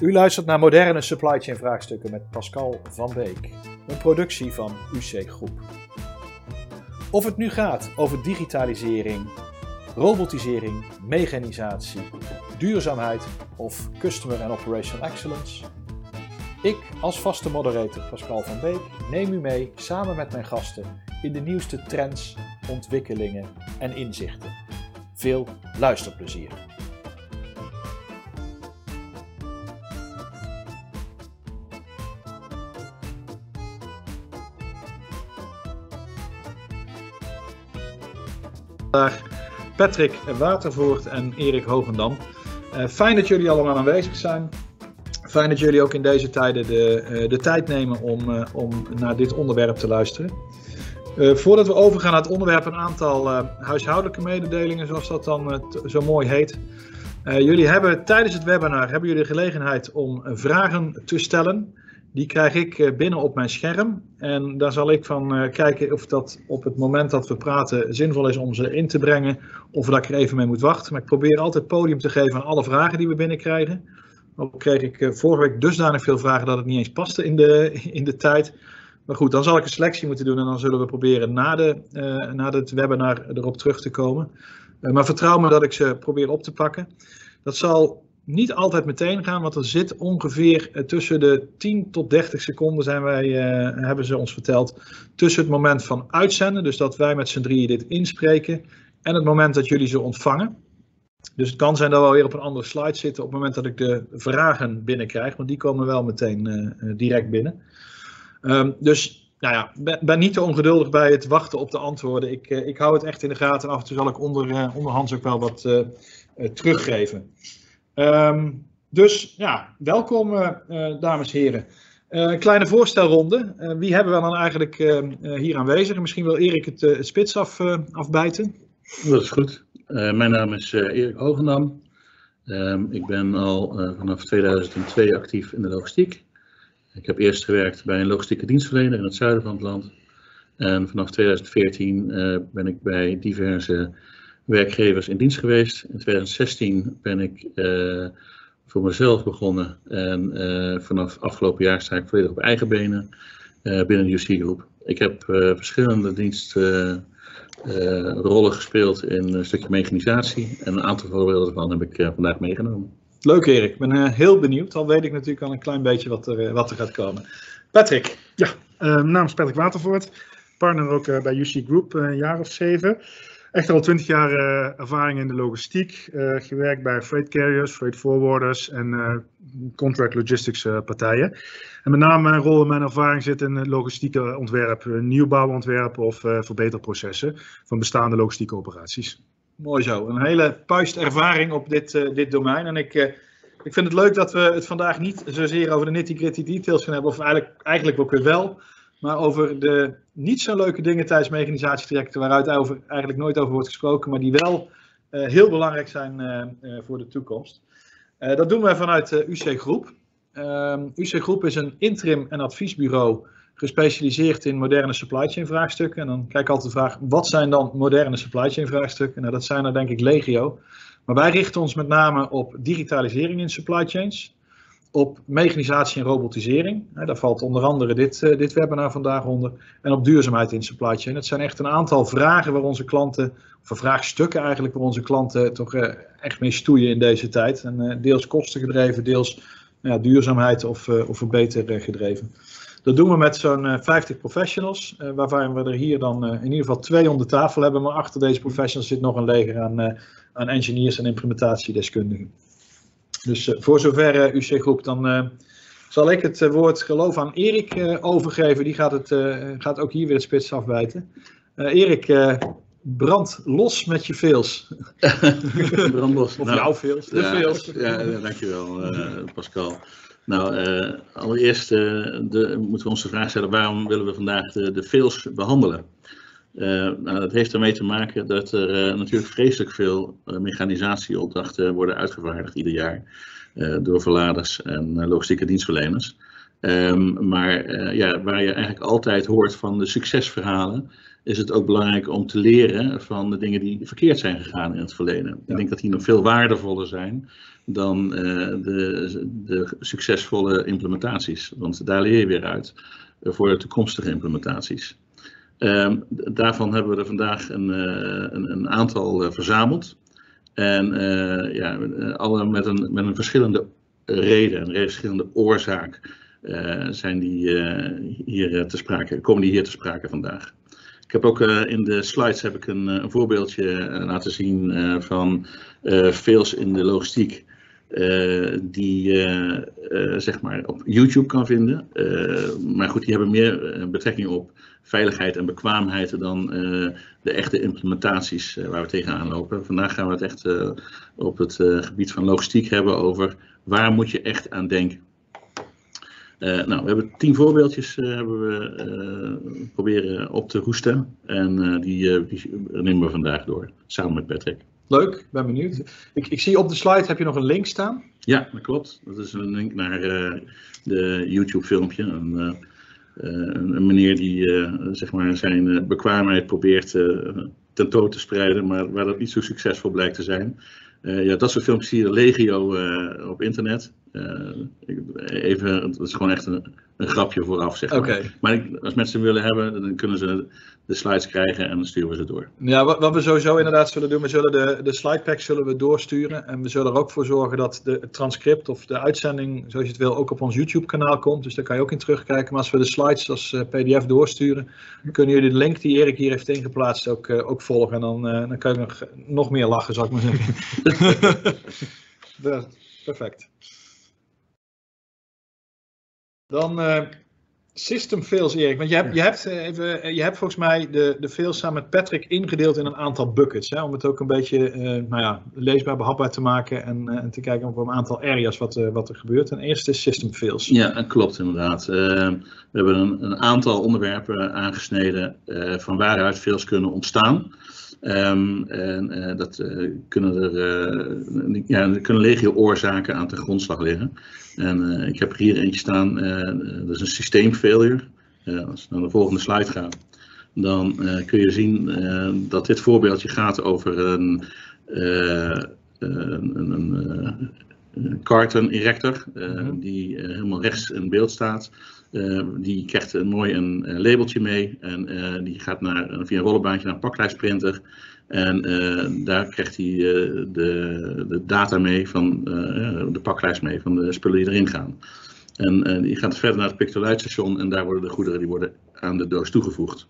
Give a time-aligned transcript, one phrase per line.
[0.00, 3.50] U luistert naar moderne supply chain vraagstukken met Pascal van Beek,
[3.86, 5.60] een productie van UC Groep.
[7.10, 9.28] Of het nu gaat over digitalisering,
[9.96, 12.00] robotisering, mechanisatie,
[12.58, 13.26] duurzaamheid
[13.56, 15.64] of customer and operational excellence.
[16.62, 18.80] Ik als vaste moderator Pascal van Beek
[19.10, 20.84] neem u mee samen met mijn gasten
[21.22, 22.36] in de nieuwste trends,
[22.70, 23.46] ontwikkelingen
[23.78, 24.50] en inzichten.
[25.14, 25.46] Veel
[25.78, 26.77] luisterplezier.
[39.76, 42.16] Patrick Watervoort en Erik Hogendam.
[42.76, 44.48] Uh, fijn dat jullie allemaal aanwezig zijn.
[45.28, 48.86] Fijn dat jullie ook in deze tijden de, uh, de tijd nemen om, uh, om
[48.98, 50.30] naar dit onderwerp te luisteren.
[51.16, 53.28] voordat we overgaan naar het onderwerp, een aantal
[53.60, 56.58] huishoudelijke mededelingen, zoals dat dan zo mooi heet.
[57.24, 61.74] jullie hebben tijdens het webinar hebben jullie de gelegenheid om vragen te stellen.
[62.18, 64.02] Die krijg ik eh, binnen op mijn scherm.
[64.16, 67.94] En daar zal ik van eh, kijken of dat op het moment dat we praten
[67.94, 69.38] zinvol is om ze in te brengen.
[69.70, 70.92] Of dat ik er even mee moet wachten.
[70.92, 73.84] Maar ik probeer altijd podium te geven aan alle vragen die we binnenkrijgen.
[74.36, 77.36] Ook kreeg ik eh, vorige week dusdanig veel vragen dat het niet eens paste in
[77.36, 78.52] de, in de tijd.
[79.04, 81.56] Maar goed, dan zal ik een selectie moeten doen en dan zullen we proberen na,
[81.56, 81.76] de,
[82.34, 84.30] na het webinar erop terug te komen.
[84.80, 86.88] Maar vertrouw me dat ik ze probeer op te pakken.
[87.42, 92.10] Dat zal niet altijd meteen gaan, want er zit ongeveer eh, tussen de 10 tot
[92.10, 94.80] 30 seconden, zijn wij, uh, hebben ze ons verteld,
[95.14, 98.64] tussen het moment van uitzenden, dus dat wij met z'n drieën dit inspreken,
[99.02, 100.56] en het moment dat jullie ze ontvangen.
[101.36, 103.54] Dus het kan zijn dat we alweer op een andere slide zitten op het moment
[103.54, 107.62] dat ik de vragen binnenkrijg, want die komen wel meteen uh, direct binnen.
[108.42, 112.30] Um, dus nou ja, ben, ben, niet te ongeduldig bij het wachten op de antwoorden.
[112.30, 114.72] Ik, ik hou het echt in de gaten en af en toe zal ik onder,
[114.74, 115.86] onderhands ook wel wat
[116.54, 117.30] teruggeven.
[117.98, 120.50] Um, dus ja, welkom uh,
[121.00, 121.66] dames en heren.
[122.08, 123.54] Een kleine voorstelronde.
[123.78, 124.74] Wie hebben we dan eigenlijk
[125.20, 126.00] hier aanwezig?
[126.00, 128.54] Misschien wil Erik het, het spits af, afbijten.
[129.04, 129.64] Dat is goed.
[129.86, 131.82] mijn naam is Erik Hogendam.
[132.44, 136.24] Ehm, ik ben al vanaf 2002 actief in de logistiek.
[136.94, 139.92] Ik heb eerst gewerkt bij een logistieke dienstverlener in het zuiden van het land.
[140.56, 142.06] En vanaf 2014
[142.52, 143.92] ben ik bij diverse
[144.48, 145.82] werkgevers in dienst geweest.
[145.82, 148.06] In 2016 ben ik uh,
[148.66, 153.08] voor mezelf begonnen en uh, vanaf afgelopen jaar sta ik volledig op eigen benen
[153.62, 154.66] uh, binnen de UC Groep.
[154.84, 155.24] Ik heb
[155.56, 157.04] verschillende dienstrollen
[158.52, 162.92] gespeeld in een stukje mechanisatie en een aantal voorbeelden daarvan heb ik vandaag meegenomen.
[163.20, 164.74] Leuk Erik, ik ben heel benieuwd.
[164.74, 167.24] Al weet ik natuurlijk al een klein beetje wat er, wat er gaat komen.
[167.70, 168.18] Patrick.
[168.34, 168.48] Ja,
[168.78, 170.10] mijn naam is Patrick Watervoort,
[170.58, 172.98] partner ook bij UC Group, een jaar of zeven.
[173.52, 176.08] Echt al twintig jaar uh, ervaring in de logistiek.
[176.12, 179.14] Uh, gewerkt bij freight carriers, freight forwarders en uh,
[179.76, 181.36] contract logistics partijen.
[181.82, 187.34] En met name mijn rol en mijn ervaring zit in logistieke ontwerp, nieuwbouwontwerpen of verbeterprocessen
[187.64, 189.22] van bestaande logistieke operaties.
[189.56, 192.66] Mooi zo, een hele puist ervaring op dit, dit domein.
[192.66, 192.94] En ik,
[193.62, 196.92] ik vind het leuk dat we het vandaag niet zozeer over de nitty-gritty details gaan
[196.92, 198.60] hebben, of eigenlijk, eigenlijk ook weer wel
[199.00, 204.10] maar over de niet zo leuke dingen tijdens mechanisatietrajecten, waaruit eigenlijk nooit over wordt gesproken,
[204.10, 204.68] maar die wel
[205.10, 207.62] uh, heel belangrijk zijn uh, uh, voor de toekomst.
[208.18, 209.92] dat doen wij vanuit UC Groep.
[210.32, 216.00] Ehm, UC Groep is een interim- en adviesbureau gespecialiseerd in moderne supply chain vraagstukken.
[216.02, 219.20] En dan kijk ik altijd de vraag, wat zijn dan moderne supply chain vraagstukken?
[219.20, 220.58] Nou, dat zijn er denk ik legio.
[221.04, 224.36] Maar wij richten ons met name op digitalisering in supply chains
[224.90, 226.84] op mechanisatie en robotisering.
[226.94, 229.52] Daar valt onder andere dit, uh, dit webinar vandaag onder.
[229.82, 231.16] En op duurzaamheid in supply chain.
[231.16, 233.32] Het zijn echt een aantal vragen waar onze klanten,
[233.62, 235.88] of vraagstukken eigenlijk, waar onze klanten toch uh,
[236.20, 237.64] echt mee stoeien in deze tijd.
[237.64, 239.40] En uh, deels kostengedreven, deels
[240.00, 242.34] duurzaamheid of, of verbeter gedreven.
[242.82, 246.78] Dat doen we met zo'n 50 professionals, waarvan we er hier dan in ieder geval
[246.78, 247.82] twee om de tafel hebben.
[247.82, 249.98] Maar achter deze professionals zit nog een leger aan,
[250.32, 252.30] aan engineers en implementatiedeskundigen.
[253.22, 255.24] Dus uh, voor zover uh, UC Groep, dan uh,
[255.88, 258.64] zal ik het woord geloof aan Erik overgeven.
[258.64, 259.08] Die gaat, het,
[259.58, 261.12] gaat ook hier weer het spits afbijten.
[261.56, 262.38] Erik,
[262.80, 264.72] brand los met je veels.
[265.92, 266.38] brand los.
[266.38, 267.06] Of nou, jouw veels.
[267.06, 267.70] De ja, veels.
[267.74, 268.80] Ja, dankjewel
[269.34, 269.78] Pascal.
[270.24, 270.66] Nou,
[271.12, 275.28] allereerst de, moeten we ons de vraag stellen, waarom willen we vandaag de, de veels
[275.34, 275.84] behandelen?
[276.58, 281.74] Uh, nou, dat heeft ermee te maken dat er uh, natuurlijk vreselijk veel uh, mechanisatieopdrachten
[281.74, 283.02] worden uitgevaardigd ieder jaar
[283.82, 286.16] door verladers en logistieke dienstverleners.
[286.60, 290.90] Ehm, maar ja, waar je eigenlijk altijd hoort van de succesverhalen,
[291.24, 294.80] is het ook belangrijk om te leren van de dingen die verkeerd zijn gegaan in
[294.80, 295.40] het verleden.
[295.46, 297.28] Ik denk dat die nog veel waardevoller zijn
[297.64, 301.52] dan de, de, succesvolle implementaties.
[301.56, 302.74] Want daar leer je weer uit
[303.22, 304.96] voor de toekomstige implementaties.
[305.58, 309.96] Um, daarvan hebben we er vandaag een, een, een aantal verzameld.
[310.54, 311.78] En uh, ja,
[312.16, 313.66] alle met een, met een verschillende
[314.04, 316.16] reden, een verschillende oorzaak
[316.90, 317.62] zijn die
[318.24, 320.54] hier te sprake, komen die hier te sprake vandaag.
[321.04, 324.72] Ik heb ook in de slides heb ik een, een voorbeeldje laten zien
[325.02, 325.46] van
[326.12, 327.44] fails in de logistiek.
[328.62, 329.72] Die je
[330.16, 331.88] zeg maar op YouTube kan vinden.
[332.74, 334.52] maar goed, die hebben meer betrekking op
[334.88, 336.88] veiligheid en bekwaamheid dan uh,
[337.22, 339.64] de echte implementaties uh, waar we tegenaan lopen.
[339.64, 340.70] Vandaag gaan we het echt uh,
[341.14, 345.00] op het gebied van logistiek hebben over waar moet je echt aan denken.
[346.38, 353.06] nou, we hebben tien voorbeeldjes hebben we proberen op te roesten en die, die, nemen
[353.06, 354.60] we vandaag door, samen met Patrick.
[354.88, 355.82] Leuk, ben benieuwd.
[356.14, 358.02] Ik, ik zie op de slide heb je nog een link staan.
[358.18, 359.00] Ja, dat klopt.
[359.04, 360.00] Dat is een link naar
[360.84, 362.02] de YouTube filmpje.
[362.02, 362.34] En,
[363.18, 366.90] eh, een, een, meneer die eh, zeg maar zijn eh, bekwaamheid probeert
[367.72, 370.58] tentoon te spreiden, maar waar dat niet zo succesvol blijkt te zijn.
[371.02, 372.76] ja, dat soort filmpjes zie je legio
[373.30, 373.92] op internet.
[375.26, 376.64] even, het is gewoon echt een,
[376.98, 377.98] een grapje vooraf, zeg maar.
[377.98, 378.30] Okay.
[378.40, 380.46] Maar als mensen willen hebben, dan kunnen ze
[380.86, 382.48] de slides krijgen en dan sturen we ze door.
[382.58, 385.64] Ja, wat, wat we sowieso inderdaad zullen doen, we zullen de, de slide pack zullen
[385.64, 386.46] we doorsturen.
[386.46, 389.86] En we zullen er ook voor zorgen dat de, het transcript of de uitzending, zoals
[389.86, 391.42] je het wil, ook op ons YouTube kanaal komt.
[391.42, 392.52] Dus daar kan je ook in terugkijken.
[392.52, 394.68] Maar als we de slides als uh, pdf doorsturen,
[395.12, 397.94] kunnen jullie de link die Erik hier heeft ingeplaatst ook, uh, ook volgen.
[397.94, 400.54] En dan, uh, dan kan je nog, nog meer lachen, zou ik maar zeggen.
[403.04, 403.48] Perfect.
[406.48, 406.78] Dan
[407.78, 408.78] System fails, Erik.
[408.78, 411.58] Want je hebt, je hebt, eh, even, eh, je hebt volgens mij de, de fails
[411.58, 413.70] samen met Patrick ingedeeld in een aantal buckets.
[413.70, 416.84] Hè, om het ook een beetje uh, nou ja, leesbaar, behapbaar te maken.
[416.84, 419.50] En, uh, en te kijken op een aantal areas wat, uh, wat er gebeurt.
[419.50, 420.66] En eerst is system fails.
[420.66, 421.86] Ja, klopt inderdaad.
[421.86, 422.38] we
[422.72, 425.36] hebben een, een, aantal onderwerpen aangesneden
[425.78, 427.52] van waaruit fails kunnen ontstaan.
[428.00, 429.64] Um, en dat
[430.08, 434.12] kunnen er ja, er kunnen legio oorzaken aan ten grondslag liggen.
[434.58, 438.00] En uh, ik heb er hier eentje staan, uh, dat is een systeemfailure.
[438.66, 439.90] Als we naar de volgende slide gaan,
[440.54, 440.96] dan
[441.26, 441.96] kun je zien
[442.48, 444.42] dat dit voorbeeldje gaat over een,
[445.98, 447.50] een,
[448.22, 451.70] carton erector, mm die helemaal rechts in beeld staat.
[452.56, 456.94] die krijgt een mooi een labeltje mee en die gaat naar, via een rollenbaantje naar
[456.94, 457.80] een paklijstprinter.
[458.28, 463.80] En uh, daar krijgt hij uh, de, de, data mee van uh, de paklijst mee
[463.80, 464.98] van de spullen die erin gaan.
[465.54, 469.18] En die gaat verder naar het pictolijtstation en daar worden de goederen die worden aan
[469.18, 470.06] de doos toegevoegd.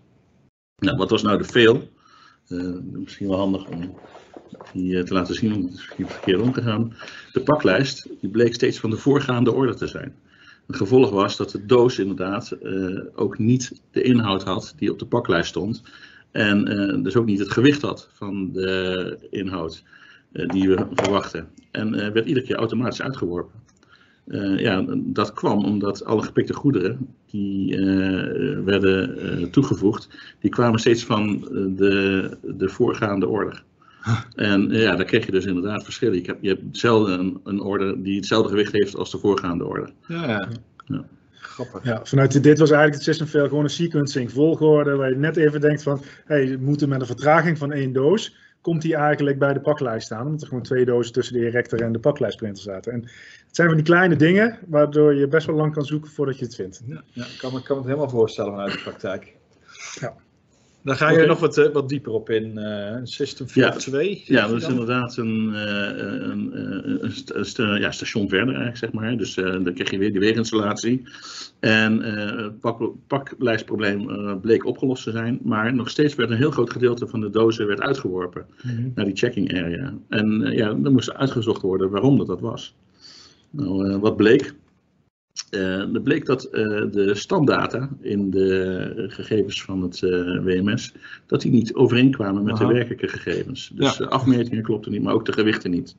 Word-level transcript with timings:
Nou, 0.77 0.97
wat 0.97 1.09
was 1.09 1.21
nou 1.21 1.37
de 1.37 1.43
fail? 1.43 1.89
misschien 2.91 3.27
wel 3.27 3.37
handig 3.37 3.67
om 3.67 3.97
die 4.73 5.03
te 5.03 5.13
laten 5.13 5.35
zien, 5.35 5.51
want 5.51 5.63
het 5.63 5.71
is 5.71 5.77
misschien 5.77 6.07
verkeerd 6.07 6.41
omgegaan. 6.41 6.93
De 7.31 7.41
paklijst 7.41 8.07
die 8.21 8.29
bleek 8.29 8.53
steeds 8.53 8.79
van 8.79 8.89
de 8.89 8.97
voorgaande 8.97 9.51
orde 9.51 9.75
te 9.75 9.87
zijn. 9.87 10.15
Het 10.67 10.75
gevolg 10.75 11.09
was 11.09 11.37
dat 11.37 11.51
de 11.51 11.65
doos 11.65 11.99
inderdaad 11.99 12.57
ook 13.15 13.37
niet 13.37 13.81
de 13.91 14.01
inhoud 14.01 14.43
had 14.43 14.73
die 14.77 14.91
op 14.91 14.99
de 14.99 15.05
paklijst 15.05 15.49
stond. 15.49 15.83
En 16.31 16.71
uh, 16.71 17.03
dus 17.03 17.15
ook 17.15 17.25
niet 17.25 17.39
het 17.39 17.51
gewicht 17.51 17.81
had 17.81 18.09
van 18.13 18.51
de 18.51 19.27
inhoud 19.29 19.83
uh, 20.31 20.47
die 20.47 20.69
we 20.69 20.85
verwachten. 20.93 21.47
En 21.71 21.93
uh, 21.93 22.07
werd 22.07 22.25
iedere 22.25 22.45
keer 22.45 22.55
automatisch 22.55 23.01
uitgeworpen. 23.01 23.59
ja, 24.57 24.85
dat 24.95 25.33
kwam 25.33 25.65
omdat 25.65 26.05
alle 26.05 26.21
gepikte 26.21 26.53
goederen 26.53 27.07
die 27.25 27.77
werden 28.65 29.51
toegevoegd, 29.51 30.09
die 30.39 30.51
kwamen 30.51 30.79
steeds 30.79 31.05
van 31.05 31.39
de, 31.75 32.37
de 32.41 32.69
voorgaande 32.69 33.27
order. 33.27 33.63
En 34.35 34.69
ja, 34.69 34.95
daar 34.95 35.05
kreeg 35.05 35.25
je 35.25 35.31
dus 35.31 35.45
inderdaad 35.45 35.83
verschillen. 35.83 36.21
Je 36.21 36.25
hebt, 36.25 36.41
je 36.41 36.47
hebt 36.47 36.77
zelden 36.77 37.19
een, 37.19 37.39
een 37.43 37.61
order 37.61 38.03
die 38.03 38.15
hetzelfde 38.15 38.49
gewicht 38.49 38.71
heeft 38.71 38.95
als 38.95 39.11
de 39.11 39.17
voorgaande 39.17 39.65
order. 39.65 39.91
Ja, 40.07 40.27
ja. 40.27 40.47
ja. 40.85 41.05
Ja, 41.83 41.99
vanuit 42.03 42.43
dit 42.43 42.59
was 42.59 42.71
eigenlijk 42.71 43.05
het 43.05 43.15
system 43.15 43.47
gewoon 43.47 43.63
een 43.63 43.69
sequencing 43.69 44.31
volgorde 44.31 44.95
waar 44.95 45.09
je 45.09 45.15
net 45.15 45.37
even 45.37 45.61
denkt 45.61 45.83
van, 45.83 46.03
hey, 46.25 46.47
we 46.47 46.57
moeten 46.57 46.89
met 46.89 47.01
een 47.01 47.07
vertraging 47.07 47.57
van 47.57 47.71
één 47.71 47.93
doos, 47.93 48.35
komt 48.61 48.81
die 48.81 48.95
eigenlijk 48.95 49.39
bij 49.39 49.53
de 49.53 49.61
paklijst 49.61 50.05
staan, 50.05 50.25
omdat 50.25 50.41
er 50.41 50.47
gewoon 50.47 50.63
twee 50.63 50.85
dozen 50.85 51.13
tussen 51.13 51.33
de 51.33 51.45
erector 51.45 51.81
en 51.81 51.91
de 51.91 51.99
paklijstprinter 51.99 52.63
zaten. 52.63 52.91
En 52.91 53.01
het 53.01 53.55
zijn 53.55 53.67
van 53.67 53.77
die 53.77 53.85
kleine 53.85 54.15
dingen 54.15 54.59
waardoor 54.67 55.15
je 55.15 55.27
best 55.27 55.47
wel 55.47 55.55
lang 55.55 55.73
kan 55.73 55.85
zoeken 55.85 56.11
voordat 56.11 56.39
je 56.39 56.45
het 56.45 56.55
vindt. 56.55 56.81
Ja, 56.85 57.03
ja 57.11 57.25
ik 57.25 57.37
kan 57.37 57.53
me, 57.53 57.61
kan 57.61 57.75
me 57.75 57.81
het 57.81 57.91
helemaal 57.91 58.09
voorstellen 58.09 58.51
vanuit 58.51 58.71
de 58.71 58.79
praktijk. 58.79 59.35
Ja. 59.99 60.15
Dan 60.81 60.95
ga 60.95 61.09
je 61.09 61.15
okay. 61.15 61.27
nog 61.27 61.39
wat, 61.39 61.57
uh, 61.57 61.71
wat 61.71 61.89
dieper 61.89 62.11
op 62.11 62.29
in. 62.29 62.57
Uh, 62.57 62.95
System 63.03 63.47
4.2. 63.47 63.51
Ja, 63.53 63.69
2, 63.71 64.23
ja, 64.25 64.47
dat 64.47 64.61
is 64.61 64.67
inderdaad 64.67 65.17
een, 65.17 65.49
uh, 65.53 65.61
een, 66.29 66.49
een, 67.55 67.79
ja, 67.79 67.91
station 67.91 68.29
verder 68.29 68.47
eigenlijk, 68.47 68.77
zeg 68.77 68.91
maar. 68.91 69.17
Dus 69.17 69.33
dan 69.33 69.73
krijg 69.73 69.91
je 69.91 69.97
weer 69.97 70.11
die 70.11 70.19
weginstallatie. 70.19 71.03
En 71.59 72.01
het 72.01 72.59
pak, 72.59 72.91
paklijstprobleem 73.07 74.39
bleek 74.41 74.65
opgelost 74.65 75.03
te 75.03 75.11
zijn. 75.11 75.39
Maar 75.43 75.73
nog 75.73 75.89
steeds 75.89 76.15
werd 76.15 76.29
een 76.29 76.37
heel 76.37 76.51
groot 76.51 76.69
gedeelte 76.69 77.07
van 77.07 77.21
de 77.21 77.29
dozen 77.29 77.67
werd 77.67 77.81
uitgeworpen 77.81 78.45
mm 78.63 78.75
-hmm. 78.75 78.91
naar 78.95 79.05
die 79.05 79.15
checking 79.15 79.57
area. 79.57 79.93
En 80.09 80.51
ja, 80.51 80.73
dan 80.73 80.91
moest 80.91 81.13
uitgezocht 81.13 81.61
worden 81.61 81.89
waarom 81.89 82.17
dat, 82.17 82.27
dat 82.27 82.41
was. 82.41 82.75
Nou, 83.49 83.99
wat 83.99 84.15
bleek? 84.15 84.53
Uh, 85.51 85.93
er 85.95 86.01
bleek 86.01 86.25
dat 86.25 86.45
uh, 86.51 86.51
de 86.91 87.15
standdata 87.15 87.89
in 88.01 88.29
de 88.29 89.05
gegevens 89.07 89.63
van 89.63 89.81
het 89.81 90.01
uh, 90.01 90.43
WMS, 90.43 90.93
dat 91.25 91.41
die 91.41 91.51
niet 91.51 91.73
overeenkwamen 91.73 92.43
met 92.43 92.53
Aha. 92.53 92.67
de 92.67 92.73
werkelijke 92.73 93.07
gegevens. 93.07 93.71
Dus 93.73 93.97
ja. 93.97 94.05
afmetingen 94.05 94.63
klopten 94.63 94.91
niet, 94.91 95.03
maar 95.03 95.13
ook 95.13 95.25
de 95.25 95.33
gewichten 95.33 95.71
niet. 95.71 95.95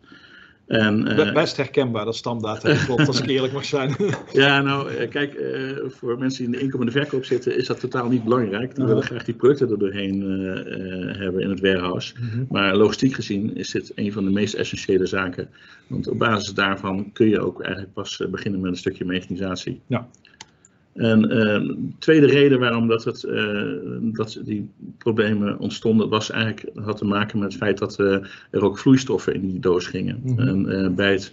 En, 0.70 1.18
uh, 1.18 1.32
Best 1.32 1.56
herkenbaar, 1.56 2.04
dat 2.04 2.16
standaard 2.16 2.84
klopt, 2.84 3.06
als 3.06 3.20
ik 3.20 3.28
eerlijk 3.28 3.52
mag 3.52 3.64
zijn. 3.64 3.96
ja, 4.32 4.62
nou, 4.62 5.06
kijk, 5.06 5.34
uh, 5.34 5.76
voor 5.86 6.18
mensen 6.18 6.44
die 6.44 6.52
in 6.52 6.58
de 6.58 6.64
inkomen 6.64 6.86
en 6.86 6.92
de 6.92 7.00
verkoop 7.00 7.24
zitten, 7.24 7.56
is 7.56 7.66
dat 7.66 7.80
totaal 7.80 8.08
niet 8.08 8.24
belangrijk. 8.24 8.74
Die 8.74 8.84
willen 8.84 9.02
graag 9.02 9.24
die 9.24 9.34
producten 9.34 9.70
er 9.70 9.78
doorheen 9.78 10.20
hebben 11.18 11.42
in 11.42 11.50
het 11.50 11.60
warehouse. 11.60 12.14
-huh. 12.16 12.50
Maar 12.50 12.76
logistiek 12.76 13.14
gezien 13.14 13.56
is 13.56 13.70
dit 13.70 13.92
een 13.94 14.12
van 14.12 14.24
de 14.24 14.30
meest 14.30 14.54
essentiële 14.54 15.06
zaken. 15.06 15.48
Want 15.86 16.08
op 16.08 16.18
basis 16.18 16.54
daarvan 16.54 17.12
kun 17.12 17.28
je 17.28 17.40
ook 17.40 17.62
eigenlijk 17.62 17.92
pas 17.92 18.22
beginnen 18.30 18.60
met 18.60 18.70
een 18.70 18.76
stukje 18.76 19.04
mechanisatie. 19.04 19.80
Ja. 19.86 20.08
En 21.00 21.20
de 21.22 21.76
tweede 21.98 22.26
reden 22.26 22.58
waarom 22.58 22.88
dat, 22.88 23.04
het, 23.04 23.20
dat 24.00 24.40
die 24.44 24.70
problemen 24.98 25.58
ontstonden, 25.58 26.08
was 26.08 26.30
eigenlijk, 26.30 26.78
had 26.84 26.96
te 26.96 27.04
maken 27.04 27.38
met 27.38 27.48
het 27.48 27.62
feit 27.62 27.78
dat 27.78 27.98
er 27.98 28.62
ook 28.64 28.78
vloeistoffen 28.78 29.34
in 29.34 29.40
die 29.40 29.60
doos 29.60 29.86
gingen. 29.86 30.20
Mhm. 30.24 30.68
En 30.68 30.94
bij 30.94 31.12
het 31.12 31.32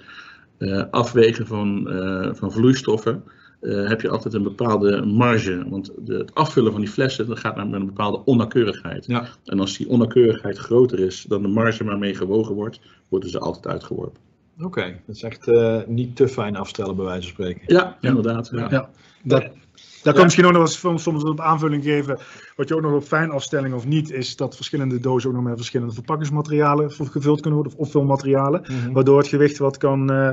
afwegen 0.91 1.47
van, 1.47 1.87
van 2.35 2.51
vloeistoffen 2.51 3.23
uh, 3.61 3.87
heb 3.87 4.01
je 4.01 4.09
altijd 4.09 4.33
een 4.33 4.43
bepaalde 4.43 5.05
marge. 5.05 5.69
Want 5.69 5.91
de, 5.97 6.17
het 6.17 6.35
afvullen 6.35 6.71
van 6.71 6.81
die 6.81 6.89
flessen 6.89 7.27
dat 7.27 7.39
gaat 7.39 7.55
met 7.55 7.73
een 7.73 7.85
bepaalde 7.85 8.23
onnauwkeurigheid. 8.25 9.05
Ja. 9.05 9.27
En 9.45 9.59
als 9.59 9.77
die 9.77 9.89
onnauwkeurigheid 9.89 10.57
groter 10.57 10.99
is 10.99 11.25
dan 11.27 11.41
de 11.41 11.47
marge 11.47 11.83
waarmee 11.83 12.15
gewogen 12.15 12.55
wordt, 12.55 12.79
worden 13.09 13.29
ze 13.29 13.39
altijd 13.39 13.67
uitgeworpen. 13.67 14.21
Oké, 14.61 14.99
dat 15.05 15.15
is 15.15 15.23
echt 15.23 15.47
uh, 15.47 15.77
niet 15.87 16.15
te 16.15 16.27
fijn 16.27 16.55
afstellen 16.55 16.95
bij 16.95 17.05
wijze 17.05 17.21
van 17.21 17.31
spreken. 17.31 17.61
Ja, 17.65 17.97
inderdaad. 18.01 18.49
Ja. 18.51 18.67
Ja. 18.69 18.89
Dat, 19.23 19.41
daar 19.41 19.49
kan 20.03 20.15
Ja. 20.15 20.23
misschien 20.23 20.45
ook 20.45 20.51
nog 20.51 20.61
eens 20.61 20.79
soms 20.79 21.03
soms 21.03 21.23
op 21.23 21.39
aanvulling 21.41 21.83
geven. 21.83 22.19
Wat 22.55 22.67
je 22.67 22.75
ook 22.75 22.81
nog 22.81 22.93
op 22.93 23.03
fijn 23.03 23.31
afstelling 23.31 23.73
of 23.73 23.85
niet, 23.85 24.11
is 24.11 24.35
dat 24.35 24.55
verschillende 24.55 24.99
dozen 24.99 25.29
ook 25.29 25.35
nog 25.35 25.43
met 25.43 25.55
verschillende 25.55 25.93
verpakkingsmaterialen 25.93 26.91
gevuld 26.91 27.41
kunnen 27.41 27.59
worden, 27.59 27.77
of 27.79 27.85
opvulmaterialen. 27.85 28.61
Mhm. 28.61 28.91
waardoor 28.91 29.17
het 29.17 29.27
gewicht 29.27 29.57
wat 29.57 29.77
kan, 29.77 30.11
eh, 30.11 30.29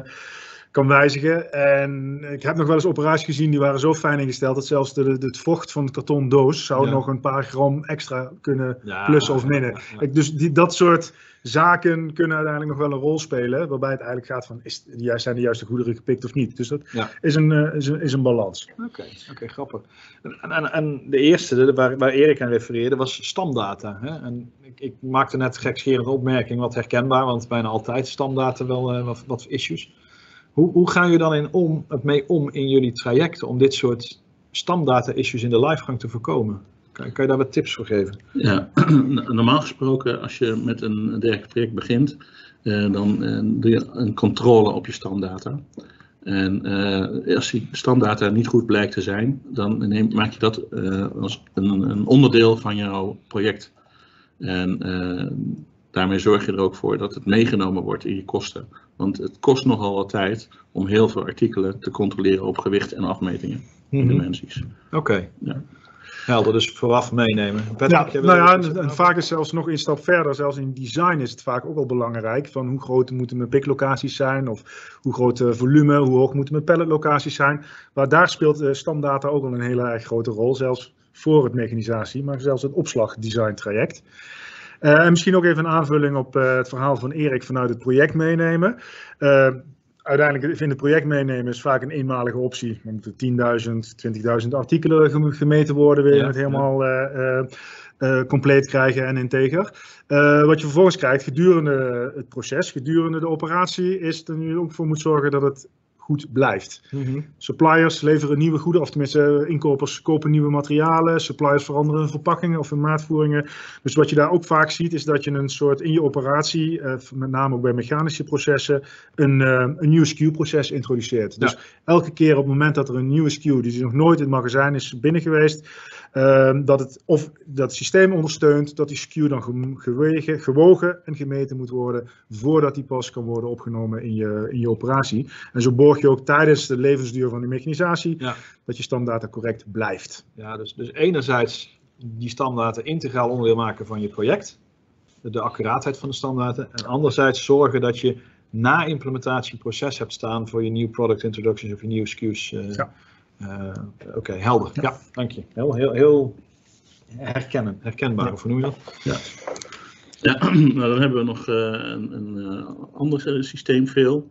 kan 0.74 0.86
wijzigen. 0.88 1.52
En 1.52 2.20
ik 2.32 2.42
heb 2.42 2.56
nog 2.56 2.66
wel 2.66 2.74
eens 2.74 2.86
operaties 2.86 3.24
gezien 3.24 3.50
die 3.50 3.58
waren 3.60 3.80
zo 3.80 3.94
fijn 3.94 4.18
ingesteld 4.18 4.54
dat 4.54 4.66
zelfs 4.66 4.94
de, 4.94 5.18
de, 5.18 5.26
het 5.26 5.38
vocht 5.38 5.72
van 5.72 5.86
de 5.86 5.92
karton 5.92 6.28
doos 6.28 6.66
zou 6.66 6.86
Ja. 6.86 6.92
nog 6.92 7.06
een 7.06 7.20
paar 7.20 7.44
gram 7.44 7.84
extra 7.84 8.30
kunnen 8.40 8.78
Ja, 8.84 9.04
plussen 9.04 9.34
of 9.34 9.46
minnen. 9.46 9.80
ja, 10.00 10.06
Dus 10.06 10.32
die, 10.34 10.52
dat 10.52 10.74
soort 10.74 11.12
zaken 11.42 12.12
kunnen 12.12 12.36
uiteindelijk 12.36 12.78
nog 12.78 12.88
wel 12.88 12.96
een 12.96 13.02
rol 13.04 13.18
spelen, 13.18 13.68
waarbij 13.68 13.90
het 13.90 14.00
eigenlijk 14.00 14.30
gaat 14.32 14.46
van 14.46 14.60
is, 14.62 14.84
zijn 15.14 15.34
de 15.34 15.40
juiste 15.40 15.66
goederen 15.66 15.94
gepikt 15.94 16.24
of 16.24 16.34
niet. 16.34 16.56
Dus 16.56 16.68
dat 16.68 16.80
is, 17.20 17.34
een, 17.34 17.52
eh, 17.52 17.74
is, 17.74 17.86
een, 17.86 18.00
is 18.00 18.12
een 18.12 18.22
balans. 18.22 18.68
Oké, 18.86 19.04
oké, 19.30 19.48
grappig. 19.48 19.80
En, 20.40 20.50
en, 20.50 20.72
en 20.72 21.00
de 21.10 21.18
eerste, 21.18 21.54
de- 21.54 21.72
waar, 21.72 21.98
waar 21.98 22.10
Erik 22.10 22.40
aan 22.42 22.48
refereerde, 22.48 22.96
was 22.96 23.26
stamdata. 23.28 23.98
Hè? 24.00 24.08
En 24.26 24.52
ik, 24.60 24.80
ik 24.80 24.94
maakte 25.00 25.36
net 25.36 25.58
gekscherend 25.58 26.06
opmerking, 26.06 26.60
wat 26.60 26.74
herkenbaar, 26.74 27.24
want 27.24 27.48
bijna 27.48 27.68
altijd 27.68 28.06
stamdata 28.06 28.66
wel 28.66 28.92
eh, 28.94 29.04
wat, 29.04 29.24
wat 29.26 29.46
issues. 29.48 29.90
Hoe, 30.54 30.72
hoe 30.72 30.90
gaan 30.90 31.04
jullie 31.04 31.18
dan 31.18 31.34
in 31.34 31.48
om, 31.52 31.86
mee 32.02 32.28
om 32.28 32.50
in 32.50 32.68
jullie 32.68 32.92
trajecten 32.92 33.48
om 33.48 33.58
dit 33.58 33.74
soort 33.74 34.20
stamdata-issues 34.50 35.42
in 35.42 35.50
de 35.50 35.66
livegang 35.66 36.00
te 36.00 36.08
voorkomen? 36.08 36.60
Kan, 36.92 37.12
kan 37.12 37.24
je 37.24 37.30
daar 37.30 37.38
wat 37.38 37.52
tips 37.52 37.74
voor 37.74 37.86
geven? 37.86 38.18
Ja, 38.32 38.70
normaal 39.26 39.60
gesproken, 39.60 40.20
als 40.20 40.38
je 40.38 40.62
met 40.64 40.82
een 40.82 41.20
dergelijk 41.20 41.48
project 41.48 41.74
begint, 41.74 42.16
eh, 42.62 42.92
dan 42.92 43.24
eh, 43.24 43.40
doe 43.42 43.70
je 43.70 43.86
een 43.92 44.14
controle 44.14 44.72
op 44.72 44.86
je 44.86 44.92
stamdata. 44.92 45.60
En 46.22 46.64
eh, 46.64 47.36
als 47.36 47.50
die 47.50 47.68
stamdata 47.72 48.28
niet 48.28 48.46
goed 48.46 48.66
blijkt 48.66 48.92
te 48.92 49.00
zijn, 49.00 49.42
dan 49.44 49.88
neem, 49.88 50.14
maak 50.14 50.32
je 50.32 50.38
dat 50.38 50.56
eh, 50.56 51.06
als 51.20 51.42
een, 51.54 51.90
een 51.90 52.06
onderdeel 52.06 52.56
van 52.56 52.76
jouw 52.76 53.16
project. 53.26 53.72
En 54.38 54.78
daarmee 55.90 56.18
zorg 56.18 56.46
je 56.46 56.52
er 56.52 56.58
ook 56.58 56.74
voor 56.74 56.98
dat 56.98 57.14
het 57.14 57.26
meegenomen 57.26 57.82
wordt 57.82 58.04
in 58.04 58.16
je 58.16 58.24
kosten. 58.24 58.68
Want 58.96 59.18
het 59.18 59.38
kost 59.40 59.64
nogal 59.64 59.94
wat 59.94 60.08
tijd 60.08 60.48
om 60.72 60.86
heel 60.86 61.08
veel 61.08 61.24
artikelen 61.24 61.78
te 61.80 61.90
controleren 61.90 62.44
op 62.44 62.58
gewicht 62.58 62.92
en 62.92 63.04
afmetingen 63.04 63.62
en 63.90 64.06
dimensies. 64.08 64.62
Oké. 64.92 65.28
Ja. 65.38 65.62
Helder, 66.26 66.52
dus 66.52 66.70
vooraf 66.70 67.12
meenemen. 67.12 67.62
Patrick, 67.76 68.08
Ja, 68.08 68.20
nou 68.20 68.62
ja, 68.62 68.80
en, 68.80 68.90
vaak 68.90 69.16
is 69.16 69.26
zelfs 69.26 69.52
nog 69.52 69.68
een 69.68 69.78
stap 69.78 70.04
verder, 70.04 70.34
zelfs 70.34 70.56
in 70.56 70.74
design 70.74 71.18
is 71.18 71.30
het 71.30 71.42
vaak 71.42 71.66
ook 71.66 71.74
wel 71.74 71.86
belangrijk. 71.86 72.48
Van 72.48 72.68
hoe 72.68 72.80
groot 72.80 73.10
moeten 73.10 73.36
mijn 73.36 73.48
picklocaties 73.48 74.16
zijn, 74.16 74.48
of 74.48 74.62
hoe 75.02 75.12
groot 75.12 75.38
het 75.38 75.56
volume, 75.56 75.98
hoe 75.98 76.18
hoog 76.18 76.34
moeten 76.34 76.54
mijn 76.54 76.66
palletlocaties 76.66 77.34
zijn. 77.34 77.64
Maar 77.92 78.08
daar 78.08 78.28
speelt 78.28 78.60
eh, 78.60 78.72
stamdata 78.72 79.28
ook 79.28 79.42
wel 79.42 79.54
een 79.54 79.60
hele 79.60 79.82
erg 79.82 80.04
grote 80.04 80.30
rol, 80.30 80.54
zelfs 80.54 80.94
voor 81.12 81.44
het 81.44 81.54
mechanisatie, 81.54 82.24
maar 82.24 82.40
zelfs 82.40 82.62
het 82.62 82.72
opslagdesign 82.72 83.54
traject. 83.54 84.02
Eh, 84.84 85.04
en 85.04 85.10
misschien 85.10 85.36
ook 85.36 85.44
even 85.44 85.64
een 85.64 85.70
aanvulling 85.70 86.16
op 86.16 86.36
eh, 86.36 86.56
het 86.56 86.68
verhaal 86.68 86.96
van 86.96 87.10
Erik 87.10 87.42
vanuit 87.42 87.68
het 87.68 87.78
project 87.78 88.14
meenemen. 88.14 88.76
Eh, 89.18 89.50
uiteindelijk 90.02 90.56
vinden 90.56 90.76
project 90.76 91.06
meenemen 91.06 91.52
is 91.52 91.60
vaak 91.60 91.82
een 91.82 91.90
eenmalige 91.90 92.38
optie. 92.38 92.80
Er 92.84 92.92
moeten 92.92 93.16
10.000, 93.16 93.94
20.000 94.42 94.48
artikelen 94.54 95.10
gem- 95.10 95.32
gemeten 95.32 95.74
worden, 95.74 96.04
weer 96.04 96.14
Ja, 96.14 96.26
het 96.26 96.36
helemaal 96.36 96.82
compleet 98.26 98.66
krijgen 98.66 99.06
en 99.06 99.16
integer. 99.16 99.62
Wat 100.46 100.58
je 100.58 100.66
vervolgens 100.66 100.96
krijgt 100.96 101.24
gedurende 101.24 102.12
het 102.16 102.28
proces, 102.28 102.72
gedurende 102.72 103.20
de 103.20 103.28
operatie, 103.28 103.98
is 103.98 104.24
dat 104.24 104.36
je 104.40 104.58
ook 104.58 104.72
voor 104.72 104.86
moet 104.86 105.00
zorgen 105.00 105.30
dat 105.30 105.42
het 105.42 105.68
goed 106.04 106.32
blijft. 106.32 106.82
Mhm. 106.90 107.20
Suppliers 107.36 108.00
leveren 108.00 108.38
nieuwe 108.38 108.58
goeden, 108.58 108.80
of 108.80 108.90
tenminste 108.90 109.44
inkopers 109.48 110.02
kopen 110.02 110.30
nieuwe 110.30 110.50
materialen. 110.50 111.20
Suppliers 111.20 111.64
veranderen 111.64 112.00
hun 112.00 112.10
verpakkingen 112.10 112.58
of 112.58 112.70
hun 112.70 112.80
maatvoeringen. 112.80 113.46
Dus 113.82 113.94
wat 113.94 114.10
je 114.10 114.16
daar 114.16 114.30
ook 114.30 114.44
vaak 114.44 114.70
ziet, 114.70 114.92
is 114.92 115.04
dat 115.04 115.24
je 115.24 115.30
een 115.30 115.48
soort 115.48 115.80
in 115.80 115.92
je 115.92 116.02
operatie, 116.02 116.80
eh, 116.80 116.94
met 117.14 117.30
name 117.30 117.54
ook 117.54 117.62
bij 117.62 117.72
mechanische 117.72 118.24
processen, 118.24 118.82
een, 119.14 119.40
eh, 119.40 119.68
een 119.76 119.88
nieuw 119.88 120.04
SKU-proces 120.04 120.70
introduceert. 120.70 121.40
Dus 121.40 121.58
elke 121.84 122.12
keer 122.12 122.32
op 122.32 122.44
het 122.44 122.52
moment 122.52 122.74
dat 122.74 122.88
er 122.88 122.96
een 122.96 123.08
nieuwe 123.08 123.30
SKU, 123.30 123.60
die 123.60 123.82
nog 123.82 123.92
nooit 123.92 124.16
in 124.18 124.24
het 124.24 124.34
magazijn 124.34 124.74
is 124.74 125.00
binnen 125.00 125.22
geweest, 125.22 125.68
ehm, 126.14 126.64
dat 126.64 126.78
het 126.80 127.02
of 127.04 127.30
dat 127.44 127.66
het 127.66 127.74
systeem 127.76 128.12
ondersteunt 128.12 128.76
dat 128.76 128.88
die 128.88 128.96
SKU 128.96 129.28
dan 129.28 129.42
gewegen, 129.80 130.40
gewogen 130.40 131.04
en 131.04 131.16
gemeten 131.16 131.56
moet 131.56 131.70
worden 131.70 132.08
voordat 132.30 132.74
die 132.74 132.84
pas 132.84 133.10
kan 133.10 133.24
worden 133.24 133.50
opgenomen 133.50 134.02
in 134.02 134.14
je, 134.14 134.48
in 134.50 134.58
je 134.58 134.70
operatie. 134.70 135.28
En 135.52 135.62
zo 135.62 135.72
borg 135.72 136.00
je 136.00 136.08
ook 136.08 136.24
tijdens 136.26 136.66
de 136.66 136.76
levensduur 136.76 137.28
van 137.28 137.40
de 137.40 137.46
mechanisatie 137.46 138.14
Ja. 138.18 138.34
dat 138.64 138.76
je 138.76 138.82
stamdata 138.82 139.28
correct 139.28 139.72
blijft. 139.72 140.26
Ja, 140.34 140.56
dus, 140.56 140.74
dus 140.74 140.92
enerzijds 140.92 141.80
die 142.04 142.28
stamdata 142.28 142.82
integraal 142.82 143.28
onderdeel 143.30 143.56
maken 143.56 143.86
van 143.86 144.00
je 144.00 144.08
project, 144.08 144.58
de, 145.20 145.40
accuraatheid 145.40 145.98
van 145.98 146.08
de 146.08 146.14
stamdata, 146.14 146.68
en 146.72 146.84
anderzijds 146.86 147.44
zorgen 147.44 147.80
dat 147.80 147.98
je 147.98 148.16
na 148.50 148.84
implementatie 148.84 149.52
een 149.52 149.58
proces 149.58 149.98
hebt 149.98 150.12
staan 150.12 150.48
voor 150.48 150.64
je 150.64 150.70
nieuw 150.70 150.90
product 150.90 151.22
introductions 151.22 151.74
of 151.74 151.80
je 151.80 151.86
nieuwe 151.86 152.08
SKU's. 152.08 152.52
eh, 152.52 152.74
Ja. 152.74 152.92
Eh, 153.38 153.72
Oké, 154.14 154.32
helder. 154.32 154.70
Ja. 154.82 154.98
dank 155.12 155.30
je. 155.30 155.42
Heel, 155.54 155.74
heel, 155.74 155.92
heel 155.92 156.34
herkennen, 157.16 157.78
herkenbaar, 157.80 158.26
Ja. 158.26 158.32
of 158.32 158.42
hoe 158.42 158.50
noem 158.50 158.60
je 158.60 158.64
dat? 158.66 158.76
Ja, 160.20 160.38
nou, 160.54 160.88
dan 160.92 161.00
hebben 161.00 161.18
we 161.18 161.24
nog 161.24 161.48
eh, 161.48 161.54
een, 161.54 162.12
een 162.12 162.38
eh, 162.58 162.68
ander 162.94 163.44
systeem 163.44 163.88
veel. 163.88 164.28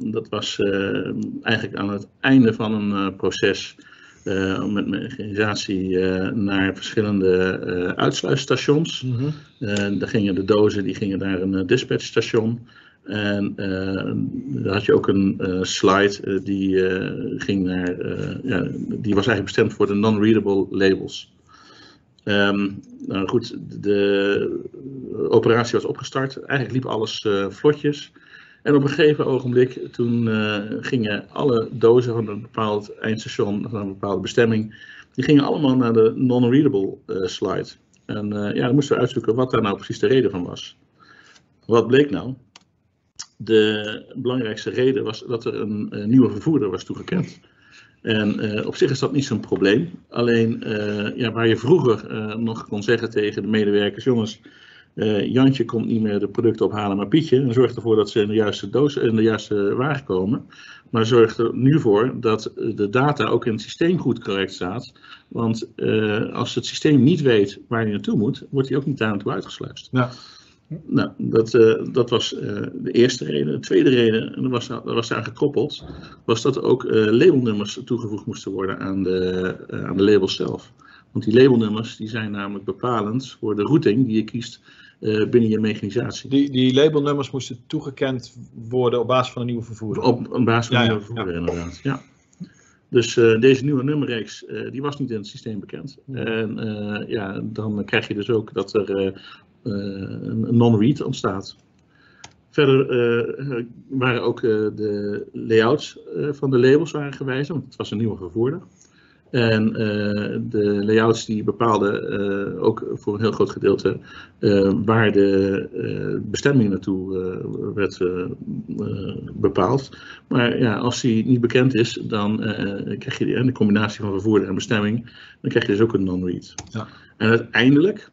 Dat 0.00 0.28
was 0.28 0.58
eigenlijk 1.42 1.74
aan 1.76 1.88
het 1.90 2.06
einde 2.20 2.52
van 2.54 2.72
een 2.74 3.06
eh, 3.06 3.16
proces 3.16 3.76
eh, 4.24 4.64
met 4.64 4.86
mechanisatie 4.86 6.00
eh, 6.00 6.30
naar 6.32 6.74
verschillende 6.74 7.36
eh 7.66 7.88
uitsluitstations. 8.02 9.06
Eh, 9.58 9.74
daar 9.98 10.08
gingen 10.08 10.34
de 10.34 10.44
dozen 10.44 10.84
die 10.84 10.94
gingen 10.94 11.18
naar 11.18 11.40
een 11.40 11.66
dispatchstation. 11.66 12.66
En 13.04 13.52
eh, 13.56 14.12
daar 14.62 14.72
had 14.72 14.84
je 14.84 14.94
ook 14.94 15.08
een 15.08 15.34
eh, 15.38 15.62
slide 15.62 16.20
eh, 16.24 16.44
die, 16.44 16.88
ging 17.38 17.64
naar, 17.64 18.06
ja, 18.42 18.66
die 18.88 19.14
was 19.14 19.26
eigenlijk 19.26 19.44
bestemd 19.44 19.72
voor 19.72 19.86
de 19.86 19.94
non-readable 19.94 20.66
labels. 20.70 21.32
Ehm, 22.24 22.70
nou 23.06 23.28
goed, 23.28 23.56
de 23.82 24.60
operatie 25.28 25.74
was 25.74 25.84
opgestart. 25.84 26.36
Eigenlijk 26.36 26.72
liep 26.72 26.86
alles 26.92 27.28
vlotjes. 27.48 28.12
En 28.62 28.74
op 28.74 28.82
een 28.82 28.88
gegeven 28.88 29.26
ogenblik, 29.26 29.92
toen 29.92 30.28
gingen 30.80 31.24
alle 31.32 31.68
dozen 31.72 32.12
van 32.12 32.28
een 32.28 32.42
bepaald 32.42 32.94
eindstation, 32.98 33.66
van 33.70 33.80
een 33.80 33.88
bepaalde 33.88 34.20
bestemming, 34.20 34.74
die 35.14 35.24
gingen 35.24 35.44
allemaal 35.44 35.76
naar 35.76 35.92
de 35.92 36.12
non-readable 36.16 36.96
slide. 37.06 37.68
En 38.04 38.28
ja, 38.54 38.66
dan 38.66 38.74
moesten 38.74 38.94
we 38.94 39.00
uitzoeken 39.00 39.34
wat 39.34 39.50
daar 39.50 39.62
nou 39.62 39.76
precies 39.76 39.98
de 39.98 40.06
reden 40.06 40.30
van 40.30 40.44
was. 40.44 40.76
Wat 41.66 41.86
bleek 41.86 42.10
nou? 42.10 42.34
De 43.44 44.02
belangrijkste 44.14 44.70
reden 44.70 45.04
was 45.04 45.24
dat 45.28 45.44
er 45.44 45.60
een, 45.60 45.90
eh, 45.90 46.04
nieuwe 46.04 46.30
vervoerder 46.30 46.70
was 46.70 46.84
toegekend. 46.84 47.40
En 48.02 48.40
eh, 48.40 48.66
op 48.66 48.76
zich 48.76 48.90
is 48.90 48.98
dat 48.98 49.12
niet 49.12 49.24
zo'n 49.24 49.40
probleem. 49.40 49.90
Alleen 50.08 50.62
eh, 50.62 51.16
ja, 51.16 51.32
waar 51.32 51.48
je 51.48 51.56
vroeger 51.56 52.06
nog 52.38 52.68
kon 52.68 52.82
zeggen 52.82 53.10
tegen 53.10 53.42
de 53.42 53.48
medewerkers: 53.48 54.04
jongens, 54.04 54.40
Jantje 55.24 55.64
komt 55.64 55.86
niet 55.86 56.02
meer 56.02 56.18
de 56.18 56.28
producten 56.28 56.66
ophalen, 56.66 56.96
maar 56.96 57.08
Pietje. 57.08 57.40
En 57.40 57.52
zorg 57.52 57.74
ervoor 57.74 57.96
dat 57.96 58.10
ze 58.10 58.20
in 58.20 58.28
de 58.28 58.34
juiste 58.34 58.70
doos, 58.70 58.96
in 58.96 59.16
de 59.16 59.22
juiste 59.22 59.74
wagen 59.74 60.04
komen. 60.04 60.46
Maar 60.90 61.06
zorg 61.06 61.38
er 61.38 61.54
nu 61.54 61.80
voor 61.80 62.14
dat 62.20 62.52
de 62.54 62.88
data 62.90 63.24
ook 63.24 63.46
in 63.46 63.52
het 63.52 63.60
systeem 63.60 63.98
goed 63.98 64.24
correct 64.24 64.52
staat. 64.52 64.92
Want 65.28 65.68
als 66.32 66.54
het 66.54 66.66
systeem 66.66 67.02
niet 67.02 67.20
weet 67.20 67.60
waar 67.68 67.82
hij 67.82 67.90
naartoe 67.90 68.16
moet, 68.16 68.44
wordt 68.50 68.68
hij 68.68 68.78
ook 68.78 68.86
niet 68.86 68.98
daar 68.98 69.08
naartoe 69.08 69.32
uitgesluist. 69.32 69.88
Ja. 69.92 70.10
Nou, 70.86 71.10
dat, 71.18 71.54
eh, 71.54 71.84
dat 71.92 72.10
was 72.10 72.34
eh, 72.34 72.62
de 72.74 72.90
eerste 72.90 73.24
reden. 73.24 73.52
De 73.52 73.60
tweede 73.60 73.90
reden, 73.90 74.34
en 74.34 74.42
dat 74.42 74.50
was, 74.50 74.68
dat 74.68 74.84
was 74.84 75.08
daar 75.08 75.24
gekoppeld, 75.24 75.84
was 76.24 76.42
dat 76.42 76.62
ook 76.62 76.84
eh, 76.84 76.92
labelnummers 77.10 77.80
toegevoegd 77.84 78.26
moesten 78.26 78.52
worden 78.52 78.78
aan 78.78 79.02
de, 79.02 79.56
aan 79.70 79.96
de 79.96 80.02
labels 80.02 80.36
zelf. 80.36 80.72
Want 81.12 81.24
die 81.24 81.34
labelnummers 81.34 81.96
die 81.96 82.08
zijn 82.08 82.30
namelijk 82.30 82.64
bepalend 82.64 83.36
voor 83.40 83.56
de 83.56 83.62
routing 83.62 84.06
die 84.06 84.16
je 84.16 84.24
kiest 84.24 84.60
binnen 85.00 85.48
je 85.48 85.60
mechanisatie. 85.60 86.30
Die, 86.30 86.50
die 86.50 86.74
labelnummers 86.74 87.30
moesten 87.30 87.58
toegekend 87.66 88.36
worden 88.68 89.00
op 89.00 89.06
basis 89.06 89.32
van 89.32 89.40
een 89.40 89.48
nieuwe 89.48 89.62
vervoerder. 89.62 90.02
Op 90.02 90.32
een 90.32 90.44
basis 90.44 90.66
van 90.66 90.76
Ja, 90.76 90.92
ja, 90.92 90.92
ja, 90.92 91.00
vervoer 91.00 91.34
inderdaad. 91.34 91.80
Ja. 91.82 92.02
Dus 92.94 93.16
uh, 93.16 93.40
deze 93.40 93.64
nieuwe 93.64 93.84
nummerreeks 93.84 94.44
uh, 94.48 94.70
die 94.70 94.82
was 94.82 94.98
niet 94.98 95.10
in 95.10 95.16
het 95.16 95.26
systeem 95.26 95.60
bekend. 95.60 95.98
En 96.12 96.66
uh, 96.66 97.08
ja, 97.08 97.40
dan 97.42 97.84
krijg 97.84 98.08
je 98.08 98.14
dus 98.14 98.30
ook 98.30 98.52
dat 98.52 98.74
er 98.74 99.12
een 99.64 100.56
non-read 100.56 101.02
ontstaat. 101.02 101.56
Verder 102.50 102.86
waren 103.88 104.22
ook 104.22 104.40
de 104.40 105.26
layouts 105.32 105.98
van 106.30 106.50
de 106.50 106.58
labels 106.58 106.90
waren 106.90 107.12
gewijzigd, 107.12 107.48
want 107.48 107.64
het 107.64 107.76
was 107.76 107.90
een 107.90 107.98
nieuwe 107.98 108.16
vervoerder. 108.16 108.60
En 109.30 109.68
uh, 109.68 110.38
de 110.48 110.84
layouts 110.84 111.26
die 111.26 111.44
bepaalden 111.44 112.20
uh, 112.20 112.62
ook 112.62 112.86
voor 112.92 113.14
een 113.14 113.20
heel 113.20 113.32
groot 113.32 113.50
gedeelte 113.50 113.98
uh, 114.38 114.72
waar 114.84 115.12
de 115.12 116.20
bestemming 116.22 116.70
naartoe 116.70 117.72
werd 117.74 118.04
bepaald. 119.34 119.96
Maar 120.28 120.58
ja, 120.58 120.76
als 120.76 121.00
die 121.00 121.26
niet 121.26 121.40
bekend 121.40 121.74
is, 121.74 121.92
dan 122.02 122.36
krijg 122.98 123.18
je 123.18 123.42
de 123.44 123.52
combinatie 123.52 124.00
van 124.00 124.12
vervoerder 124.12 124.48
en 124.48 124.54
bestemming, 124.54 125.12
dan 125.40 125.50
krijg 125.50 125.66
je 125.66 125.72
dus 125.72 125.80
ook 125.80 125.94
een 125.94 126.04
non-read. 126.04 126.54
Ja. 126.70 126.86
En 127.16 127.28
uiteindelijk 127.28 128.10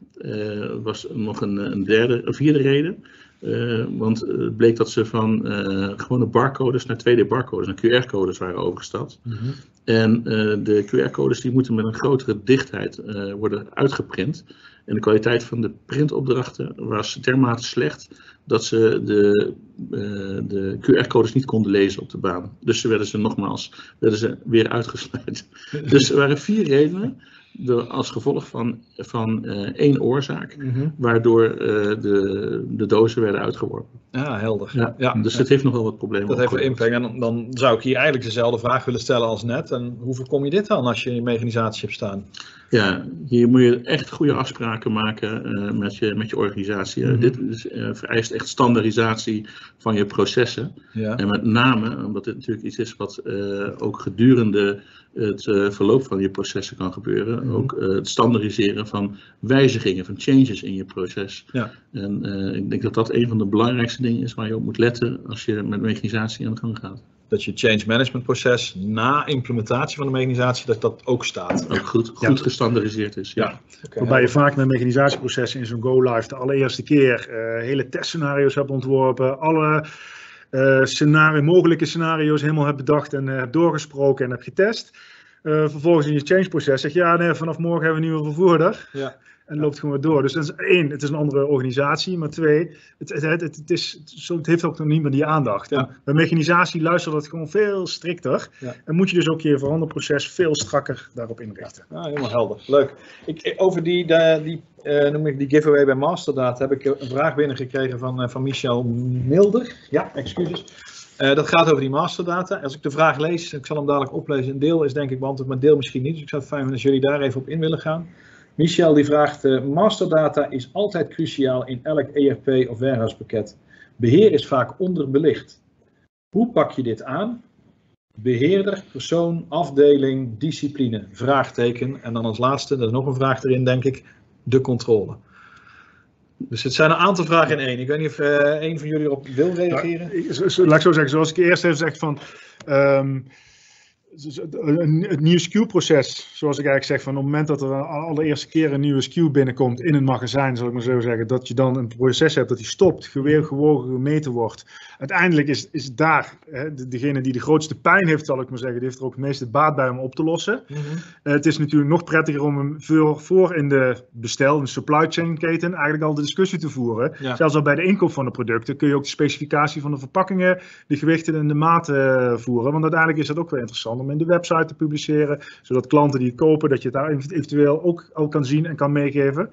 was 0.83 1.09
er 1.09 1.17
nog 1.17 1.41
een, 1.41 1.57
een 1.57 1.83
derde, 1.83 2.21
een 2.25 2.33
vierde 2.33 2.59
reden. 2.59 3.03
Uh, 3.41 3.85
want 3.97 4.19
het 4.19 4.57
bleek 4.57 4.75
dat 4.75 4.89
ze 4.89 5.05
van 5.05 5.47
uh, 5.51 5.89
gewone 5.95 6.25
barcodes 6.25 6.85
naar 6.85 6.97
2D 7.09 7.27
barcodes, 7.27 7.67
naar 7.67 8.03
QR-codes 8.03 8.37
waren 8.37 8.55
overgestapt. 8.55 9.19
Mm 9.23 9.31
-hmm. 9.31 9.53
En 9.83 10.17
uh, 10.17 10.23
de 10.63 10.85
QR-codes 10.85 11.41
die 11.41 11.51
moeten 11.51 11.73
met 11.73 11.85
een 11.85 11.93
grotere 11.93 12.37
dichtheid 12.43 13.01
worden 13.37 13.67
uitgeprint. 13.73 14.43
En 14.85 14.95
de 14.95 15.01
kwaliteit 15.01 15.43
van 15.43 15.61
de 15.61 15.71
printopdrachten 15.85 16.73
was 16.75 17.15
dermate 17.15 17.63
slecht 17.63 18.09
dat 18.43 18.65
ze 18.65 19.01
de, 19.05 19.53
de 20.47 20.77
QR-codes 20.81 21.33
niet 21.33 21.45
konden 21.45 21.71
lezen 21.71 22.01
op 22.01 22.09
de 22.09 22.17
baan. 22.17 22.57
Dus 22.59 22.81
ze 22.81 22.87
werden 22.87 23.07
ze 23.07 23.17
nogmaals 23.17 23.73
werden 23.99 24.19
ze 24.19 24.37
weer 24.43 24.69
uitgesluit. 24.69 25.47
dus 25.89 26.09
er 26.09 26.17
waren 26.17 26.37
vier 26.37 26.67
redenen 26.67 27.21
de, 27.51 27.73
als 27.73 28.09
gevolg 28.09 28.47
van, 28.47 28.79
van 28.97 29.41
uh, 29.43 29.53
één 29.59 30.01
oorzaak, 30.01 30.57
mm 30.57 30.73
-hmm. 30.73 30.93
waardoor 30.97 31.43
uh, 31.43 31.57
de, 32.01 32.65
de 32.67 32.85
dozen 32.85 33.21
werden 33.21 33.41
uitgeworpen. 33.41 33.99
Ja, 34.11 34.39
helder. 34.39 34.71
Ja, 34.73 34.95
ja. 34.97 35.13
Dus 35.13 35.35
dat 35.35 35.47
heeft 35.47 35.63
nog 35.63 35.73
wel 35.73 35.83
wat 35.83 35.97
problemen. 35.97 36.27
Dat 36.27 36.37
heeft 36.37 36.51
wel 36.51 36.61
impact. 36.61 36.91
En 36.91 37.19
dan, 37.19 37.47
zou 37.49 37.77
ik 37.77 37.83
hier 37.83 37.95
eigenlijk 37.95 38.25
dezelfde 38.25 38.59
vraag 38.59 38.85
willen 38.85 38.99
stellen 38.99 39.27
als 39.27 39.43
net. 39.43 39.71
En 39.71 39.97
hoe 39.99 40.15
voorkom 40.15 40.43
je 40.43 40.49
dit 40.49 40.67
dan 40.67 40.85
als 40.85 41.03
je 41.03 41.15
je 41.15 41.21
mechanisatie 41.21 41.81
hebt 41.81 41.93
staan? 41.93 42.25
Ja, 42.69 43.05
hier 43.27 43.49
moet 43.49 43.61
je 43.61 43.81
echt 43.81 44.11
goede 44.11 44.33
afspraken 44.33 44.91
maken 44.91 45.51
uh, 45.51 45.71
met, 45.71 45.95
je, 45.95 46.15
met 46.15 46.29
je 46.29 46.37
organisatie. 46.37 47.05
Mm 47.05 47.11
-hmm. 47.11 47.19
Dit 47.19 47.39
is, 47.39 47.67
vereist 47.91 48.31
echt 48.31 48.47
standaardisatie 48.47 49.45
van 49.77 49.95
je 49.95 50.05
processen. 50.05 50.73
Ja. 50.93 51.17
En 51.17 51.27
met 51.27 51.43
name, 51.43 52.05
omdat 52.05 52.23
dit 52.23 52.35
natuurlijk 52.35 52.65
iets 52.65 52.77
is 52.77 52.95
wat 52.95 53.21
ook 53.77 53.99
gedurende 53.99 54.79
het 55.13 55.45
uh, 55.45 55.71
verloop 55.71 56.03
van 56.03 56.19
je 56.19 56.29
processen 56.29 56.77
kan 56.77 56.93
gebeuren. 56.93 57.33
Mm-hmm. 57.33 57.55
Ook 57.55 57.73
uh, 57.73 57.95
het 57.95 58.07
standaardiseren 58.07 58.87
van 58.87 59.17
wijzigingen, 59.39 60.05
van 60.05 60.15
changes 60.17 60.63
in 60.63 60.73
je 60.73 60.85
proces. 60.85 61.45
Ja. 61.51 61.71
En 61.91 62.19
uh, 62.25 62.55
ik 62.55 62.69
denk 62.69 62.81
dat 62.81 62.93
dat 62.93 63.13
een 63.13 63.27
van 63.27 63.37
de 63.37 63.45
belangrijkste 63.45 64.01
dingen 64.01 64.23
is 64.23 64.33
waar 64.33 64.47
je 64.47 64.55
op 64.55 64.63
moet 64.63 64.77
letten 64.77 65.19
als 65.27 65.45
je 65.45 65.63
met 65.63 65.81
mechanisatie 65.81 66.47
aan 66.47 66.53
de 66.53 66.59
gang 66.59 66.79
gaat. 66.79 67.03
Dat 67.27 67.43
je 67.43 67.51
change 67.55 67.83
management 67.85 68.25
proces 68.25 68.75
na 68.75 69.25
implementatie 69.25 69.97
van 69.97 70.05
de 70.05 70.11
mechanisatie, 70.11 70.65
dat 70.65 70.81
dat 70.81 71.01
ook 71.05 71.25
staat. 71.25 71.69
Ook 71.69 71.85
goed, 71.85 72.11
goed 72.13 72.37
ja. 72.37 72.43
gestandaardiseerd 72.43 73.17
is. 73.17 73.33
Ja. 73.33 73.43
ja. 73.43 73.59
Okay, 73.85 73.99
Waarbij 73.99 74.21
je 74.21 74.27
vaak 74.27 74.55
met 74.55 74.67
mechanisatieprocessen 74.67 75.59
in 75.59 75.65
zo'n 75.65 75.81
go-live 75.81 76.27
de 76.27 76.35
allereerste 76.35 76.83
keer 76.83 77.27
hele 77.61 77.89
testscenario's 77.89 78.55
hebt 78.55 78.69
ontworpen, 78.69 79.39
alle 79.39 79.85
uh, 80.51 80.83
scenario, 80.83 81.41
mogelijke 81.41 81.85
scenario's 81.85 82.41
helemaal 82.41 82.65
heb 82.65 82.77
bedacht 82.77 83.13
en 83.13 83.27
uh, 83.27 83.39
heb 83.39 83.51
doorgesproken 83.51 84.25
en 84.25 84.31
heb 84.31 84.41
getest. 84.41 84.97
Uh, 85.43 85.69
vervolgens 85.69 86.07
in 86.07 86.13
je 86.13 86.19
change 86.19 86.47
proces 86.47 86.81
zeg 86.81 86.93
je, 86.93 86.99
ja 86.99 87.35
vanaf 87.35 87.57
morgen 87.57 87.83
hebben 87.83 88.01
we 88.01 88.07
een 88.07 88.13
nieuwe 88.13 88.33
vervoerder. 88.33 88.89
Ja. 88.91 89.15
En 89.51 89.59
loopt 89.59 89.79
gewoon 89.79 89.91
weer 89.91 90.11
door. 90.11 90.21
Dus 90.21 90.33
dat 90.33 90.43
is 90.43 90.51
één, 90.55 90.89
het 90.89 91.03
is 91.03 91.09
een 91.09 91.15
andere 91.15 91.45
organisatie. 91.45 92.17
Maar 92.17 92.29
twee, 92.29 92.77
het, 92.97 93.09
het, 93.09 93.21
het, 93.21 93.41
het, 93.41 93.69
is, 93.71 94.01
het 94.27 94.45
heeft 94.45 94.63
ook 94.63 94.77
nog 94.77 94.87
niet 94.87 95.01
meer 95.01 95.11
die 95.11 95.25
aandacht. 95.25 95.69
Ja. 95.69 95.89
Bij 96.03 96.13
mechanisatie 96.13 96.81
luistert 96.81 97.15
dat 97.15 97.27
gewoon 97.27 97.49
veel 97.49 97.87
strikter. 97.87 98.49
Ja. 98.59 98.75
En 98.85 98.95
moet 98.95 99.09
je 99.09 99.15
dus 99.15 99.29
ook 99.29 99.41
je 99.41 99.59
veranderproces 99.59 100.29
veel 100.29 100.55
strakker 100.55 101.09
daarop 101.13 101.41
inrichten. 101.41 101.85
Ja, 101.89 102.01
helemaal 102.01 102.29
helder. 102.29 102.63
Leuk. 102.67 102.93
Ik, 103.25 103.53
over 103.57 103.83
die, 103.83 104.07
de, 104.07 104.41
die, 104.43 104.61
uh, 104.83 105.11
noem 105.11 105.27
ik 105.27 105.37
die 105.37 105.49
giveaway 105.49 105.85
bij 105.85 105.95
Masterdata 105.95 106.67
heb 106.67 106.71
ik 106.71 106.85
een 106.85 107.09
vraag 107.09 107.35
binnengekregen 107.35 107.99
van, 107.99 108.21
uh, 108.21 108.27
van 108.27 108.41
Michel 108.43 108.83
Milder. 108.83 109.75
Ja, 109.89 110.11
excuses. 110.15 110.63
Uh, 111.19 111.35
dat 111.35 111.47
gaat 111.47 111.65
over 111.65 111.79
die 111.79 111.89
masterdata. 111.89 112.55
Als 112.55 112.75
ik 112.75 112.83
de 112.83 112.91
vraag 112.91 113.17
lees, 113.17 113.53
ik 113.53 113.65
zal 113.65 113.77
hem 113.77 113.85
dadelijk 113.85 114.13
oplezen. 114.13 114.51
Een 114.51 114.59
deel 114.59 114.83
is 114.83 114.93
denk 114.93 115.09
ik 115.09 115.19
beantwoord, 115.19 115.49
maar 115.49 115.59
deel 115.59 115.75
misschien 115.75 116.01
niet. 116.01 116.13
Dus 116.13 116.21
ik 116.21 116.29
zou 116.29 116.41
het 116.41 116.51
fijn 116.51 116.61
vinden 116.61 116.81
als 116.81 116.91
jullie 116.91 117.07
daar 117.09 117.21
even 117.21 117.41
op 117.41 117.49
in 117.49 117.59
willen 117.59 117.79
gaan. 117.79 118.07
Michel 118.61 118.93
die 118.93 119.05
vraagt, 119.05 119.45
uh, 119.45 119.63
masterdata 119.63 120.49
is 120.49 120.69
altijd 120.73 121.07
cruciaal 121.07 121.65
in 121.65 121.79
elk 121.83 122.09
ERP 122.13 122.69
of 122.69 122.79
warehousepakket. 122.79 123.57
Beheer 123.95 124.31
is 124.31 124.47
vaak 124.47 124.79
onderbelicht. 124.79 125.61
Hoe 126.35 126.51
pak 126.51 126.71
je 126.71 126.83
dit 126.83 127.03
aan? 127.03 127.43
Beheerder, 128.15 128.83
persoon, 128.91 129.45
afdeling, 129.49 130.37
discipline, 130.37 131.07
vraagteken. 131.11 132.03
En 132.03 132.13
dan 132.13 132.25
als 132.25 132.37
laatste, 132.37 132.75
er 132.75 132.85
is 132.85 132.91
nog 132.91 133.05
een 133.05 133.15
vraag 133.15 133.43
erin 133.43 133.65
denk 133.65 133.83
ik, 133.83 134.03
de 134.43 134.61
controle. 134.61 135.15
Dus 136.37 136.63
het 136.63 136.73
zijn 136.73 136.91
een 136.91 136.97
aantal 136.97 137.25
vragen 137.25 137.59
in 137.59 137.67
één. 137.67 137.79
Ik 137.79 137.87
weet 137.87 137.99
niet 137.99 138.09
of 138.09 138.19
uh, 138.19 138.61
een 138.61 138.79
van 138.79 138.87
jullie 138.87 139.05
erop 139.05 139.27
wil 139.27 139.53
reageren. 139.53 140.23
Ja, 140.23 140.65
laat 140.65 140.75
ik 140.75 140.81
zo 140.81 140.91
zeggen, 140.91 141.09
zoals 141.09 141.29
ik 141.29 141.37
eerst 141.37 141.63
even 141.63 141.77
zeg 141.77 141.97
van... 141.97 142.19
Um, 142.67 143.25
het 145.01 145.19
nieuwe 145.19 145.39
SKU-proces, 145.39 146.29
zoals 146.33 146.57
ik 146.57 146.65
eigenlijk 146.65 146.85
zeg, 146.85 147.01
van 147.01 147.17
op 147.17 147.23
het 147.23 147.31
moment 147.31 147.47
dat 147.47 147.61
er 147.61 147.67
de 147.67 147.73
allereerste 147.73 148.47
keer 148.47 148.73
een 148.73 148.79
nieuwe 148.79 149.01
SKU 149.01 149.29
binnenkomt 149.29 149.81
in 149.81 149.93
een 149.93 150.03
magazijn, 150.03 150.57
zal 150.57 150.67
ik 150.67 150.73
maar 150.73 150.81
zo 150.81 150.99
zeggen, 150.99 151.27
dat 151.27 151.47
je 151.47 151.53
dan 151.53 151.77
een 151.77 151.87
proces 151.87 152.35
hebt 152.35 152.49
dat 152.49 152.57
die 152.57 152.67
stopt, 152.67 153.13
weer 153.13 153.43
gewogen, 153.43 153.91
gemeten 153.91 154.31
wordt. 154.31 154.65
Uiteindelijk 154.97 155.47
is, 155.47 155.69
is 155.71 155.95
daar 155.95 156.37
hè, 156.49 156.87
degene 156.87 157.21
die 157.21 157.33
de 157.33 157.39
grootste 157.39 157.79
pijn 157.79 158.07
heeft, 158.07 158.25
zal 158.25 158.41
ik 158.41 158.49
maar 158.49 158.57
zeggen, 158.57 158.77
die 158.77 158.87
heeft 158.87 158.99
er 158.99 159.05
ook 159.05 159.15
het 159.15 159.21
meeste 159.21 159.49
baat 159.49 159.75
bij 159.75 159.89
om 159.89 159.99
op 159.99 160.15
te 160.15 160.23
lossen. 160.23 160.63
Mm 160.67 160.75
-hmm. 160.75 160.83
uh, 161.23 161.33
het 161.33 161.45
is 161.45 161.57
natuurlijk 161.57 161.89
nog 161.89 162.03
prettiger 162.03 162.41
om 162.41 162.57
hem 162.57 162.81
voor, 162.81 163.19
voor 163.19 163.55
in 163.55 163.69
de 163.69 164.03
bestel, 164.11 164.57
in 164.57 164.63
de 164.63 164.69
supply 164.69 165.05
chain 165.09 165.37
keten, 165.37 165.73
eigenlijk 165.73 166.03
al 166.03 166.13
de 166.13 166.21
discussie 166.21 166.59
te 166.59 166.69
voeren. 166.69 167.13
Ja. 167.19 167.35
Zelfs 167.35 167.55
al 167.55 167.61
bij 167.61 167.75
de 167.75 167.83
inkoop 167.83 168.11
van 168.11 168.25
de 168.25 168.31
producten 168.31 168.77
kun 168.77 168.87
je 168.87 168.95
ook 168.95 169.03
de 169.03 169.09
specificatie 169.09 169.81
van 169.81 169.91
de 169.91 169.97
verpakkingen, 169.97 170.61
de 170.87 170.97
gewichten 170.97 171.35
en 171.35 171.47
de 171.47 171.53
maten 171.53 171.95
uh, 171.95 172.37
voeren, 172.37 172.71
want 172.71 172.83
uiteindelijk 172.83 173.21
is 173.21 173.27
dat 173.27 173.37
ook 173.37 173.49
wel 173.49 173.59
interessant 173.59 174.00
om 174.01 174.11
in 174.11 174.17
de 174.17 174.25
website 174.25 174.65
te 174.65 174.75
publiceren, 174.75 175.39
zodat 175.61 175.87
klanten 175.87 176.19
die 176.19 176.27
het 176.27 176.37
kopen, 176.37 176.69
dat 176.69 176.81
je 176.81 176.89
het 176.89 176.97
daar 176.97 177.09
eventueel 177.09 177.83
ook 177.83 178.09
al 178.13 178.27
kan 178.27 178.45
zien 178.45 178.65
en 178.65 178.75
kan 178.75 178.91
meegeven. 178.91 179.49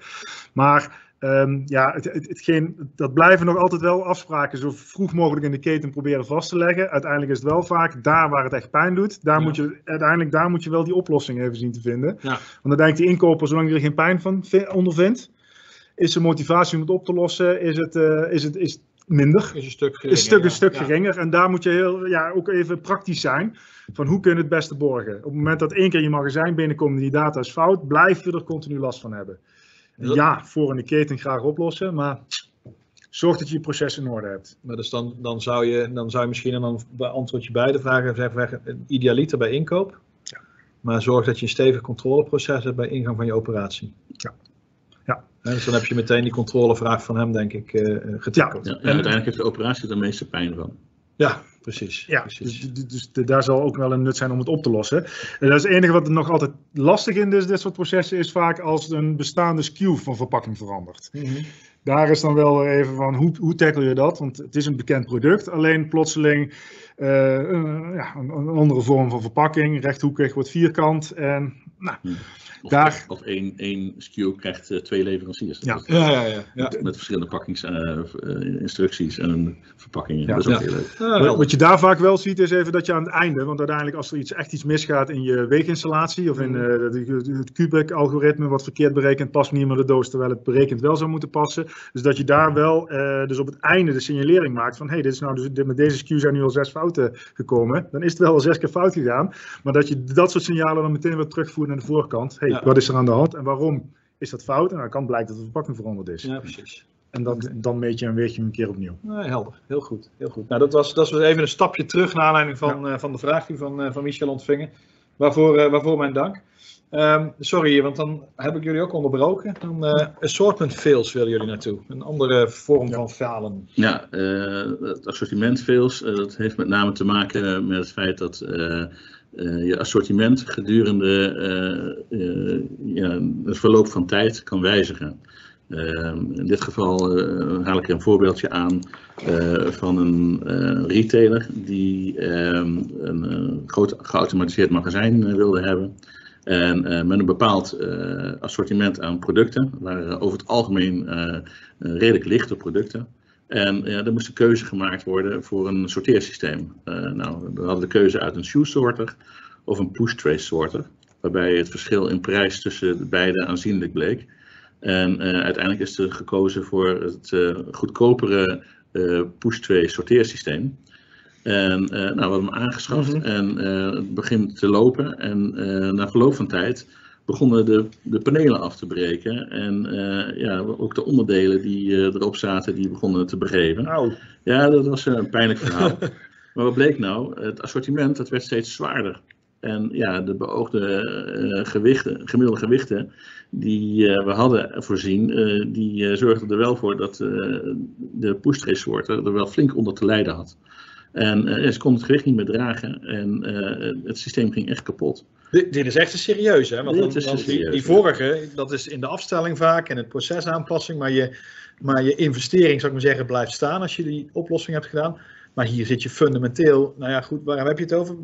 Maar 0.52 1.06
um, 1.20 1.62
ja, 1.66 1.92
het, 1.92 2.04
het, 2.04 2.28
hetgeen, 2.28 2.90
dat 2.96 3.14
blijven 3.14 3.46
nog 3.46 3.56
altijd 3.56 3.80
wel 3.80 4.04
afspraken 4.04 4.58
zo 4.58 4.70
vroeg 4.70 5.14
mogelijk 5.14 5.46
in 5.46 5.52
de 5.52 5.58
keten 5.58 5.90
proberen 5.90 6.26
vast 6.26 6.48
te 6.48 6.56
leggen. 6.56 6.90
Uiteindelijk 6.90 7.32
is 7.32 7.38
het 7.38 7.50
wel 7.50 7.62
vaak 7.62 8.04
daar 8.04 8.28
waar 8.28 8.44
het 8.44 8.52
echt 8.52 8.70
pijn 8.70 8.94
doet. 8.94 9.24
Daar 9.24 9.38
ja. 9.38 9.44
moet 9.44 9.56
je, 9.56 9.80
uiteindelijk 9.84 10.30
daar 10.30 10.50
moet 10.50 10.64
je 10.64 10.70
wel 10.70 10.84
die 10.84 10.94
oplossing 10.94 11.40
even 11.40 11.56
zien 11.56 11.72
te 11.72 11.80
vinden. 11.80 12.18
Ja. 12.20 12.28
Want 12.30 12.40
dan 12.62 12.76
denkt 12.76 12.96
die 12.96 13.08
inkoper, 13.08 13.48
zolang 13.48 13.66
hij 13.66 13.76
er 13.76 13.82
geen 13.82 13.94
pijn 13.94 14.20
van 14.20 14.44
ondervindt, 14.72 15.30
is 15.94 16.12
de 16.12 16.20
motivatie 16.20 16.74
om 16.74 16.80
het 16.80 16.90
op 16.90 17.04
te 17.04 17.12
lossen, 17.12 17.60
is 17.60 17.76
het, 17.76 17.96
uh, 17.96 18.32
is 18.32 18.42
het, 18.42 18.56
is 18.56 18.82
minder. 19.08 19.52
Is 19.54 19.64
een 19.64 19.70
stuk 19.70 19.94
geringer. 19.94 20.18
Is 20.18 20.24
een 20.24 20.30
stuk, 20.30 20.44
een 20.44 20.50
stuk 20.50 20.76
geringer. 20.76 21.18
En 21.18 21.30
daar 21.30 21.50
moet 21.50 21.62
je 21.62 21.70
heel, 21.70 22.06
ja, 22.06 22.30
ook 22.30 22.48
even 22.48 22.80
praktisch 22.80 23.20
zijn. 23.20 23.56
Van 23.92 24.06
hoe 24.06 24.20
kun 24.20 24.32
je 24.32 24.38
het 24.38 24.48
beste 24.48 24.74
borgen? 24.74 25.16
Op 25.16 25.24
het 25.24 25.32
moment 25.32 25.58
dat 25.58 25.72
één 25.72 25.90
keer 25.90 26.02
je 26.02 26.08
magazijn 26.08 26.54
binnenkomt 26.54 26.94
en 26.94 27.00
die 27.00 27.10
data 27.10 27.40
is 27.40 27.50
fout, 27.50 27.88
blijf 27.88 28.24
je 28.24 28.32
er 28.32 28.42
continu 28.42 28.78
last 28.78 29.00
van 29.00 29.12
hebben. 29.12 29.38
En 29.96 30.08
ja, 30.08 30.44
voor 30.44 30.70
in 30.70 30.76
de 30.76 30.82
keten 30.82 31.18
graag 31.18 31.42
oplossen, 31.42 31.94
maar 31.94 32.20
zorg 33.10 33.38
dat 33.38 33.48
je 33.48 33.54
je 33.54 33.60
proces 33.60 33.98
in 33.98 34.08
orde 34.08 34.28
hebt. 34.28 34.58
Maar 34.60 34.76
dus 34.76 34.90
dan, 34.90 35.14
dan, 35.18 35.40
zou, 35.40 35.66
je, 35.66 35.92
dan 35.92 36.10
zou 36.10 36.22
je 36.22 36.28
misschien, 36.28 36.54
en 36.54 36.60
dan 36.60 36.80
beantwoord 36.90 37.44
je 37.44 37.52
beide 37.52 37.80
vragen, 37.80 38.14
zeggen, 38.14 38.84
idealiter 38.86 39.38
bij 39.38 39.50
inkoop. 39.50 39.98
Ja. 40.22 40.40
Maar 40.80 41.02
zorg 41.02 41.26
dat 41.26 41.38
je 41.38 41.42
een 41.42 41.52
stevig 41.52 41.80
controleproces 41.80 42.64
hebt 42.64 42.76
bij 42.76 42.88
ingang 42.88 43.16
van 43.16 43.26
je 43.26 43.34
operatie. 43.34 43.92
Ja. 44.06 44.34
Dus 45.54 45.64
dan 45.64 45.74
heb 45.74 45.84
je 45.84 45.94
meteen 45.94 46.22
die 46.22 46.32
controlevraag 46.32 47.04
van 47.04 47.16
hem, 47.16 47.32
denk 47.32 47.52
ik, 47.52 47.72
uh, 47.72 47.96
getackeld. 48.18 48.66
Ja, 48.66 48.72
en 48.72 48.78
uiteindelijk 48.82 49.24
heeft 49.24 49.36
de 49.36 49.42
operatie 49.42 49.82
er 49.82 49.88
de 49.88 49.96
meeste 49.96 50.28
pijn 50.28 50.54
van. 50.54 50.76
Ja, 51.16 51.42
precies. 51.62 52.06
Ja, 52.06 52.20
precies. 52.20 52.60
Dus, 52.60 52.84
dus, 52.88 53.10
dus, 53.12 53.26
daar 53.26 53.42
zal 53.42 53.62
ook 53.62 53.76
wel 53.76 53.92
een 53.92 54.02
nut 54.02 54.16
zijn 54.16 54.30
om 54.30 54.38
het 54.38 54.48
op 54.48 54.62
te 54.62 54.70
lossen. 54.70 55.04
En 55.40 55.48
dat 55.48 55.56
is 55.56 55.62
het 55.62 55.72
enige 55.72 55.92
wat 55.92 56.06
er 56.06 56.12
nog 56.12 56.30
altijd 56.30 56.50
lastig 56.72 57.16
in 57.16 57.32
is, 57.32 57.46
dit 57.46 57.60
soort 57.60 57.74
processen, 57.74 58.18
is 58.18 58.32
vaak 58.32 58.58
als 58.58 58.90
een 58.90 59.16
bestaande 59.16 59.62
SKU 59.62 59.96
van 59.96 60.16
verpakking 60.16 60.58
verandert. 60.58 61.08
Mm 61.12 61.24
-hmm. 61.24 61.44
Daar 61.82 62.10
is 62.10 62.20
dan 62.20 62.34
wel 62.34 62.66
even 62.66 62.96
van, 62.96 63.14
hoe, 63.14 63.32
hoe 63.38 63.54
tackle 63.54 63.84
je 63.84 63.94
dat? 63.94 64.18
Want 64.18 64.36
het 64.36 64.56
is 64.56 64.66
een 64.66 64.76
bekend 64.76 65.06
product, 65.06 65.48
alleen 65.48 65.88
plotseling 65.88 66.52
een, 66.96 67.92
ja, 67.94 68.14
een, 68.16 68.28
een, 68.28 68.48
andere 68.48 68.80
vorm 68.80 69.10
van 69.10 69.20
verpakking. 69.20 69.82
Rechthoekig 69.82 70.34
wordt 70.34 70.50
vierkant. 70.50 71.10
En 71.10 71.54
nou. 71.78 71.96
Of, 72.62 72.70
Daar- 72.70 73.04
of 73.08 73.20
één, 73.22 73.52
één 73.56 73.94
SKU 73.98 74.34
krijgt 74.36 74.70
eh, 74.70 74.78
twee 74.78 75.02
leveranciers. 75.04 75.58
Ja. 75.60 75.80
Ja, 75.86 76.10
ja, 76.10 76.24
ja. 76.24 76.42
ja. 76.54 76.72
Met 76.82 76.94
verschillende 76.96 77.28
pakkingsinstructies 77.28 79.18
en 79.18 79.56
verpakkingen. 79.76 80.26
Ja. 80.26 80.34
dat 80.36 80.46
is 80.46 80.54
ook 80.54 80.60
Ja. 80.60 80.66
heel 80.66 80.74
leuk. 80.74 80.94
Ja, 80.98 81.36
Wat- 81.36 81.50
je 81.50 81.56
daar 81.56 81.78
vaak 81.78 81.98
wel 81.98 82.16
ziet 82.16 82.38
is 82.38 82.50
even 82.50 82.72
dat 82.72 82.86
je 82.86 82.92
aan 82.92 83.04
het 83.04 83.12
einde, 83.12 83.44
want 83.44 83.58
uiteindelijk 83.58 83.96
als 83.96 84.12
er 84.12 84.18
iets, 84.18 84.32
echt 84.32 84.52
iets 84.52 84.64
misgaat 84.64 85.10
in 85.10 85.22
je 85.22 85.46
weeginstallatie 85.46 86.30
of 86.30 86.40
in 86.40 86.56
eh, 86.56 87.36
het, 87.38 87.52
Cubic-algoritme 87.52 88.48
wat 88.48 88.62
verkeerd 88.62 88.94
berekent, 88.94 89.30
past 89.30 89.52
niet 89.52 89.66
meer 89.66 89.76
de 89.76 89.84
doos 89.84 90.10
terwijl 90.10 90.30
het 90.30 90.42
berekend 90.42 90.80
wel 90.80 90.96
zou 90.96 91.10
moeten 91.10 91.30
passen. 91.30 91.66
Dus 91.92 92.02
dat 92.02 92.16
je 92.16 92.24
daar 92.24 92.52
wel 92.54 92.88
eh, 92.88 93.26
dus 93.26 93.38
op 93.38 93.46
het 93.46 93.56
einde 93.60 93.92
de 93.92 94.00
signalering 94.00 94.54
maakt 94.54 94.76
van 94.76 94.88
hey, 94.88 95.02
dit 95.02 95.12
is 95.12 95.20
nou 95.20 95.34
dus, 95.34 95.48
dit- 95.52 95.66
met 95.66 95.76
deze 95.76 95.96
SKU 95.96 96.18
zijn 96.18 96.34
nu 96.34 96.42
al 96.42 96.50
zes 96.50 96.70
fouten 96.70 97.10
gekomen. 97.34 97.88
Dan 97.90 98.02
is 98.02 98.10
het 98.10 98.20
wel 98.20 98.32
al 98.32 98.40
zes 98.40 98.58
keer 98.58 98.68
fout 98.68 98.92
gegaan, 98.92 99.32
maar 99.62 99.72
dat 99.72 99.88
je 99.88 100.04
dat 100.04 100.30
soort 100.30 100.44
signalen 100.44 100.82
dan 100.82 100.92
meteen 100.92 101.16
weer 101.16 101.26
terugvoert 101.26 101.68
naar 101.68 101.78
de 101.78 101.84
voorkant. 101.86 102.36
hey, 102.38 102.47
Ja. 102.50 102.64
wat 102.64 102.76
is 102.76 102.88
er 102.88 102.96
aan 102.96 103.04
de 103.04 103.10
hand 103.10 103.34
en 103.34 103.42
waarom 103.42 103.92
is 104.18 104.30
dat 104.30 104.44
fout? 104.44 104.72
En 104.72 104.78
dan 104.78 104.90
kan 104.90 105.06
blijken 105.06 105.28
dat 105.28 105.36
de 105.36 105.42
verpakking 105.42 105.76
veranderd 105.76 106.08
is. 106.08 106.22
Ja, 106.22 106.38
precies. 106.38 106.86
En 107.10 107.22
dan, 107.22 107.50
dan 107.54 107.78
meet 107.78 107.98
je 107.98 108.06
en 108.06 108.14
weeg 108.14 108.30
je 108.30 108.36
hem 108.36 108.44
een 108.44 108.52
keer 108.52 108.68
opnieuw. 108.68 108.98
Nee, 109.00 109.24
helder. 109.24 109.60
Heel 109.66 109.80
goed. 109.80 110.10
Heel 110.16 110.28
goed. 110.28 110.48
Nou, 110.48 110.60
dat 110.60 110.72
was, 110.72 110.94
dat 110.94 111.10
was 111.10 111.20
even 111.20 111.42
een 111.42 111.48
stapje 111.48 111.84
terug 111.84 112.14
naar 112.14 112.24
aanleiding 112.24 112.58
van, 112.58 112.88
eh, 112.88 112.98
van 112.98 113.12
de 113.12 113.18
vraag 113.18 113.46
die 113.46 113.56
we 113.56 113.62
van, 113.62 113.82
eh, 113.82 113.92
van 113.92 114.02
Michel 114.02 114.28
ontvingen. 114.28 114.70
Waarvoor, 115.18 115.58
eh, 115.58 115.70
waarvoor 115.70 115.98
mijn 115.98 116.12
dank. 116.12 116.42
Ehm, 116.90 117.28
sorry, 117.38 117.82
want 117.82 117.96
dan 117.96 118.24
heb 118.36 118.56
ik 118.56 118.64
jullie 118.64 118.80
ook 118.80 118.92
onderbroken. 118.92 119.54
Dan, 119.60 119.86
eh, 119.86 120.06
assortment 120.20 120.74
fails 120.74 121.12
willen 121.12 121.30
jullie 121.30 121.46
naartoe. 121.46 121.78
Een 121.88 122.02
andere 122.02 122.48
vorm 122.48 122.92
van 122.92 123.10
falen. 123.10 123.68
Ja, 123.72 124.10
eh, 124.10 124.72
het 124.80 125.06
assortiment 125.06 125.62
fails, 125.62 126.00
dat 126.00 126.36
heeft 126.36 126.56
met 126.56 126.68
name 126.68 126.92
te 126.92 127.04
maken 127.04 127.66
met 127.66 127.78
het 127.78 127.92
feit 127.92 128.18
dat 128.18 128.44
je 129.44 129.78
assortiment 129.78 130.42
gedurende 130.46 131.34
eh, 132.10 132.20
eh, 132.20 132.60
ja, 132.84 133.20
het 133.44 133.58
verloop 133.58 133.88
van 133.88 134.06
tijd 134.06 134.42
kan 134.42 134.60
wijzigen. 134.60 135.20
Eh, 135.68 136.14
in 136.34 136.46
dit 136.46 136.60
geval 136.60 137.18
eh, 137.18 137.64
haal 137.64 137.78
ik 137.78 137.88
een 137.88 138.02
voorbeeldje 138.02 138.50
aan 138.50 138.80
eh, 139.26 139.66
van 139.66 139.96
een 139.98 140.42
eh, 140.46 140.84
retailer 140.86 141.46
die 141.52 142.18
ehm, 142.18 142.78
een 143.00 143.24
eh, 143.24 143.66
groot 143.66 143.94
geautomatiseerd 143.98 144.70
magazijn 144.70 145.26
eh, 145.26 145.34
wilde 145.34 145.60
hebben. 145.60 145.94
En 146.44 146.84
eh, 146.84 147.04
met 147.04 147.18
een 147.18 147.26
bepaald 147.26 147.72
eh, 147.72 148.32
assortiment 148.40 149.00
aan 149.00 149.18
producten, 149.18 149.70
waren 149.80 150.20
over 150.20 150.38
het 150.38 150.48
algemeen 150.48 151.08
eh, 151.08 151.34
eh, 151.34 151.40
redelijk 151.78 152.24
lichte 152.24 152.56
producten. 152.56 153.06
En 153.48 153.82
ja, 153.84 154.04
er 154.04 154.12
moest 154.12 154.28
een 154.28 154.34
keuze 154.34 154.64
gemaakt 154.64 155.04
worden 155.04 155.44
voor 155.44 155.68
een 155.68 155.88
sorteersysteem. 155.88 156.72
Eh, 156.84 156.94
nou, 156.94 157.50
we 157.54 157.62
hadden 157.62 157.80
de 157.80 157.86
keuze 157.86 158.20
uit 158.20 158.36
een 158.36 158.44
shoe 158.44 158.66
sorter 158.66 159.16
of 159.64 159.78
een 159.78 159.90
push 159.90 160.14
trace 160.14 160.44
sorter, 160.44 160.86
waarbij 161.20 161.56
het 161.56 161.68
verschil 161.68 162.06
in 162.06 162.20
prijs 162.20 162.62
tussen 162.62 162.98
de 162.98 163.04
beide 163.04 163.46
aanzienlijk 163.46 163.92
bleek. 163.92 164.26
En 164.80 165.20
eh, 165.20 165.40
uiteindelijk 165.40 165.82
is 165.82 165.98
er 165.98 166.12
gekozen 166.12 166.64
voor 166.64 166.88
het 166.88 167.32
eh, 167.32 167.56
goedkopere 167.70 168.62
eh 168.92 169.22
push 169.38 169.58
trace 169.58 169.88
sorteersysteem. 169.88 170.78
En 171.42 171.84
nou, 171.84 172.14
we 172.14 172.20
hebben 172.20 172.44
hem 172.44 172.54
aangeschaft 172.54 173.12
Mhm. 173.12 173.24
en 173.24 173.56
het 173.56 174.14
begint 174.14 174.58
te 174.58 174.68
lopen. 174.68 175.18
En 175.18 175.50
na 175.94 176.08
verloop 176.08 176.34
van 176.34 176.46
tijd 176.46 176.86
begonnen 177.28 177.64
de, 177.64 177.88
de 178.02 178.18
panelen 178.18 178.60
af 178.60 178.76
te 178.76 178.86
breken. 178.86 179.50
En 179.50 179.86
eh, 179.86 180.40
ja, 180.40 180.58
ook 180.58 180.94
de 180.94 181.04
onderdelen 181.04 181.62
die 181.62 181.96
eh, 181.96 182.02
erop 182.02 182.36
zaten, 182.36 182.74
die 182.74 182.88
begonnen 182.88 183.26
te 183.26 183.36
begeven. 183.36 184.12
Ja, 184.42 184.70
dat 184.70 184.86
was 184.86 185.06
een 185.06 185.30
pijnlijk 185.30 185.58
verhaal. 185.58 185.98
maar 186.54 186.64
wat 186.64 186.74
bleek 186.74 186.98
nou? 186.98 187.42
Het 187.42 187.62
assortiment 187.62 188.16
dat 188.16 188.28
werd 188.28 188.42
steeds 188.42 188.74
zwaarder. 188.74 189.20
En 189.60 189.88
ja, 189.92 190.20
de 190.20 190.34
beoogde 190.34 190.86
eh, 190.86 191.70
gewichten, 191.70 192.20
gemiddelde 192.24 192.60
gewichten 192.60 193.12
die 193.50 194.06
we 194.06 194.32
hadden 194.32 194.82
voorzien, 194.82 195.26
die 195.72 196.16
zorgden 196.16 196.50
er 196.50 196.56
wel 196.56 196.76
voor 196.76 196.96
dat 196.96 197.16
de 197.96 198.34
pushtrace-soorten 198.40 199.24
er 199.24 199.32
wel 199.32 199.46
flink 199.46 199.76
onder 199.76 199.94
te 199.94 200.04
lijden 200.04 200.34
had. 200.34 200.56
En 201.12 201.72
ze 201.72 201.78
konden 201.78 202.00
het 202.00 202.08
gewicht 202.10 202.24
niet 202.24 202.36
meer 202.36 202.44
dragen 202.44 203.04
en 203.04 203.44
het 204.04 204.18
systeem 204.18 204.52
ging 204.52 204.68
echt 204.68 204.82
kapot. 204.82 205.24
Dit, 205.50 205.72
dit 205.72 205.86
is 205.86 205.96
echt 205.96 206.12
een 206.12 206.18
serieus, 206.18 206.70
hè? 206.70 206.82
Want 206.82 207.12
Dit 207.12 207.24
dan, 207.24 207.38
serieus, 207.38 207.72
die 207.72 207.82
vorige, 207.82 208.48
dat 208.54 208.72
is 208.72 208.88
in 208.88 209.00
de 209.00 209.06
afstelling 209.06 209.56
vaak 209.56 209.88
en 209.88 209.96
het 209.96 210.08
procesaanpassing, 210.08 210.98
maar 210.98 211.10
je, 211.10 211.36
maar 211.80 212.02
je 212.02 212.14
investering, 212.14 212.80
zou 212.80 212.86
ik 212.86 212.92
maar 212.92 213.08
zeggen, 213.08 213.26
blijft 213.26 213.52
staan 213.52 213.80
als 213.80 213.96
je 213.96 214.02
die 214.02 214.28
oplossing 214.32 214.76
hebt 214.76 214.88
gedaan. 214.88 215.18
Maar 215.54 215.66
hier 215.66 215.86
zit 215.86 216.02
je 216.02 216.10
fundamenteel, 216.10 216.94
nou 216.98 217.10
ja, 217.12 217.20
goed, 217.20 217.40
waar 217.44 217.66
heb 217.66 217.78
je 217.78 217.84
het 217.84 217.92
over? 217.94 218.16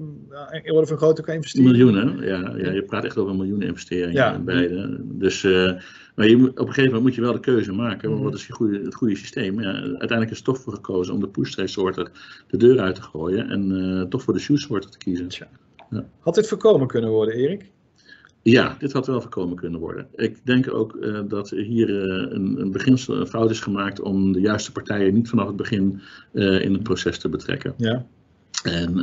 In 0.62 0.72
orde 0.72 0.86
van 0.86 0.96
grootte 0.96 1.22
qua 1.22 1.32
investering? 1.32 1.70
Miljoenen, 1.70 2.26
ja, 2.26 2.54
ja, 2.56 2.70
je 2.70 2.82
praat 2.82 3.04
echt 3.04 3.16
over 3.16 3.30
een 3.30 3.36
miljoenen 3.36 3.68
investeringen 3.68 4.12
Ja. 4.12 4.34
in 4.34 4.44
beide. 4.44 5.00
Dus, 5.02 5.44
eh, 5.44 5.72
maar 6.14 6.28
je 6.28 6.36
op 6.36 6.58
een 6.58 6.66
gegeven 6.66 6.84
moment 6.84 7.02
moet 7.02 7.14
je 7.14 7.20
wel 7.20 7.32
de 7.32 7.40
keuze 7.40 7.72
maken. 7.72 8.08
want 8.08 8.20
Mhm. 8.20 8.30
Wat 8.30 8.38
is 8.38 8.46
je 8.46 8.52
goede, 8.52 8.80
het 8.84 8.94
goede 8.94 9.16
systeem? 9.16 9.60
Ja, 9.60 9.72
uiteindelijk 9.72 10.30
is 10.30 10.42
toch 10.42 10.58
voor 10.58 10.72
gekozen 10.72 11.14
om 11.14 11.20
de 11.20 11.28
push 11.28 11.54
sorter 11.64 12.10
de 12.46 12.56
deur 12.56 12.80
uit 12.80 12.94
te 12.94 13.02
gooien 13.02 13.50
en 13.50 13.72
eh, 14.00 14.08
toch 14.08 14.22
voor 14.22 14.34
de 14.34 14.40
shoe 14.40 14.58
sorter 14.58 14.90
te 14.90 14.98
kiezen. 14.98 15.28
Had 16.18 16.34
dit 16.34 16.48
voorkomen 16.48 16.86
kunnen 16.86 17.10
worden, 17.10 17.34
Erik? 17.34 17.72
Ja, 18.42 18.76
dit 18.78 18.92
had 18.92 19.06
wel 19.06 19.20
voorkomen 19.20 19.56
kunnen 19.56 19.80
worden. 19.80 20.06
Ik 20.14 20.46
denk 20.46 20.74
ook 20.74 20.96
eh, 20.96 21.20
dat 21.28 21.50
hier 21.50 21.88
eh, 21.88 22.32
een, 22.32 22.60
een 22.60 22.70
beginsel, 22.70 23.16
een 23.16 23.26
fout 23.26 23.50
is 23.50 23.60
gemaakt 23.60 24.00
om 24.00 24.32
de 24.32 24.40
juiste 24.40 24.72
partijen 24.72 25.14
niet 25.14 25.28
vanaf 25.28 25.46
het 25.46 25.56
begin 25.56 26.00
eh, 26.32 26.60
in 26.60 26.72
het 26.72 26.82
proces 26.82 27.18
te 27.18 27.28
betrekken. 27.28 27.74
Ja. 27.76 28.06
En 28.62 28.98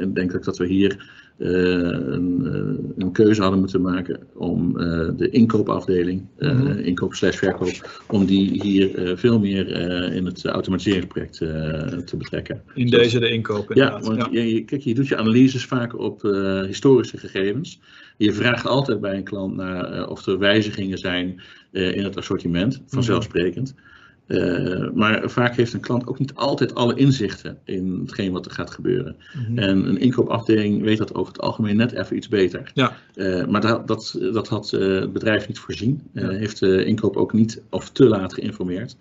ik 0.00 0.14
denk 0.14 0.34
ook 0.34 0.44
dat 0.44 0.58
we 0.58 0.66
hier 0.66 1.12
een, 1.38 2.46
eh, 2.46 3.02
een 3.04 3.12
keuze 3.12 3.40
hadden 3.40 3.60
moeten 3.60 3.80
maken 3.80 4.20
om 4.34 4.78
eh, 4.80 5.08
de 5.16 5.28
inkoopafdeling, 5.30 6.26
eh, 6.36 6.52
Mhm. 6.54 6.78
inkoop 6.78 7.14
slash 7.14 7.36
verkoop, 7.36 8.02
om 8.08 8.24
die 8.26 8.62
hier 8.62 8.94
eh, 8.94 9.16
veel 9.16 9.38
meer 9.38 9.72
eh, 9.72 10.16
in 10.16 10.26
het 10.26 10.44
automatiseringsproject 10.44 11.40
eh, 11.40 11.48
te 11.98 12.16
betrekken. 12.16 12.62
In 12.74 12.88
Zodat- 12.88 13.04
deze 13.04 13.18
de 13.18 13.28
inkoop 13.30 13.72
Ja, 13.74 14.00
want 14.00 14.28
Je, 14.30 14.54
je- 14.54 14.64
kijk, 14.64 14.82
je 14.82 14.94
doet 14.94 15.08
je 15.08 15.16
analyses 15.16 15.64
vaak 15.64 15.98
op 15.98 16.24
eh, 16.24 16.62
historische 16.62 17.18
gegevens. 17.18 17.80
Je 18.16 18.32
vraagt 18.32 18.66
altijd 18.66 19.00
bij 19.00 19.16
een 19.16 19.24
klant 19.24 19.56
naar 19.56 19.84
eh, 19.92 20.08
of 20.10 20.26
er 20.26 20.38
wijzigingen 20.38 20.98
zijn 20.98 21.40
eh, 21.72 21.96
in 21.96 22.04
het 22.04 22.16
assortiment, 22.16 22.82
vanzelfsprekend. 22.86 23.74
Eh, 24.26 24.90
maar 24.94 25.30
vaak 25.30 25.56
heeft 25.56 25.72
een 25.72 25.80
klant 25.80 26.06
ook 26.06 26.18
niet 26.18 26.34
altijd 26.34 26.74
alle 26.74 26.94
inzichten 26.94 27.58
in 27.64 28.00
hetgeen 28.00 28.32
wat 28.32 28.46
er 28.46 28.52
gaat 28.52 28.70
gebeuren. 28.70 29.16
Mhm. 29.34 29.58
En 29.58 29.88
een 29.88 29.98
inkoopafdeling 29.98 30.82
weet 30.82 30.98
dat 30.98 31.14
over 31.14 31.32
het 31.32 31.42
algemeen 31.42 31.76
net 31.76 31.92
even 31.92 32.16
iets 32.16 32.28
beter. 32.28 32.70
Ja. 32.74 32.96
Eh, 33.14 33.46
maar 33.46 33.60
dat, 33.60 33.86
dat, 33.86 34.18
dat 34.32 34.48
had 34.48 34.72
eh, 34.72 34.80
het 34.80 35.12
bedrijf 35.12 35.48
niet 35.48 35.58
voorzien. 35.58 36.02
Ja. 36.12 36.28
Heeft 36.28 36.60
de 36.60 36.84
inkoop 36.84 37.16
ook 37.16 37.32
niet 37.32 37.62
of 37.70 37.90
te 37.90 38.04
laat 38.04 38.34
geïnformeerd. 38.34 38.96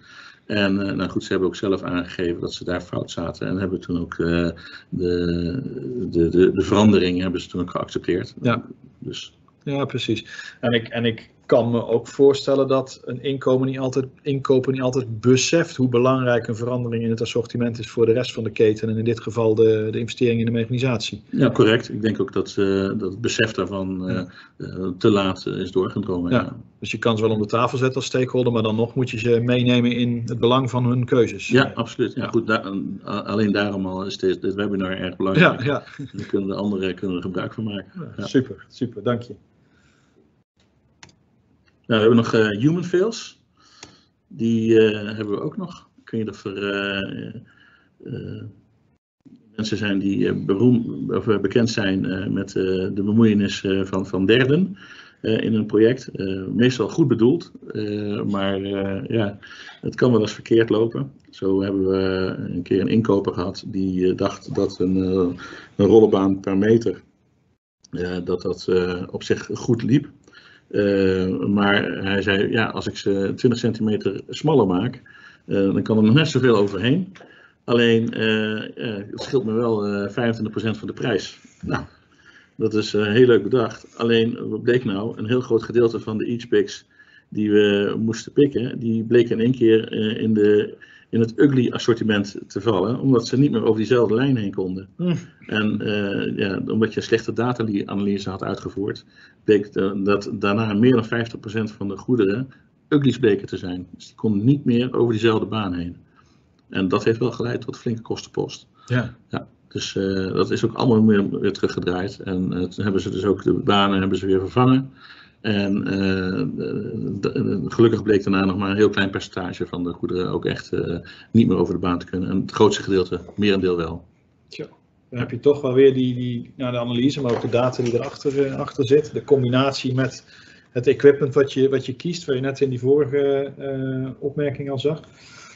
En 0.46 0.76
nou 0.76 1.10
goed, 1.10 1.24
ze 1.24 1.30
hebben 1.30 1.48
ook 1.48 1.56
zelf 1.56 1.82
aangegeven 1.82 2.42
dat 2.42 2.54
ze 2.54 2.64
daar 2.64 2.82
fout 2.82 3.12
zaten. 3.12 3.48
En 3.48 3.58
hebben 3.58 3.80
toen 3.80 4.00
ook 4.00 4.18
de, 4.18 4.54
de, 4.90 5.62
de, 6.10 6.30
de 6.30 6.64
verandering 6.64 7.22
hebben 7.22 7.42
ze 7.42 7.48
toen 7.48 7.62
ook 7.62 7.72
geaccepteerd. 7.72 8.34
Ja. 8.42 8.64
Dus 9.00 9.38
Ja, 9.64 9.86
precies. 9.86 10.26
En 10.60 10.72
ik, 10.72 10.88
en 10.88 11.06
ik 11.06 11.30
kan 11.54 11.72
me 11.72 11.88
ook 11.88 12.08
voorstellen 12.08 12.68
dat 12.68 13.02
een 13.06 13.24
inkomen 13.24 13.68
niet 13.68 13.80
altijd, 13.80 14.06
inkoper 14.22 14.72
niet 14.72 14.82
altijd 14.82 15.22
beseft 15.22 15.76
hoe 15.76 15.90
belangrijk 15.90 16.48
een 16.48 16.56
verandering 16.56 17.04
in 17.04 17.10
het 17.10 17.22
assortiment 17.22 17.80
is 17.80 17.90
voor 17.90 18.06
de 18.06 18.12
rest 18.12 18.34
van 18.34 18.44
de 18.44 18.50
keten. 18.50 18.90
En 18.90 18.98
in 18.98 19.04
dit 19.04 19.20
geval 19.20 19.56
de, 19.56 19.88
de 19.92 20.00
investering 20.00 20.40
in 20.40 20.46
de 20.46 20.52
mechanisatie. 20.52 21.24
ja, 21.30 21.52
correct. 21.52 21.90
Ik 21.90 22.02
denk 22.02 22.22
ook 22.22 22.34
dat, 22.34 22.48
eh, 22.48 22.66
dat 22.98 23.02
het 23.02 23.22
besef 23.22 23.52
daarvan 23.52 24.10
eh, 24.10 24.20
eh, 24.58 24.88
te 24.98 25.10
laat 25.10 25.46
is 25.46 25.72
doorgedrongen. 25.72 26.32
Ja. 26.32 26.42
Ja. 26.42 26.56
Dus 26.80 26.92
je 26.92 26.98
kan 26.98 27.18
ze 27.18 27.24
wel 27.24 27.32
om 27.32 27.42
de 27.42 27.48
tafel 27.48 27.78
zetten 27.78 27.96
als 27.96 28.06
stakeholder, 28.06 28.54
maar 28.54 28.64
dan 28.64 28.76
nog 28.76 28.96
moet 28.96 29.10
je 29.10 29.20
ze 29.20 29.40
meenemen 29.40 29.92
in 29.92 30.22
het 30.26 30.40
belang 30.40 30.70
van 30.70 30.86
hun 30.86 31.06
keuzes. 31.06 31.48
Ja, 31.48 31.72
absoluut. 31.76 32.14
Ja, 32.14 32.28
goed, 32.28 32.50
alleen 33.04 33.52
daarom 33.52 33.86
al 33.86 34.06
is 34.06 34.18
dit, 34.18 34.42
dit 34.42 34.54
webinar 34.54 34.98
erg 34.98 35.16
belangrijk. 35.16 35.64
ja, 35.64 35.66
ja. 35.66 36.06
Daar 36.14 36.26
kunnen 36.26 36.50
de 36.50 36.56
anderen 36.56 36.96
kunnen 36.96 37.18
er 37.18 37.24
gebruik 37.24 37.54
van 37.54 37.64
maken. 37.64 38.14
Ja. 38.18 38.26
super, 38.26 38.66
super, 38.70 39.04
dank 39.04 39.22
je. 39.22 39.36
Nou, 41.94 42.06
we 42.06 42.12
hebben 42.12 42.32
nog 42.32 42.42
eh, 42.42 42.60
human 42.60 42.84
fails. 42.84 43.42
Die 44.28 44.80
eh, 44.80 45.16
hebben 45.16 45.36
we 45.36 45.42
ook 45.42 45.58
nog. 45.58 45.90
Weet 46.04 46.20
niet 46.22 46.30
of 46.30 46.46
er 46.46 46.64
eh, 48.04 48.44
mensen 49.56 49.78
zijn 49.78 50.00
die 50.00 50.46
of, 51.08 51.26
bekend 51.42 51.70
zijn 51.70 52.34
met 52.34 52.50
de 52.52 53.02
bemoeienis 53.04 53.66
van, 53.84 54.08
van 54.08 54.26
derden 54.26 54.78
in 55.22 55.54
een 55.54 55.66
project. 55.66 56.10
Meestal 56.56 56.90
goed 56.90 57.08
bedoeld, 57.08 57.52
maar 58.28 58.60
ja, 59.12 59.40
het 59.82 59.96
kan 59.96 60.12
wel 60.12 60.22
eens 60.22 60.34
verkeerd 60.34 60.70
lopen. 60.70 61.12
Zo 61.30 61.62
hebben 61.62 61.88
we 61.88 62.36
een 62.54 62.62
keer 62.62 62.82
een 62.82 62.88
inkoper 62.88 63.34
gehad 63.34 63.64
die 63.68 64.16
dacht 64.16 64.56
dat 64.56 64.80
een, 64.80 64.96
een 65.76 65.86
rollenbaan 65.86 66.40
per 66.40 66.58
meter 66.58 67.02
dat 68.24 68.42
dat 68.42 68.68
op 69.12 69.24
zich 69.24 69.50
goed 69.54 69.84
liep. 69.84 70.10
Eh, 70.74 71.28
maar 71.48 71.84
hij 71.84 72.22
zei, 72.22 72.52
ja, 72.52 72.66
als 72.66 72.88
ik 72.88 72.98
ze 72.98 73.32
20 73.36 73.60
centimeter 73.60 74.22
smaller 74.30 74.68
maak, 74.68 75.02
eh, 75.46 75.56
dan 75.56 75.82
kan 75.82 75.98
er 75.98 76.04
nog 76.04 76.14
net 76.14 76.28
zoveel 76.28 76.56
overheen. 76.56 77.12
Alleen, 77.64 78.12
het 78.14 79.22
scheelt 79.22 79.46
me 79.46 79.54
wel 79.54 80.10
25% 80.10 80.78
van 80.78 80.88
de 80.88 80.94
prijs. 80.94 81.40
Nou, 81.62 81.84
dat 82.56 82.74
is 82.74 82.92
heel 82.92 83.26
leuk 83.26 83.44
bedacht. 83.44 83.98
Alleen, 83.98 84.50
wat 84.50 84.64
bleek 84.64 84.86
nou? 84.86 85.18
Een 85.18 85.28
heel 85.28 85.42
groot 85.42 85.64
gedeelte 85.64 86.00
van 86.00 86.18
de 86.18 86.46
picks 86.50 86.86
die 87.30 87.52
we 87.52 87.96
moesten 88.00 88.32
pikken, 88.32 88.80
die 88.80 89.04
bleken 89.04 89.40
in 89.40 89.44
één 89.44 89.56
keer 89.56 89.92
in 90.18 90.34
de 90.34 90.78
in 91.14 91.20
het 91.20 91.34
ugly 91.36 91.72
assortiment 91.72 92.38
te 92.48 92.62
vallen, 92.62 93.00
omdat 93.00 93.28
ze 93.28 93.38
niet 93.38 93.52
meer 93.52 93.64
over 93.64 93.78
diezelfde 93.78 94.16
lijn 94.16 94.38
heen 94.38 94.54
konden. 94.54 94.90
Hm. 94.98 95.16
En 95.48 95.82
uh, 95.82 96.38
ja, 96.38 96.62
omdat 96.68 96.94
je 96.94 97.02
slechte 97.02 97.34
data-analyse 97.34 98.30
had 98.30 98.44
uitgevoerd, 98.44 99.06
bleek 99.44 99.74
dat 100.04 100.30
daarna 100.34 100.74
meer 100.74 100.92
dan 100.92 101.28
50% 101.72 101.76
van 101.76 101.88
de 101.88 101.98
goederen 101.98 102.50
uglies 102.90 103.20
bleken 103.20 103.48
te 103.48 103.58
zijn. 103.58 103.88
Dus 103.96 104.06
die 104.06 104.16
konden 104.16 104.46
niet 104.46 104.66
meer 104.66 104.94
over 104.94 105.12
diezelfde 105.12 105.46
baan 105.46 105.74
heen. 105.74 105.96
En 106.70 106.88
dat 106.88 107.04
heeft 107.04 107.20
wel 107.20 107.32
geleid 107.32 107.62
tot 107.62 107.78
flinke 107.78 108.02
kostenpost. 108.02 108.68
Ja. 108.86 109.16
ja 109.28 109.48
dus 109.68 109.96
uh, 109.96 110.34
dat 110.34 110.52
is 110.52 110.66
ook 110.66 110.74
allemaal 110.74 111.06
weer, 111.06 111.40
weer 111.40 111.54
teruggedraaid. 111.54 112.20
En 112.20 112.54
uh, 112.54 112.64
toen 112.64 112.84
hebben 112.84 113.02
ze 113.02 113.10
dus 113.10 113.26
ook 113.26 113.44
de 113.44 113.54
banen 113.54 114.00
hebben 114.00 114.18
ze 114.18 114.26
weer 114.26 114.40
vervangen. 114.40 114.92
En 115.44 115.94
uh, 115.94 116.46
gelukkig 117.68 118.04
bleek 118.04 118.24
daarna 118.24 118.46
nog 118.46 118.58
maar 118.58 118.70
een 118.70 118.76
heel 118.76 118.90
klein 118.90 119.10
percentage 119.10 119.68
van 119.68 119.84
de 119.84 119.94
goederen 119.94 120.32
ook 120.32 120.46
echt 120.46 120.72
uh, 120.72 120.98
niet 121.32 121.48
meer 121.48 121.58
over 121.58 121.74
de 121.74 121.80
baan 121.80 122.00
te 122.00 122.06
kunnen. 122.06 122.30
En 122.30 122.42
het 122.42 122.52
grootste 122.52 122.84
gedeelte, 122.84 123.20
merendeel 123.36 123.78
wel. 123.78 124.06
Tja, 124.48 124.66
dan 125.10 125.20
heb 125.20 125.32
je 125.32 125.40
toch 125.40 125.62
wel 125.62 125.74
weer 125.74 125.94
die, 125.94 126.16
die 126.16 126.54
nou, 126.56 126.72
de 126.72 126.80
analyse, 126.80 127.22
maar 127.22 127.32
ook 127.32 127.42
de 127.42 127.50
data 127.50 127.84
die 127.84 127.94
erachter 127.94 128.46
uh, 128.46 128.56
achter 128.56 128.88
zit. 128.88 129.14
De 129.14 129.24
combinatie 129.24 129.94
met 129.94 130.26
het 130.70 130.88
equipment 130.88 131.34
wat 131.34 131.54
je, 131.54 131.70
wat 131.70 131.86
je 131.86 131.96
kiest, 131.96 132.26
waar 132.26 132.36
je 132.36 132.42
net 132.42 132.62
in 132.62 132.70
die 132.70 132.80
vorige 132.80 133.54
opmerking 134.20 134.70
al 134.70 134.80
zag. 134.80 135.02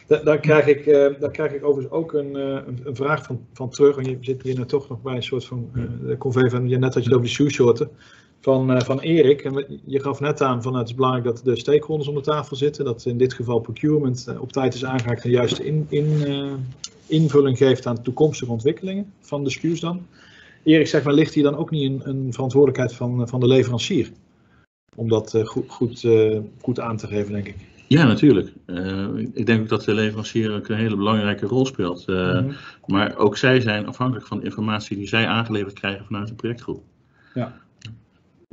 Da 0.07 0.17
daar, 0.23 0.39
krijg 0.39 0.67
ik, 0.67 0.85
daar 1.19 1.31
krijg 1.31 1.53
ik 1.53 1.65
overigens 1.65 1.93
ook 1.93 2.13
een, 2.13 2.35
een, 2.35 2.95
vraag 2.95 3.23
van, 3.23 3.45
van 3.53 3.69
terug. 3.69 3.95
Want 3.95 4.07
je 4.07 4.17
zit 4.21 4.43
hier 4.43 4.55
nou 4.55 4.67
toch 4.67 4.89
nog 4.89 5.01
bij 5.01 5.15
een 5.15 5.23
soort 5.23 5.45
van 5.45 5.69
de 6.05 6.17
convey 6.17 6.49
van, 6.49 6.69
je 6.69 6.77
net 6.77 6.93
had 6.93 7.03
je 7.03 7.09
het 7.09 7.17
over 7.17 7.25
die 7.25 7.35
shoe 7.35 7.49
shorten 7.49 7.89
van, 8.41 8.71
uh, 8.71 8.79
van 8.79 8.99
Erik. 8.99 9.43
En 9.43 9.81
je 9.85 9.99
gaf 9.99 10.19
net 10.19 10.41
aan 10.41 10.61
van 10.61 10.75
het 10.75 10.87
is 10.87 10.95
belangrijk 10.95 11.25
dat 11.25 11.41
de 11.43 11.55
stakeholders 11.55 12.09
om 12.09 12.15
de 12.15 12.21
tafel 12.21 12.55
zitten. 12.55 12.85
Dat 12.85 13.05
in 13.05 13.17
dit 13.17 13.33
geval 13.33 13.59
procurement 13.59 14.25
uh, 14.29 14.41
op 14.41 14.51
tijd 14.51 14.73
is 14.73 14.85
aangehaakt 14.85 15.23
en 15.23 15.29
juist 15.29 15.59
in, 15.59 15.85
in, 15.89 16.05
uh, 16.05 16.53
invulling 17.07 17.57
geeft 17.57 17.85
aan 17.85 18.01
toekomstige 18.01 18.51
ontwikkelingen 18.51 19.13
van 19.19 19.43
de 19.43 19.49
SKU's 19.49 19.79
dan. 19.79 20.05
Erik, 20.63 20.87
zeg 20.87 21.03
maar, 21.03 21.13
ligt 21.13 21.33
hier 21.33 21.43
dan 21.43 21.57
ook 21.57 21.71
niet 21.71 21.91
een, 21.91 22.09
een 22.09 22.33
verantwoordelijkheid 22.33 22.93
van, 22.93 23.27
van 23.27 23.39
de 23.39 23.47
leverancier? 23.47 24.11
Om 24.95 25.09
dat 25.09 25.41
goed, 25.43 25.69
goed, 25.69 26.07
goed 26.61 26.79
aan 26.79 26.97
te 26.97 27.07
geven, 27.07 27.33
denk 27.33 27.47
ik. 27.47 27.55
Ja, 27.87 28.05
natuurlijk. 28.05 28.51
ik 29.33 29.45
denk 29.45 29.61
ook 29.61 29.69
dat 29.69 29.83
de 29.83 29.93
leverancier 29.93 30.55
ook 30.55 30.67
een 30.67 30.77
hele 30.77 30.95
belangrijke 30.95 31.45
rol 31.45 31.65
speelt. 31.65 32.07
Mm 32.07 32.15
-hmm. 32.15 32.51
Maar 32.85 33.17
ook 33.17 33.37
zij 33.37 33.61
zijn 33.61 33.87
afhankelijk 33.87 34.27
van 34.27 34.39
de 34.39 34.45
informatie 34.45 34.97
die 34.97 35.07
zij 35.07 35.27
aangeleverd 35.27 35.73
krijgen 35.73 36.05
vanuit 36.05 36.27
de 36.27 36.33
projectgroep. 36.33 36.83
Ja. 37.33 37.55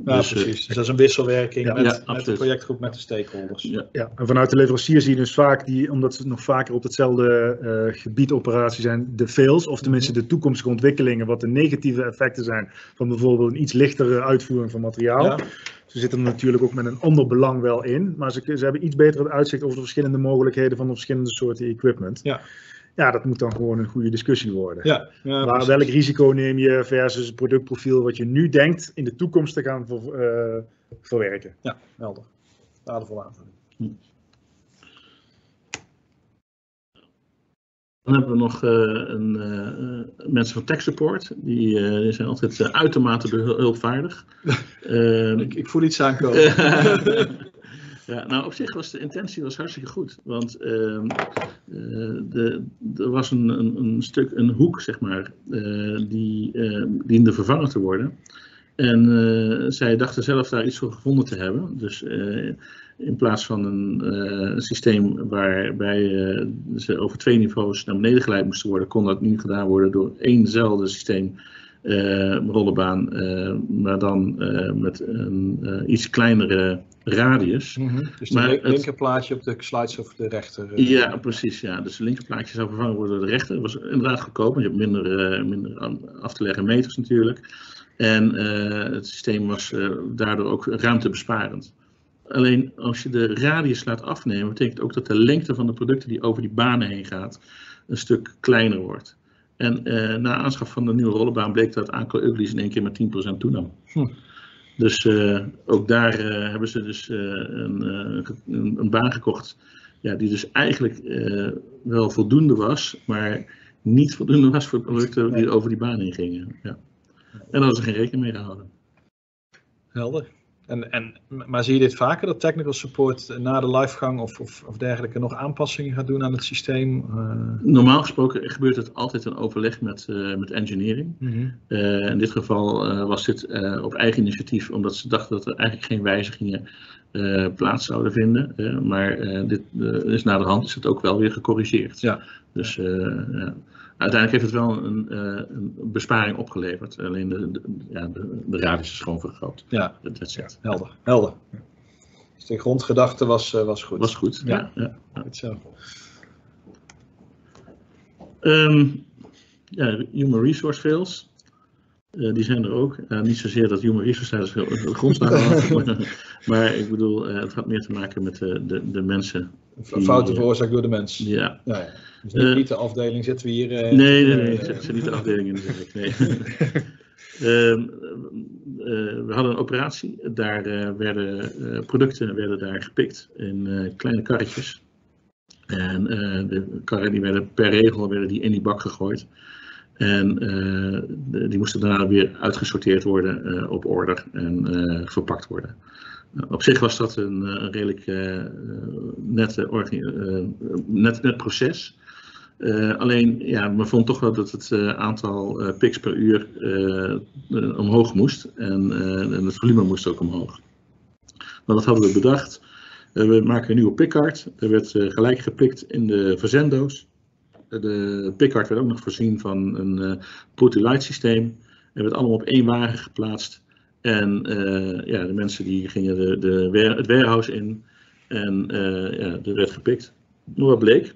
Ja, 0.03 0.17
dus, 0.17 0.31
precies. 0.31 0.65
Dus 0.65 0.75
dat 0.75 0.83
is 0.83 0.89
een 0.89 0.95
wisselwerking 0.95 1.67
ja, 1.67 1.73
met, 1.73 2.01
ja, 2.05 2.13
met, 2.13 2.25
de 2.25 2.33
projectgroep, 2.33 2.79
met 2.79 2.93
de 2.93 2.99
stakeholders. 2.99 3.63
Ja. 3.63 3.85
ja, 3.91 4.11
en 4.15 4.27
vanuit 4.27 4.49
de 4.49 4.55
leverancier 4.55 5.01
zie 5.01 5.09
je 5.09 5.15
dus 5.15 5.33
vaak, 5.33 5.65
die, 5.65 5.91
omdat 5.91 6.15
ze 6.15 6.27
nog 6.27 6.43
vaker 6.43 6.73
op 6.73 6.83
hetzelfde 6.83 7.57
uh, 7.61 8.01
gebied 8.01 8.31
operatie 8.31 8.81
zijn, 8.81 9.07
de 9.15 9.27
fails, 9.27 9.67
of 9.67 9.81
tenminste 9.81 10.11
de 10.11 10.27
toekomstige 10.27 10.69
ontwikkelingen, 10.69 11.25
wat 11.25 11.39
de 11.39 11.47
negatieve 11.47 12.03
effecten 12.03 12.43
zijn 12.43 12.69
van 12.95 13.07
bijvoorbeeld 13.07 13.51
een 13.51 13.61
iets 13.61 13.73
lichtere 13.73 14.23
uitvoering 14.23 14.71
van 14.71 14.81
materiaal. 14.81 15.39
Ze 15.85 15.99
zitten 15.99 16.19
er 16.19 16.25
natuurlijk 16.25 16.63
ook 16.63 16.73
met 16.73 16.85
een 16.85 16.99
ander 16.99 17.27
belang 17.27 17.61
wel 17.61 17.83
in, 17.83 18.13
maar 18.17 18.31
ze, 18.31 18.41
ze 18.55 18.63
hebben 18.63 18.85
iets 18.85 18.95
beter 18.95 19.31
uitzicht 19.31 19.63
over 19.63 19.75
de 19.75 19.81
verschillende 19.81 20.17
mogelijkheden 20.17 20.77
van 20.77 20.87
de 20.87 20.93
verschillende 20.93 21.29
soorten 21.29 21.67
equipment. 21.67 22.19
Ja. 22.23 22.41
Ja, 22.95 23.11
dat 23.11 23.25
moet 23.25 23.39
dan 23.39 23.51
gewoon 23.51 23.79
een 23.79 23.87
goede 23.87 24.09
discussie 24.09 24.51
worden. 24.51 24.87
Ja, 24.87 25.09
ja 25.23 25.45
maar 25.45 25.65
welk 25.65 25.83
risico 25.83 26.25
neem 26.25 26.57
je 26.57 26.83
versus 26.83 27.25
het 27.25 27.35
productprofiel 27.35 28.01
wat 28.01 28.17
je 28.17 28.25
nu 28.25 28.49
denkt 28.49 28.91
in 28.93 29.03
de 29.03 29.15
toekomst 29.15 29.53
te 29.53 29.63
gaan 29.63 29.87
ver, 29.87 30.55
uh, 30.55 30.61
verwerken? 31.01 31.55
Ja, 31.61 31.77
helder. 31.97 32.23
Waardevolle 32.83 33.23
aanvulling. 33.23 33.53
Hm. 33.77 33.87
Dan 38.01 38.13
hebben 38.13 38.31
we 38.31 38.37
nog 38.37 38.63
uh, 38.63 38.71
een, 39.07 39.35
uh, 39.35 40.31
mensen 40.31 40.53
van 40.53 40.63
tech 40.63 40.81
support. 40.81 41.31
Die, 41.35 41.79
uh, 41.79 41.99
die 41.99 42.11
zijn 42.11 42.27
altijd 42.27 42.73
uitermate 42.73 43.35
hulpvaardig. 43.35 44.25
ik, 45.39 45.53
ik, 45.53 45.67
voel 45.67 45.83
iets 45.83 46.01
aankomen. 46.01 46.53
Ja, 48.05 48.27
nou 48.27 48.45
op 48.45 48.53
zich 48.53 48.73
was 48.73 48.91
de 48.91 48.99
intentie 48.99 49.43
was 49.43 49.57
hartstikke 49.57 49.89
goed. 49.89 50.19
Want 50.23 50.61
uh, 50.61 51.01
de, 52.29 52.63
er 52.97 53.09
was 53.09 53.31
een, 53.31 53.49
een, 53.49 53.77
een, 53.77 54.01
stuk, 54.03 54.31
een 54.33 54.49
hoek, 54.49 54.81
zeg 54.81 54.99
maar, 54.99 55.31
uh, 55.49 55.99
die 56.09 56.49
uh, 56.53 56.85
diende 57.05 57.33
vervangen 57.33 57.69
te 57.69 57.79
worden. 57.79 58.17
En 58.75 59.73
zij 59.73 59.95
dachten 59.95 60.23
zelf 60.23 60.49
daar 60.49 60.65
iets 60.65 60.77
voor 60.77 60.91
gevonden 60.91 61.25
te 61.25 61.35
hebben. 61.35 61.77
Dus 61.77 62.01
in 62.97 63.15
plaats 63.17 63.45
van 63.45 63.65
een 63.65 64.61
systeem 64.61 65.27
waarbij 65.29 66.07
ze 66.75 66.99
over 66.99 67.17
twee 67.17 67.37
niveaus 67.37 67.83
naar 67.83 67.95
beneden 67.95 68.21
geleid 68.21 68.45
moesten 68.45 68.69
worden, 68.69 68.87
kon 68.87 69.05
dat 69.05 69.21
nu 69.21 69.39
gedaan 69.39 69.67
worden 69.67 69.91
door 69.91 70.11
éénzelfde 70.19 70.87
systeem 70.87 71.35
rollenbaan, 72.47 73.09
maar 73.67 73.99
dan 73.99 74.35
met 74.79 75.07
een 75.07 75.83
iets 75.87 76.09
kleinere 76.09 76.79
radius. 77.05 77.77
Mm 77.77 77.87
-hmm. 77.87 78.09
Dus 78.19 78.29
het 78.29 78.63
linkerplaatje 78.63 79.35
op 79.35 79.43
de 79.43 79.55
slides 79.57 79.97
of 79.97 80.13
de 80.13 80.27
rechter? 80.27 80.81
ja, 80.81 81.17
precies. 81.17 81.61
Ja. 81.61 81.81
Dus 81.81 81.97
het 81.97 82.07
linkerplaatje 82.07 82.55
zou 82.55 82.67
vervangen 82.67 82.95
worden 82.95 83.17
door 83.17 83.25
de 83.25 83.31
rechter. 83.31 83.53
Dat 83.53 83.63
was 83.63 83.75
inderdaad 83.75 84.21
goedkoop, 84.21 84.53
want 84.53 84.65
je 84.65 84.71
hebt 84.71 84.91
minder, 84.91 85.45
minder 85.45 85.77
af 86.21 86.33
te 86.33 86.43
leggen 86.43 86.65
meters 86.65 86.97
natuurlijk. 86.97 87.63
En 87.97 88.33
het 88.93 89.07
systeem 89.07 89.47
was 89.47 89.73
daardoor 90.15 90.45
ook 90.45 90.65
ruimtebesparend. 90.65 91.73
Alleen 92.27 92.71
als 92.77 93.03
je 93.03 93.09
de 93.09 93.35
radius 93.35 93.85
laat 93.85 94.01
afnemen, 94.01 94.49
betekent 94.49 94.81
ook 94.81 94.93
dat 94.93 95.05
de 95.05 95.19
lengte 95.19 95.55
van 95.55 95.65
de 95.65 95.73
producten 95.73 96.09
die 96.09 96.21
over 96.21 96.41
die 96.41 96.51
banen 96.51 96.87
heen 96.87 97.05
gaat, 97.05 97.39
een 97.87 97.97
stuk 97.97 98.35
kleiner 98.39 98.77
wordt. 98.77 99.17
En 99.57 99.83
na 100.21 100.35
aanschaf 100.35 100.71
van 100.71 100.85
de 100.85 100.93
nieuwe 100.93 101.11
rollenbaan 101.11 101.51
bleek 101.51 101.73
dat 101.73 101.91
aantal 101.91 102.23
uglies 102.23 102.51
in 102.51 102.59
één 102.59 102.69
keer 102.69 102.83
met 102.83 102.99
10% 103.33 103.37
toenam. 103.37 103.71
Hm. 103.85 104.05
Dus 104.77 105.05
uh, 105.05 105.45
ook 105.65 105.87
daar 105.87 106.19
uh, 106.19 106.49
hebben 106.49 106.67
ze 106.67 106.83
dus 106.83 107.09
een, 107.09 107.81
een, 107.81 108.79
een, 108.79 108.89
baan 108.89 109.11
gekocht. 109.11 109.57
Ja, 110.01 110.15
die 110.15 110.29
dus 110.29 110.51
eigenlijk 110.51 111.01
wel 111.83 112.09
voldoende 112.09 112.55
was, 112.55 112.97
maar 113.05 113.45
niet 113.81 114.15
voldoende 114.15 114.49
was 114.49 114.67
voor 114.67 114.81
producten 114.81 115.33
die 115.33 115.49
over 115.49 115.69
die 115.69 115.77
baan 115.77 115.99
heen 115.99 116.13
gingen. 116.13 116.55
Ja. 116.63 116.77
En 117.31 117.47
daar 117.51 117.61
hadden 117.61 117.75
ze 117.75 117.81
geen 117.83 117.93
rekening 117.93 118.23
mee 118.23 118.33
gehouden. 118.33 118.69
Helder. 119.87 120.27
En, 120.65 120.91
en, 120.91 121.13
maar 121.27 121.63
zie 121.63 121.73
je 121.73 121.79
dit 121.79 121.95
vaker, 121.95 122.27
dat 122.27 122.39
technical 122.39 122.73
support 122.73 123.37
na 123.39 123.59
de 123.59 123.77
livegang 123.77 124.19
of, 124.19 124.39
of, 124.39 124.63
of 124.67 124.77
dergelijke 124.77 125.19
nog 125.19 125.33
aanpassingen 125.33 125.93
gaat 125.93 126.07
doen 126.07 126.23
aan 126.23 126.31
het 126.31 126.43
systeem? 126.43 127.05
Uh... 127.09 127.71
Normaal 127.71 128.01
gesproken 128.01 128.49
gebeurt 128.49 128.75
het 128.75 128.93
altijd 128.93 129.25
een 129.25 129.37
overleg 129.37 129.81
met, 129.81 130.07
uh, 130.09 130.35
met 130.35 130.51
engineering. 130.51 131.15
Mm 131.19 131.31
-hmm. 131.31 131.53
uh, 131.67 132.09
in 132.09 132.17
dit 132.17 132.31
geval 132.31 133.05
was 133.07 133.25
dit 133.25 133.47
op 133.81 133.93
eigen 133.93 134.21
initiatief, 134.21 134.69
omdat 134.69 134.95
ze 134.95 135.07
dachten 135.07 135.37
dat 135.37 135.47
er 135.47 135.55
eigenlijk 135.55 135.87
geen 135.87 136.01
wijzigingen 136.01 136.67
plaats 137.55 137.85
zouden 137.85 138.11
vinden. 138.11 138.53
maar 138.87 139.17
dit 139.47 139.61
is 140.05 140.23
na 140.23 140.37
de 140.37 140.43
hand 140.43 140.63
is 140.63 140.75
het 140.75 140.85
ook 140.85 141.01
wel 141.01 141.17
weer 141.17 141.31
gecorrigeerd. 141.31 142.01
Ja. 142.01 142.21
Dus 142.53 142.79
Uiteindelijk 143.97 144.41
heeft 144.41 144.53
het 144.53 144.63
wel 144.63 144.83
een, 144.83 145.05
uh, 145.09 145.41
een 145.49 145.91
besparing 145.91 146.37
opgeleverd. 146.37 146.99
Alleen 146.99 147.29
de, 147.29 147.51
de, 147.51 147.61
ja, 147.89 148.07
de, 148.07 148.41
de 148.45 148.57
radius 148.57 148.91
is 148.91 148.99
gewoon 148.99 149.19
vergroot. 149.19 149.65
Ja, 149.67 149.95
it. 150.01 150.59
helder. 150.61 150.91
helder. 151.03 151.33
Dus 152.35 152.45
de 152.45 152.59
grondgedachte 152.59 153.25
was, 153.25 153.53
uh, 153.53 153.63
was 153.63 153.83
goed. 153.83 153.99
Was 153.99 154.15
goed, 154.15 154.41
ja. 154.45 154.71
ja, 154.75 154.95
ja. 155.13 155.21
Goed 155.21 155.35
zo. 155.35 155.61
Um, 158.41 159.05
ja, 159.65 160.03
human 160.11 160.41
resource 160.41 160.79
fails. 160.79 161.29
Uh, 162.11 162.33
die 162.33 162.43
zijn 162.43 162.63
er 162.63 162.71
ook. 162.71 162.97
Uh, 163.09 163.21
niet 163.21 163.37
zozeer 163.37 163.67
dat 163.67 163.81
human 163.81 164.03
resource 164.03 164.47
fails 164.47 164.53
de 164.53 164.93
grond 164.93 165.15
staan. 165.15 165.97
maar 166.51 166.75
ik 166.75 166.89
bedoel, 166.89 167.29
uh, 167.29 167.39
het 167.39 167.53
had 167.53 167.67
meer 167.67 167.81
te 167.81 167.91
maken 167.91 168.23
met 168.23 168.37
de, 168.37 168.65
de, 168.65 168.91
de 168.91 169.01
mensen. 169.01 169.51
Fouten 169.81 170.35
veroorzaakt 170.35 170.71
door 170.71 170.81
de 170.81 170.87
mens. 170.87 171.17
Ja. 171.17 171.61
ja, 171.63 171.77
ja. 171.77 171.89
Dus 172.23 172.33
niet, 172.33 172.43
uh, 172.43 172.55
niet, 172.55 172.67
de 172.67 172.75
afdeling 172.75 173.23
zitten 173.23 173.45
we 173.45 173.51
hier. 173.51 173.71
Uh, 173.71 173.79
nee, 173.79 174.25
nee, 174.25 174.35
nee, 174.35 174.57
het 174.57 174.81
is 174.81 174.91
niet 174.91 175.03
de 175.03 175.11
afdeling 175.11 175.51
natuurlijk. 175.51 175.93
Nee. 175.93 176.07
uh, 176.07 176.15
we 179.27 179.31
hadden 179.33 179.51
een 179.51 179.57
operatie, 179.57 180.19
daar 180.33 180.63
werden 180.97 181.51
producten 181.85 182.35
werden 182.35 182.59
daar 182.59 182.83
gepikt 182.83 183.29
in 183.35 183.93
kleine 183.97 184.21
karretjes. 184.21 184.83
En 185.65 186.03
de 186.47 186.81
karren 186.83 187.11
die 187.11 187.21
werden 187.21 187.53
per 187.53 187.69
regel 187.69 188.09
werden 188.09 188.27
die 188.27 188.41
in 188.41 188.51
die 188.51 188.61
bak 188.61 188.81
gegooid. 188.81 189.27
En 189.93 190.35
de, 190.35 191.47
die 191.47 191.57
moesten 191.57 191.79
daarna 191.79 192.07
weer 192.07 192.37
uitgesorteerd 192.39 193.03
worden 193.03 193.69
op 193.69 193.85
order 193.85 194.25
en 194.31 194.67
verpakt 195.05 195.47
worden. 195.47 195.75
Op 196.49 196.63
zich 196.63 196.79
was 196.79 196.97
dat 196.97 197.15
een, 197.15 197.41
een 197.41 197.71
redelijk 197.71 198.07
uh, 198.07 198.43
net, 199.15 199.57
uh, 199.57 200.45
net, 200.85 201.21
net 201.21 201.37
proces. 201.37 201.97
alleen, 202.97 203.39
ja, 203.39 203.67
men 203.67 203.87
vond 203.87 204.05
toch 204.05 204.19
wel 204.19 204.33
dat 204.33 204.51
het 204.51 204.71
aantal 204.95 205.73
pics 205.77 205.97
per 205.97 206.15
uur 206.15 206.47
omhoog 207.77 208.13
moest. 208.13 208.51
En, 208.55 208.91
en, 209.33 209.45
het 209.45 209.55
volume 209.55 209.83
moest 209.83 210.07
ook 210.07 210.19
omhoog. 210.19 210.59
Maar 211.65 211.75
wat 211.75 211.85
hadden 211.85 212.07
we 212.07 212.13
bedacht? 212.13 212.61
we 213.13 213.41
maken 213.45 213.69
een 213.69 213.75
nieuwe 213.75 213.93
pickcard. 213.93 214.47
Er 214.57 214.69
werd 214.69 214.89
gelijk 214.91 215.39
gepikt 215.39 215.91
in 215.91 216.07
de 216.07 216.37
verzenddoos. 216.37 217.07
De 217.69 218.33
pickcard 218.37 218.67
werd 218.67 218.81
ook 218.81 218.87
nog 218.87 218.99
voorzien 218.99 219.39
van 219.39 219.75
een 219.79 220.19
put-to-light 220.55 221.03
systeem. 221.03 221.57
Er 221.93 222.03
werd 222.03 222.15
allemaal 222.15 222.35
op 222.35 222.43
één 222.43 222.65
wagen 222.65 222.97
geplaatst. 222.97 223.63
En 224.05 224.41
ja, 225.05 225.25
de 225.25 225.33
mensen 225.33 225.65
die 225.65 225.89
gingen 225.89 226.15
de, 226.15 226.37
de, 226.37 226.93
het 226.97 227.07
warehouse 227.07 227.53
in. 227.53 227.83
En 228.27 228.65
ja, 229.17 229.39
er 229.43 229.53
werd 229.53 229.71
gepikt. 229.71 230.13
Maar 230.55 230.67
wat 230.67 230.79
bleek? 230.79 231.13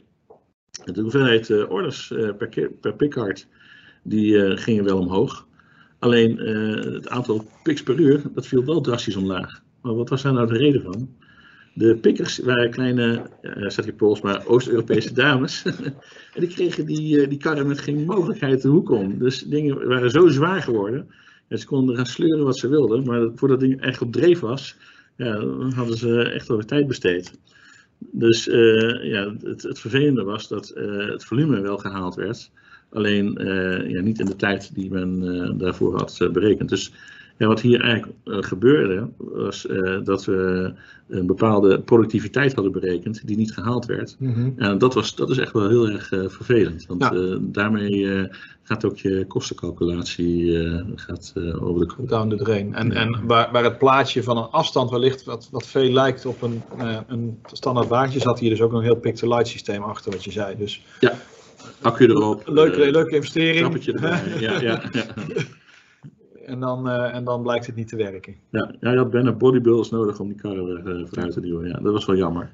De 0.85 1.01
hoeveelheid 1.01 1.49
uh, 1.49 1.71
orders 1.71 2.09
uh, 2.09 2.29
per, 2.37 2.69
per 2.81 2.93
pickard, 2.93 3.47
die 4.03 4.31
uh, 4.31 4.57
gingen 4.57 4.83
wel 4.83 4.99
omhoog. 4.99 5.47
Alleen 5.99 6.37
het 6.37 7.09
aantal 7.09 7.45
piks 7.63 7.83
per 7.83 7.99
uur, 7.99 8.21
dat 8.33 8.47
viel 8.47 8.65
wel 8.65 8.81
drastisch 8.81 9.15
omlaag. 9.15 9.63
Maar 9.81 9.95
wat 9.95 10.09
was 10.09 10.21
daar 10.21 10.33
nou 10.33 10.47
de 10.47 10.57
reden 10.57 10.81
van? 10.81 11.09
De 11.73 11.95
pikkers 11.95 12.39
waren 12.39 12.71
kleine, 12.71 13.29
uh, 13.41 13.69
zeg 13.69 13.85
ik 13.87 13.95
Pools, 13.95 14.21
maar 14.21 14.45
Oost-Europese 14.45 15.13
dames. 15.13 15.63
en 16.35 16.39
die 16.39 16.47
kregen 16.47 16.85
die, 16.85 17.27
die 17.27 17.37
karren 17.37 17.67
met 17.67 17.79
geen 17.79 18.05
mogelijkheid 18.05 18.61
de 18.61 18.67
hoek 18.67 18.89
om. 18.89 19.19
Dus 19.19 19.43
dingen 19.43 19.87
waren 19.87 20.11
zo 20.11 20.27
zwaar 20.27 20.61
geworden. 20.61 21.09
Ze 21.49 21.65
konden 21.65 21.95
gaan 21.95 22.05
sleuren 22.05 22.45
wat 22.45 22.57
ze 22.57 22.67
wilden. 22.67 23.03
Maar 23.03 23.29
voordat 23.35 23.59
ding 23.59 23.81
echt 23.81 24.01
op 24.01 24.11
dreef 24.11 24.39
was, 24.39 24.75
ja, 25.15 25.45
hadden 25.75 25.97
ze 25.97 26.21
echt 26.21 26.49
over 26.49 26.65
tijd 26.65 26.87
besteed. 26.87 27.39
Dus 27.97 28.47
uh, 28.47 29.03
ja, 29.03 29.35
het, 29.43 29.63
het, 29.63 29.79
vervelende 29.79 30.23
was 30.23 30.47
dat 30.47 30.73
uh, 30.75 31.09
het 31.09 31.25
volume 31.25 31.61
wel 31.61 31.77
gehaald 31.77 32.15
werd, 32.15 32.51
alleen 32.89 33.41
uh, 33.41 33.89
ja, 33.89 34.01
niet 34.01 34.19
in 34.19 34.25
de 34.25 34.35
tijd 34.35 34.75
die 34.75 34.91
men 34.91 35.57
daarvoor 35.57 35.97
had 35.97 36.29
berekend. 36.31 36.69
Dus 36.69 36.91
ja, 37.39 37.47
wat 37.47 37.61
hier 37.61 37.81
eigenlijk 37.81 38.13
gebeurde, 38.25 39.09
was 39.17 39.67
dat 40.03 40.25
we 40.25 40.73
een 41.07 41.25
bepaalde 41.25 41.81
productiviteit 41.81 42.53
hadden 42.53 42.71
berekend 42.71 43.27
die 43.27 43.37
niet 43.37 43.53
gehaald 43.53 43.85
werd. 43.85 44.15
Mm 44.19 44.33
-hmm. 44.33 44.53
En 44.57 44.77
dat, 44.77 44.93
was, 44.93 45.15
dat 45.15 45.29
is 45.29 45.37
echt 45.37 45.53
wel 45.53 45.69
heel 45.69 45.89
erg 45.89 46.07
vervelend, 46.07 46.85
want 46.85 47.01
ja. 47.01 47.37
daarmee 47.41 48.27
gaat 48.63 48.85
ook 48.85 48.97
je 48.97 49.25
kostencalculatie 49.27 50.57
gaat, 50.95 51.33
over 51.59 51.87
de 51.87 51.93
kop. 51.95 52.09
Down 52.09 52.29
the 52.29 52.35
drain. 52.35 52.73
En, 52.73 52.91
en 52.91 53.19
waar, 53.27 53.51
waar 53.51 53.63
het 53.63 53.77
plaatje 53.77 54.23
van 54.23 54.37
een 54.37 54.49
afstand 54.49 54.89
wellicht 54.89 55.23
wat, 55.23 55.47
wat 55.51 55.67
veel 55.67 55.91
lijkt 55.91 56.25
op 56.25 56.41
een, 56.41 56.61
een 57.07 57.39
standaard 57.51 57.87
wagentje, 57.87 58.19
zat 58.19 58.39
hier 58.39 58.49
dus 58.49 58.61
ook 58.61 58.71
nog 58.71 58.79
een 58.79 58.85
heel 58.85 58.95
pick-to-light 58.95 59.47
systeem 59.47 59.83
achter 59.83 60.11
wat 60.11 60.23
je 60.23 60.31
zei. 60.31 60.57
Dus 60.57 60.81
ja, 60.99 61.13
accu 61.81 62.05
erop. 62.05 62.47
Leuke, 62.47 62.85
uh, 62.85 62.91
leuke 62.91 63.15
investering. 63.15 63.59
Trappetje 63.59 63.93
erbij, 63.93 64.21
ja, 64.39 64.61
ja, 64.61 64.83
ja. 64.91 65.05
En 66.49 66.59
dan, 66.59 66.87
uh, 66.87 67.15
en 67.15 67.23
dan 67.23 67.41
blijkt 67.41 67.65
het 67.65 67.75
niet 67.75 67.87
te 67.87 67.95
werken. 67.95 68.35
Ja, 68.49 68.71
ja 68.79 68.91
je 68.91 68.97
had 68.97 69.11
bijna 69.11 69.31
bodybuilders 69.31 69.89
nodig 69.89 70.19
om 70.19 70.27
die 70.27 70.37
karren 70.37 70.99
uh, 70.99 71.07
vooruit 71.07 71.31
te 71.31 71.41
duwen. 71.41 71.67
Ja, 71.67 71.79
dat 71.81 71.93
was 71.93 72.05
wel 72.05 72.15
jammer. 72.15 72.51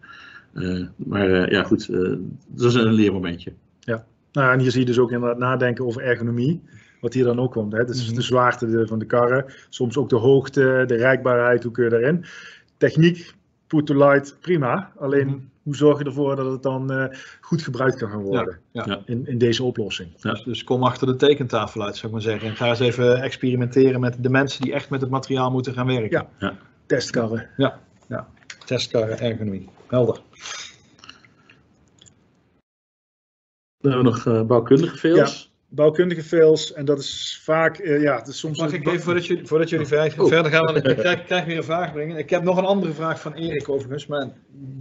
Uh, 0.54 0.86
maar 0.96 1.52
ja, 1.52 1.64
goed, 1.64 1.88
dat 1.92 2.18
was 2.64 2.76
een 2.76 2.94
leermomentje. 2.94 3.54
Ja, 3.80 4.06
nou, 4.32 4.54
en 4.54 4.60
hier 4.60 4.72
zie 4.72 4.80
je 4.80 4.86
dus 4.86 5.00
ook 5.00 5.12
inderdaad 5.12 5.38
nadenken 5.38 5.86
over 5.86 6.02
ergonomie. 6.02 6.62
Wat 7.02 7.14
hier 7.14 7.24
dan 7.24 7.40
ook 7.40 7.52
komt. 7.52 7.74
Hè? 7.74 7.86
Dus 7.86 8.14
de 8.14 8.22
zwaarte 8.22 8.88
van 8.88 9.00
de 9.00 9.06
karren, 9.06 9.46
soms 9.70 9.98
ook 9.98 10.10
de 10.10 10.16
hoogte, 10.16 10.84
de 10.88 10.96
rijkbaarheid, 10.96 11.64
hoe 11.64 11.72
kun 11.72 11.84
je 11.84 11.90
daarin. 11.90 12.26
Techniek, 12.78 13.34
put 13.68 13.86
to 13.86 13.96
light, 13.96 14.38
prima. 14.42 14.92
Alleen 14.98 15.28
-hmm. 15.28 15.50
Hoe 15.66 15.76
zorg 15.76 16.00
je 16.00 16.06
ervoor 16.06 16.36
dat 16.36 16.52
het 16.52 16.64
dan 16.64 16.92
uh, 16.92 17.06
goed 17.42 17.62
gebruikt 17.62 17.98
kan 17.98 18.10
gaan 18.10 18.22
worden 18.22 18.60
ja, 18.72 18.84
ja. 18.88 19.02
In, 19.06 19.28
in 19.28 19.38
deze 19.38 19.64
oplossing. 19.64 20.10
Ja. 20.18 20.32
Dus, 20.32 20.44
dus, 20.44 20.64
kom 20.64 20.84
achter 20.84 21.08
de 21.08 21.16
tekentafel 21.16 21.84
uit, 21.84 21.96
zou 21.96 22.08
ik 22.08 22.12
maar 22.12 22.22
zeggen. 22.22 22.50
En 22.50 22.56
ga 22.56 22.70
eens 22.70 22.80
even 22.80 23.22
experimenteren 23.22 24.00
met 24.00 24.24
de 24.24 24.30
mensen 24.30 24.62
die 24.62 24.74
echt 24.74 24.90
met 24.90 25.02
het 25.02 25.10
materiaal 25.10 25.52
moeten 25.52 25.74
gaan 25.74 25.88
werken. 25.88 26.28
Ja, 26.40 26.58
testkarren. 26.86 27.50
Ja, 27.58 27.80
ja. 28.08 28.28
testkarren, 28.66 29.20
ergonomie. 29.20 29.70
Helder. 29.88 30.22
Dan 33.78 33.92
hebben 33.92 34.12
we 34.12 34.18
nog 34.18 34.26
uh, 34.26 34.42
bouwkundige 34.42 34.98
fails 34.98 35.55
bouwkundige 35.76 36.24
fails. 36.24 36.74
En 36.74 36.86
dat 36.86 37.00
is 37.00 37.40
vaak, 37.44 37.80
uh, 37.80 38.02
ja, 38.02 38.16
het 38.16 38.28
is 38.28 38.40
soms... 38.40 38.60
Mag 38.60 38.74
ik 38.74 38.88
even, 38.88 39.00
voordat 39.00 39.26
jullie, 39.26 39.48
voordat 39.48 39.70
jullie 39.70 39.86
oh. 39.86 40.28
verder 40.28 40.52
gaan, 40.52 40.74
want 40.74 40.88
ik 40.88 40.98
krijg, 40.98 41.26
krijg, 41.26 41.46
weer 41.46 41.58
een 41.58 41.64
vraag 41.64 41.94
brengen. 41.94 42.18
Ik 42.18 42.30
heb 42.30 42.44
nog 42.44 42.58
een 42.58 42.66
andere 42.66 42.94
vraag 42.94 43.22
van 43.22 43.34
Erik 43.34 43.70
overigens, 43.70 44.08
maar 44.08 44.28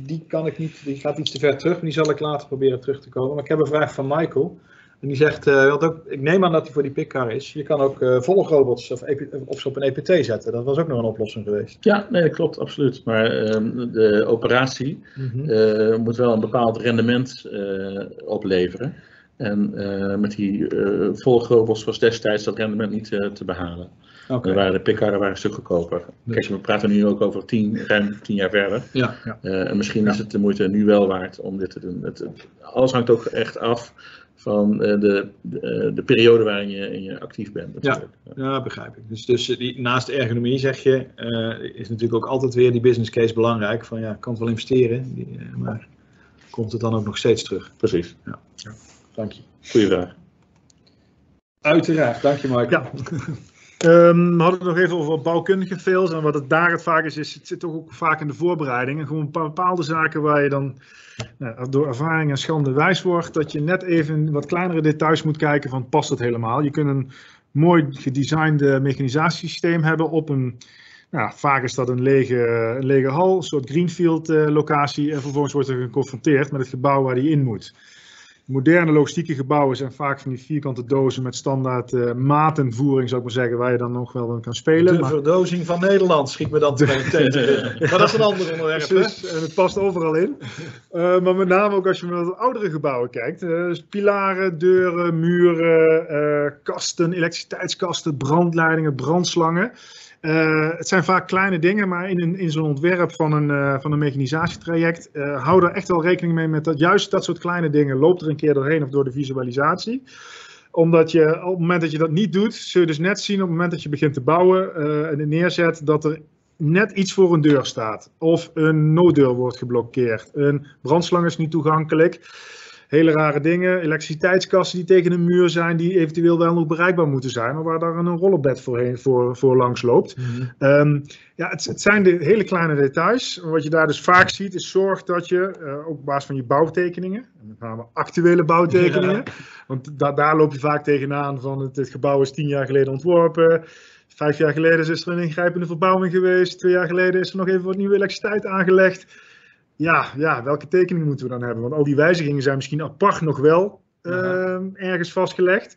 die 0.07 0.25
kan 0.29 0.47
ik 0.47 0.59
niet, 0.59 0.85
die 0.85 0.97
gaat 0.97 1.19
iets 1.19 1.31
te 1.31 1.39
ver 1.39 1.59
terug. 1.59 1.81
Die 1.81 1.93
zal 1.93 2.11
ik 2.11 2.21
later 2.21 2.47
proberen 2.47 2.81
terug 2.81 3.01
te 3.01 3.09
komen. 3.09 3.35
Maar 3.35 3.45
ik 3.45 3.49
heb 3.49 3.59
een 3.59 3.67
vraag 3.67 3.95
van 3.95 4.07
Michael. 4.07 4.59
En 5.01 5.11
die 5.11 5.17
zegt, 5.17 5.47
uh, 5.47 5.73
ook, 5.73 6.01
ik 6.07 6.21
neem 6.21 6.45
aan 6.45 6.53
dat 6.53 6.63
hij 6.65 6.73
voor 6.73 6.83
die 6.83 6.91
pickcar 6.91 7.33
is. 7.33 7.53
Je 7.53 7.63
kan 7.63 7.81
ook 7.81 8.01
uh, 8.01 8.21
volgrobots 8.21 8.91
of, 8.91 9.03
of 9.45 9.61
ze 9.61 9.69
op 9.69 9.77
een 9.77 9.83
EPT 9.83 10.25
zetten. 10.25 10.53
Dat 10.53 10.65
was 10.65 10.79
ook 10.79 10.89
nog 10.89 10.99
een 10.99 11.05
oplossing 11.05 11.45
geweest. 11.45 11.77
Ja, 11.81 12.07
nee, 12.11 12.23
dat 12.23 12.35
klopt, 12.35 12.59
absoluut. 12.59 13.05
Maar 13.05 13.45
uh, 13.45 13.51
de 13.93 14.25
operatie 14.27 15.03
mm 15.15 15.31
-hmm. 15.33 16.03
moet 16.03 16.17
wel 16.17 16.33
een 16.33 16.41
bepaald 16.41 16.77
rendement 16.77 17.49
opleveren. 18.25 18.95
En 19.37 19.73
uh, 19.75 20.15
met 20.15 20.37
die 20.37 20.75
uh, 20.75 21.09
volgrobots 21.13 21.85
was 21.85 21.99
destijds 21.99 22.45
dat 22.45 22.59
rendement 22.59 22.91
niet 22.91 23.11
uh, 23.11 23.27
te 23.27 23.45
behalen. 23.45 23.89
Okay. 24.29 24.41
Dan 24.43 24.55
waren 24.55 24.73
de 24.73 24.81
pickkarren 24.81 25.19
waren 25.19 25.33
een 25.33 25.39
stuk 25.39 25.55
goedkoper. 25.55 26.03
Kijk, 26.29 26.47
we 26.47 26.59
praten 26.59 26.91
nu 26.91 27.07
ook 27.07 27.21
over 27.21 27.45
tien, 27.45 27.79
ruim 27.87 28.19
tien 28.23 28.37
jaar 28.37 28.51
verder. 28.51 28.83
Ja, 28.93 29.15
ja. 29.25 29.39
en 29.41 29.77
misschien 29.77 30.05
ja. 30.05 30.11
is 30.11 30.19
het 30.19 30.31
de 30.31 30.39
moeite 30.39 30.69
nu 30.69 30.85
wel 30.85 31.07
waard 31.07 31.41
om 31.41 31.59
dit 31.59 31.71
te 31.71 31.81
doen. 31.81 32.01
Het, 32.03 32.19
het, 32.19 32.47
alles 32.61 32.93
hangt 32.93 33.11
ook 33.11 33.25
echt 33.25 33.59
af 33.59 33.93
van 34.35 34.79
de, 34.79 34.99
de, 35.41 35.93
de, 35.95 36.03
periode 36.03 36.45
waarin 36.45 36.71
je, 36.71 37.03
je 37.03 37.21
actief 37.21 37.53
bent. 37.53 37.77
Ja, 37.81 38.03
ja, 38.37 38.63
begrijp 38.63 38.97
ik. 38.97 39.03
Dus, 39.09 39.27
dus 39.27 39.47
die, 39.47 39.81
naast 39.81 40.07
de 40.07 40.13
ergonomie 40.13 40.59
zeg 40.59 40.79
je, 40.79 41.07
is 41.75 41.89
natuurlijk 41.89 42.25
ook 42.25 42.31
altijd 42.31 42.55
weer 42.55 42.73
die 42.73 42.81
business 42.81 43.11
case 43.11 43.35
belangrijk. 43.35 43.85
Van 43.85 44.01
ja, 44.01 44.11
ik 44.11 44.21
kan 44.21 44.33
het 44.33 44.41
wel 44.41 44.51
investeren, 44.51 45.27
maar 45.57 45.89
komt 46.51 46.73
het 46.73 46.81
dan 46.81 46.95
ook 46.95 47.05
nog 47.05 47.19
steeds 47.19 47.43
terug? 47.43 47.73
Precies. 47.77 48.17
Ja. 48.25 48.39
Dank 49.15 49.33
je. 49.33 49.43
Goeie 49.71 49.87
vraag. 49.87 50.15
Uiteraard, 51.61 52.23
dank 52.23 52.39
je 52.39 52.49
Mark. 52.49 52.71
Ja. 52.71 52.91
Um, 53.85 54.31
we 54.37 54.43
hadden 54.43 54.61
het 54.61 54.69
nog 54.69 54.79
even 54.79 54.97
over 54.97 55.21
bouwkundige 55.21 55.79
fails. 55.79 56.13
En 56.13 56.23
wat 56.23 56.35
het 56.35 56.51
daar 56.51 56.71
het 56.71 56.83
vaak 56.83 57.05
is, 57.05 57.17
is 57.17 57.35
het 57.35 57.47
zit 57.47 57.61
toch 57.61 57.73
ook 57.73 57.93
vaak 57.93 58.21
in 58.21 58.27
de 58.27 58.35
voorbereiding. 58.35 59.01
En 59.01 59.07
gewoon 59.07 59.31
bepaalde 59.31 59.83
zaken 59.83 60.23
waar 60.23 60.43
je 60.43 60.49
dan 60.49 60.79
nou, 61.39 61.69
door 61.71 61.87
ervaring 61.87 62.31
en 62.31 62.37
schande 62.37 62.73
wijs 62.73 63.03
wordt. 63.03 63.35
Dat 63.35 63.53
je 63.53 63.61
net 63.61 63.83
even 63.83 64.33
wat 64.33 64.47
kleinere 64.47 64.83
details 64.83 65.23
moet 65.23 65.37
kijken 65.37 65.71
van 65.71 65.89
past 65.89 66.11
het 66.11 66.19
helemaal. 66.19 66.61
Je 66.61 66.71
kunt 66.71 66.89
een 66.89 67.11
mooi 67.51 67.87
gedesigned 67.91 68.83
mechanisatiesysteem 68.83 69.83
hebben 69.83 70.11
op 70.11 70.29
een... 70.29 70.59
Nou, 71.11 71.33
vaak 71.35 71.63
is 71.63 71.75
dat 71.75 71.89
een 71.89 72.03
lege, 72.03 72.47
een 72.79 72.87
lege 72.87 73.09
hal, 73.09 73.37
een 73.37 73.43
soort 73.43 73.71
greenfield 73.71 74.31
uh, 74.31 74.49
locatie. 74.49 75.13
En 75.13 75.21
vervolgens 75.21 75.53
wordt 75.53 75.69
er 75.69 75.83
geconfronteerd 75.83 76.51
met 76.51 76.61
het 76.61 76.71
gebouw 76.71 77.03
waar 77.03 77.15
die 77.15 77.31
in 77.31 77.43
moet. 77.43 77.75
Moderne 78.47 78.93
logistieke 78.93 79.35
gebouwen 79.35 79.77
zijn 79.77 79.93
vaak 79.93 80.21
van 80.21 80.31
die 80.31 80.41
vierkante 80.41 80.85
dozen 80.85 81.23
met 81.23 81.37
standaard 81.37 81.93
uh, 81.93 82.13
matenvoering, 82.13 83.09
zou 83.09 83.21
ik 83.21 83.27
maar 83.27 83.37
zeggen, 83.37 83.59
waar 83.59 83.73
je 83.73 83.79
dan 83.79 83.93
nog 83.93 84.13
wel 84.13 84.33
aan 84.33 84.41
kan 84.41 84.55
spelen. 84.55 84.95
De 84.95 85.01
maar... 85.01 85.11
verdozing 85.11 85.67
van 85.67 85.81
Nederland 85.81 86.31
schiet 86.31 86.51
me 86.51 86.59
dan 86.59 86.73
meteen 86.79 87.31
te 87.31 87.77
Maar 87.81 87.99
dat 87.99 88.09
is 88.09 88.15
een 88.15 88.21
ander 88.21 88.53
onderwerp. 88.53 88.91
En 88.91 89.41
het 89.41 89.55
past 89.55 89.79
overal 89.79 90.15
in. 90.15 90.37
Uh, 90.93 91.21
maar 91.21 91.35
met 91.35 91.49
name 91.49 91.75
ook 91.75 91.87
als 91.87 92.01
je 92.01 92.07
naar 92.07 92.35
oudere 92.35 92.71
gebouwen 92.71 93.11
kijkt. 93.11 93.43
Uh, 93.43 93.49
dus 93.51 93.83
pilaren, 93.83 94.59
deuren, 94.59 95.21
muren, 95.21 96.59
kasten, 96.63 97.13
elektriciteitskasten, 97.13 98.17
brandleidingen, 98.17 98.95
brandslangen. 98.95 99.73
Uh, 100.25 100.71
het 100.77 100.89
zijn 100.89 101.05
vaak 101.05 101.27
kleine 101.27 101.59
dingen, 101.59 101.89
maar 101.89 102.11
in, 102.11 102.39
in 102.39 102.51
zo'n 102.51 102.65
ontwerp 102.65 103.13
van 103.13 103.33
een, 103.33 103.49
uh, 103.49 103.81
van 103.81 103.93
een 103.93 103.99
mechanisatietraject 103.99 105.09
uh, 105.13 105.45
hou 105.45 105.65
er 105.65 105.73
echt 105.73 105.89
wel 105.89 106.03
rekening 106.03 106.35
mee 106.35 106.49
met 106.49 106.65
dat 106.65 106.79
juist 106.79 107.11
dat 107.11 107.25
soort 107.25 107.39
kleine 107.39 107.71
dingen 107.71 107.97
loopt 107.97 108.23
er 108.23 108.29
een 108.29 108.37
keer 108.37 108.55
doorheen 108.55 108.83
of 108.83 108.89
door 108.89 109.05
de 109.05 109.13
visualisatie. 109.13 110.03
Omdat 110.71 111.11
je 111.11 111.45
op 111.45 111.51
het 111.51 111.59
moment 111.59 111.81
dat 111.81 111.91
je 111.91 111.99
dat 111.99 112.11
niet 112.11 112.33
doet, 112.33 112.55
zul 112.55 112.81
je 112.81 112.87
dus 112.87 112.99
net 112.99 113.21
zien 113.21 113.37
op 113.37 113.43
het 113.43 113.51
moment 113.51 113.71
dat 113.71 113.83
je 113.83 113.89
begint 113.89 114.15
te 114.15 114.21
bouwen 114.21 114.75
en 115.11 115.29
neerzet, 115.29 115.87
dat 115.87 116.05
er 116.05 116.21
net 116.57 116.91
iets 116.93 117.13
voor 117.13 117.33
een 117.33 117.41
deur 117.41 117.67
staat. 117.67 118.11
Of 118.19 118.51
een 118.55 118.93
nooddeur 118.93 119.33
wordt 119.33 119.59
geblokkeerd. 119.59 120.31
Een 120.33 120.67
brandslang 120.81 121.27
is 121.27 121.37
niet 121.37 121.51
toegankelijk 121.51 122.21
hele 122.95 123.13
rare 123.13 123.41
dingen. 123.41 123.81
Elektriciteitskasten 123.81 124.79
die 124.79 124.87
tegen 124.87 125.13
een 125.13 125.25
muur 125.25 125.49
zijn, 125.49 125.77
die 125.77 125.99
eventueel 125.99 126.39
wel 126.39 126.55
nog 126.55 126.67
bereikbaar 126.67 127.09
moeten 127.09 127.31
zijn, 127.31 127.55
maar 127.55 127.63
waar 127.63 127.79
daar 127.79 127.97
een 127.97 128.17
rollenbed 128.17 128.61
voor, 128.61 128.99
voor, 128.99 129.37
voor 129.37 129.57
langs 129.57 129.83
loopt. 129.83 130.17
Mm 130.17 130.25
-hmm. 130.25 130.69
um, 130.69 131.03
ja, 131.35 131.49
het, 131.49 131.65
het, 131.65 131.81
zijn 131.81 132.03
de 132.03 132.17
hele 132.21 132.45
kleine 132.45 132.75
details. 132.75 133.41
Wat 133.45 133.63
je 133.63 133.71
daar 133.71 133.87
dus 133.87 134.01
vaak 134.01 134.29
ziet, 134.29 134.55
is 134.55 134.71
zorg 134.71 135.03
dat 135.03 135.29
je, 135.29 135.55
uh, 135.61 135.79
ook 135.79 135.99
op 135.99 136.05
basis 136.05 136.27
van 136.27 136.37
je 136.37 136.45
bouwtekeningen, 136.45 137.27
en 137.41 137.47
met 137.47 137.61
name 137.61 137.87
actuele 137.93 138.45
bouwtekeningen, 138.45 139.17
ja. 139.17 139.33
want 139.67 139.99
da 139.99 140.13
daar 140.13 140.37
loop 140.37 140.53
je 140.53 140.59
vaak 140.59 140.85
tegenaan 140.85 141.41
van 141.41 141.61
het, 141.61 141.77
het 141.77 141.91
gebouw 141.91 142.21
is 142.21 142.33
tien 142.33 142.49
jaar 142.49 142.67
geleden 142.67 142.93
ontworpen. 142.93 143.65
Vijf 144.09 144.39
jaar 144.39 144.53
geleden 144.53 144.91
is 144.91 145.07
er 145.07 145.13
een 145.13 145.23
ingrijpende 145.23 145.67
verbouwing 145.67 146.13
geweest. 146.13 146.59
Twee 146.59 146.73
jaar 146.73 146.87
geleden 146.87 147.21
is 147.21 147.31
er 147.31 147.37
nog 147.37 147.49
even 147.49 147.65
wat 147.65 147.77
nieuwe 147.77 147.95
elektriciteit 147.95 148.47
aangelegd 148.47 149.07
ja, 149.77 150.07
ja, 150.17 150.43
welke 150.43 150.69
tekening 150.69 151.07
moeten 151.07 151.27
we 151.27 151.33
dan 151.33 151.43
hebben? 151.43 151.63
Want 151.63 151.75
al 151.75 151.85
die 151.85 151.97
wijzigingen 151.97 152.43
zijn 152.43 152.57
misschien 152.57 152.83
apart 152.83 153.21
nog 153.21 153.39
wel 153.39 153.81
uh, 154.03 154.59
ergens 154.75 155.13
vastgelegd. 155.13 155.77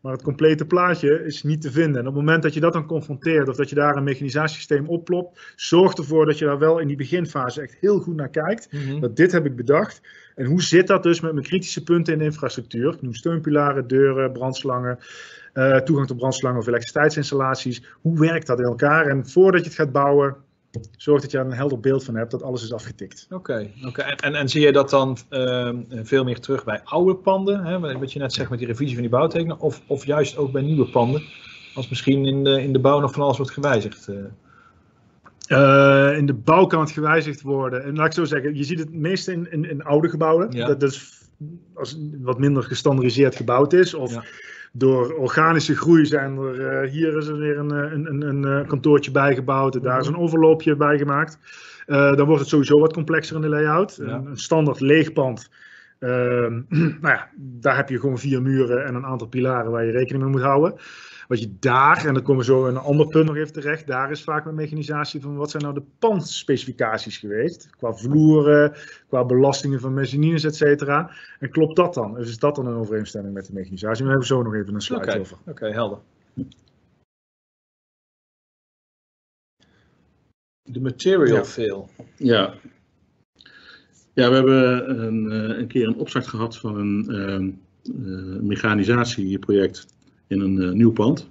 Maar 0.00 0.14
het 0.14 0.24
complete 0.24 0.66
plaatje 0.66 1.24
is 1.24 1.42
niet 1.42 1.60
te 1.60 1.70
vinden. 1.70 2.00
En 2.00 2.06
op 2.06 2.14
het 2.14 2.24
moment 2.24 2.42
dat 2.42 2.54
je 2.54 2.60
dat 2.60 2.72
dan 2.72 2.86
confronteert 2.86 3.48
of 3.48 3.56
dat 3.56 3.68
je 3.68 3.74
daar 3.74 3.96
een 3.96 4.04
mechanisatiesysteem 4.04 4.88
opplopt, 4.88 5.52
zorg 5.56 5.94
ervoor 5.94 6.26
dat 6.26 6.38
je 6.38 6.44
daar 6.44 6.58
wel 6.58 6.78
in 6.78 6.86
die 6.88 6.96
beginfase 6.96 7.60
echt 7.60 7.76
heel 7.80 8.00
goed 8.00 8.16
naar 8.16 8.28
kijkt. 8.28 8.72
Mhm. 8.72 9.00
Dat 9.00 9.16
dit 9.16 9.32
heb 9.32 9.46
ik 9.46 9.56
bedacht. 9.56 10.00
En 10.34 10.46
hoe 10.46 10.62
zit 10.62 10.86
dat 10.86 11.02
dus 11.02 11.20
met 11.20 11.32
mijn 11.32 11.44
kritische 11.44 11.82
punten 11.82 12.12
in 12.12 12.18
de 12.18 12.24
infrastructuur? 12.24 12.92
Ik 12.92 13.02
noem 13.02 13.14
steunpilaren, 13.14 13.86
deuren, 13.86 14.32
brandslangen, 14.32 14.98
eh, 15.52 15.76
toegang 15.76 16.08
tot 16.08 16.16
brandslangen 16.16 16.60
of 16.60 16.66
elektriciteitsinstallaties. 16.66 17.82
Hoe 18.00 18.18
werkt 18.18 18.46
dat 18.46 18.58
in 18.58 18.64
elkaar? 18.64 19.06
En 19.06 19.28
voordat 19.28 19.60
je 19.60 19.66
het 19.66 19.78
gaat 19.78 19.92
bouwen, 19.92 20.36
zorg 20.96 21.22
dat 21.22 21.30
je 21.30 21.38
er 21.38 21.44
een 21.44 21.52
helder 21.52 21.80
beeld 21.80 22.04
van 22.04 22.14
hebt 22.14 22.30
dat 22.30 22.42
alles 22.42 22.62
is 22.62 22.72
afgetikt. 22.72 23.26
Oké, 23.30 23.70
oké. 23.86 24.02
En, 24.02 24.16
en, 24.16 24.34
en 24.34 24.48
zie 24.48 24.60
je 24.60 24.72
dat 24.72 24.90
dan 24.90 25.18
ehm, 25.28 25.82
veel 25.88 26.24
meer 26.24 26.40
terug 26.40 26.64
bij 26.64 26.80
oude 26.84 27.14
panden, 27.14 27.64
hè, 27.64 27.98
wat 27.98 28.12
je 28.12 28.18
net 28.18 28.32
zegt 28.32 28.50
met 28.50 28.58
die 28.58 28.68
revisie 28.68 28.92
van 28.92 29.02
die 29.02 29.10
bouwtekeningen, 29.10 29.60
of, 29.60 29.82
of 29.86 30.06
juist 30.06 30.36
ook 30.36 30.52
bij 30.52 30.62
nieuwe 30.62 30.90
panden, 30.90 31.22
als 31.74 31.88
misschien 31.88 32.26
in 32.26 32.44
de, 32.44 32.62
in 32.62 32.72
de 32.72 32.78
bouw 32.78 33.00
nog 33.00 33.12
van 33.12 33.22
alles 33.22 33.36
wordt 33.36 33.52
gewijzigd? 33.52 34.08
eh? 34.08 34.16
Eh, 35.46 36.16
in 36.16 36.26
de 36.26 36.34
bouw 36.34 36.66
kan 36.66 36.80
het 36.80 36.90
gewijzigd 36.90 37.42
worden. 37.42 37.84
En 37.84 37.96
laat 37.96 38.06
ik 38.06 38.12
zo 38.12 38.24
zeggen, 38.24 38.56
je 38.56 38.64
ziet 38.64 38.78
het 38.78 38.92
meest 38.94 39.28
in, 39.28 39.52
in, 39.52 39.70
in 39.70 39.84
oude 39.84 40.08
gebouwen. 40.08 40.50
Ja. 40.52 40.66
Dat, 40.66 40.80
dat 40.80 40.90
is 40.90 41.22
als 41.74 41.90
het 41.90 42.00
wat 42.20 42.38
minder 42.38 42.62
gestandardiseerd 42.62 43.36
gebouwd 43.36 43.72
is. 43.72 43.94
Of 43.94 44.12
Ja. 44.12 44.24
Door 44.72 45.14
organische 45.14 45.76
groei 45.76 46.06
zijn 46.06 46.36
er, 46.36 46.66
eh, 46.66 46.90
hier 46.90 47.16
is 47.16 47.26
er 47.26 47.38
weer 47.38 47.58
een, 47.58 47.70
eh, 47.70 47.92
een, 47.92 48.06
een, 48.06 48.22
een 48.22 48.44
eh, 48.44 48.68
kantoortje 48.68 49.10
bijgebouwd. 49.10 49.74
en 49.74 49.82
Daar 49.82 50.00
is 50.00 50.06
een 50.06 50.18
overloopje 50.18 50.76
bij 50.76 50.98
gemaakt. 50.98 51.38
Dan 51.86 52.26
wordt 52.26 52.40
het 52.40 52.48
sowieso 52.48 52.78
wat 52.78 52.92
complexer 52.92 53.36
in 53.36 53.42
de 53.42 53.48
layout. 53.48 54.00
Ja. 54.00 54.14
Een, 54.14 54.26
een 54.26 54.36
standaard 54.36 54.80
leegpand. 54.80 55.50
ehm, 55.98 56.60
nou 57.02 57.14
ja, 57.14 57.28
daar 57.36 57.76
heb 57.76 57.88
je 57.88 58.00
gewoon 58.00 58.18
vier 58.18 58.42
muren 58.42 58.84
en 58.84 58.94
een 58.94 59.06
aantal 59.06 59.26
pilaren 59.26 59.70
waar 59.70 59.84
je 59.84 59.92
rekening 59.92 60.24
mee 60.24 60.32
moet 60.32 60.42
houden. 60.42 60.74
Wat 61.28 61.40
je 61.40 61.56
daar, 61.58 62.06
en 62.06 62.14
dan 62.14 62.22
komen 62.22 62.38
we 62.44 62.52
zo 62.52 62.66
in 62.66 62.74
een 62.74 62.80
ander 62.80 63.06
punt 63.08 63.26
nog 63.26 63.36
even 63.36 63.52
terecht, 63.52 63.86
daar 63.86 64.10
is 64.10 64.22
vaak 64.22 64.44
met 64.44 64.54
mechanisatie 64.54 65.20
van 65.20 65.36
wat 65.36 65.50
zijn 65.50 65.62
nou 65.62 65.74
de 65.74 65.82
pandspecificaties 65.98 67.18
geweest. 67.18 67.68
Qua 67.76 67.94
vloeren, 67.94 68.74
qua 69.08 69.24
belastingen 69.24 69.80
van 69.80 69.94
mezzanines, 69.94 70.44
et 70.44 70.56
cetera. 70.56 71.10
En 71.38 71.50
klopt 71.50 71.76
dat 71.76 71.94
dan? 71.94 72.14
Dus 72.14 72.28
is 72.28 72.38
dat 72.38 72.54
dan 72.54 72.68
in 72.68 72.74
overeenstemming 72.74 73.34
met 73.34 73.46
de 73.46 73.52
mechanisatie? 73.52 74.04
We 74.04 74.10
hebben 74.10 74.26
zo 74.26 74.42
nog 74.42 74.54
even 74.54 74.74
een 74.74 74.80
slide 74.80 75.02
Oké, 75.02 75.18
over. 75.18 75.36
oké, 75.46 75.66
helder. 75.66 75.98
De 80.62 80.80
material 80.80 81.36
Ja. 81.36 81.44
fail. 81.44 81.90
Ja. 82.16 82.54
Ja, 84.12 84.28
we 84.28 84.34
hebben 84.34 84.90
een, 85.06 85.30
eh, 85.30 85.58
een 85.58 85.66
keer 85.66 85.86
een 85.86 85.96
opstart 85.96 86.26
gehad 86.26 86.58
van 86.58 86.76
een 86.76 87.08
ehm, 87.10 87.50
eh, 88.06 88.40
mechanisatieproject 88.40 89.86
in 90.26 90.40
een 90.40 90.62
eh, 90.62 90.70
nieuw 90.70 90.92
pand. 90.92 91.28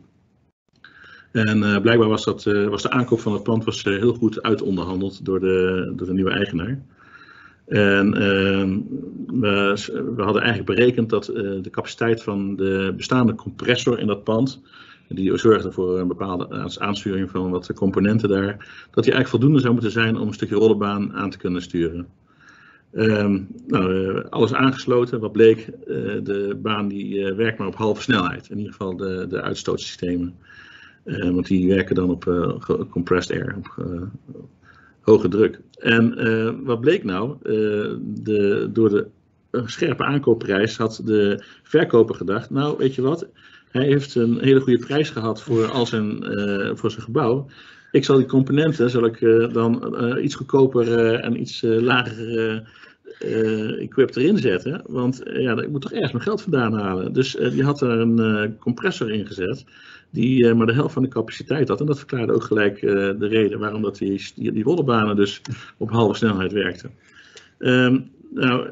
En 1.32 1.64
eh, 1.64 1.82
blijkbaar 1.82 2.08
was, 2.08 2.24
dat, 2.24 2.46
eh, 2.46 2.68
was 2.68 2.82
de 2.82 2.90
aankoop 2.90 3.20
van 3.20 3.34
het 3.34 3.44
pand 3.44 3.64
was, 3.64 3.84
heel 3.84 4.14
goed 4.14 4.42
uitonderhandeld 4.42 5.26
door 5.26 5.40
de, 5.40 5.94
door 5.96 6.08
de 6.08 6.14
nieuwe 6.14 6.32
eigenaar. 6.32 6.80
En 7.66 8.14
ehm, 8.14 8.80
we, 9.40 9.74
we 10.16 10.22
hadden 10.24 10.42
eigenlijk 10.42 10.76
berekend 10.76 11.10
dat 11.10 11.26
de 11.26 11.70
capaciteit 11.72 12.24
van 12.24 12.56
de 12.56 12.94
bestaande 12.98 13.36
compressor 13.36 14.00
in 14.00 14.08
dat 14.08 14.24
pand, 14.24 14.62
die 15.08 15.38
zorgde 15.38 15.72
voor 15.72 16.00
een 16.00 16.08
bepaalde 16.08 16.50
aans- 16.50 16.80
aansturing 16.80 17.30
van 17.30 17.50
wat 17.50 17.74
componenten 17.74 18.30
daar, 18.30 18.88
dat 18.92 19.04
die 19.04 19.14
eigenlijk 19.14 19.28
voldoende 19.28 19.60
zou 19.60 19.74
moeten 19.74 19.92
zijn 19.92 20.18
om 20.18 20.28
een 20.28 20.34
stukje 20.34 20.56
rollenbaan 20.56 21.14
aan 21.14 21.30
te 21.30 21.38
kunnen 21.38 21.62
sturen. 21.62 22.08
Ehm, 22.96 23.40
nou, 23.68 24.16
eh, 24.16 24.24
alles 24.30 24.54
aangesloten. 24.54 25.20
Wat 25.20 25.32
bleek, 25.32 25.68
eh, 25.68 25.96
de 26.24 26.60
baan 26.62 26.88
die 26.88 27.26
eh, 27.26 27.36
werkt 27.36 27.58
maar 27.58 27.68
op 27.68 27.76
halve 27.76 28.02
snelheid. 28.02 28.50
In 28.50 28.58
ieder 28.58 28.72
geval 28.72 28.98
de, 28.98 29.26
de 29.30 29.42
uitstootsystemen. 29.42 30.36
Eh, 31.04 31.30
want 31.30 31.48
die 31.48 31.68
werken 31.68 31.96
dan 31.96 32.10
op 32.10 32.24
compressed 32.90 33.38
air, 33.38 33.56
op 33.58 33.86
hoge 35.02 35.28
druk. 35.28 35.62
En 35.80 36.64
wat 36.64 36.82
bleek 36.82 37.04
nou? 37.04 37.38
De, 38.04 38.70
door 38.74 38.90
de 38.90 39.08
scherpe 39.66 40.04
aankoopprijs 40.04 40.78
had 40.78 41.02
de 41.06 41.44
verkoper 41.64 42.16
gedacht, 42.16 42.50
nou 42.50 42.78
weet 42.78 42.96
je 42.96 43.02
wat, 43.02 43.28
hij 43.70 43.86
heeft 43.86 44.16
een 44.16 44.40
hele 44.40 44.60
goede 44.60 44.86
prijs 44.86 45.10
gehad 45.10 45.42
voor, 45.42 45.72
al 45.72 45.86
zijn, 45.86 46.24
voor 46.78 46.92
zijn 46.92 47.04
gebouw. 47.04 47.48
Ik 47.96 48.04
zal 48.04 48.18
die 48.18 48.26
componenten 48.26 48.90
zal 48.90 49.06
ik, 49.06 49.22
eh, 49.22 49.54
dan 49.54 49.96
eh, 49.96 50.24
iets 50.24 50.36
goedkoper 50.36 50.98
eh, 50.98 51.26
en 51.26 51.42
iets 51.42 51.62
lager 51.62 52.38
eh, 52.38 52.56
eh, 53.20 53.82
equip 53.82 54.16
erin 54.16 54.38
zetten. 54.38 54.82
Want 54.86 55.22
ja, 55.26 55.62
ik 55.62 55.70
moet 55.70 55.82
toch 55.82 55.92
ergens 55.92 56.12
mijn 56.12 56.24
geld 56.24 56.42
vandaan 56.42 56.74
halen. 56.74 57.14
Dus 57.14 57.32
die 57.32 57.64
had 57.64 57.82
er 57.82 57.90
een 57.90 58.58
compressor 58.60 59.12
in 59.12 59.26
gezet. 59.26 59.66
Die 60.10 60.54
maar 60.54 60.68
de 60.68 60.74
helft 60.74 60.94
van 60.94 61.04
de 61.04 61.10
capaciteit 61.10 61.68
had. 61.68 61.80
En 61.80 61.86
dat 61.86 61.98
verklaarde 61.98 62.34
ook 62.34 62.44
gelijk 62.44 62.82
de 62.82 63.28
reden 63.28 63.60
waarom 63.60 63.82
dat 63.82 63.98
die, 63.98 64.32
die, 64.36 64.52
die 64.52 65.16
dus 65.16 65.42
op 65.78 65.90
halve 65.90 66.18
snelheid 66.18 66.52
werkten. 66.52 66.92
Ehm, 67.58 68.00
nou, 68.34 68.68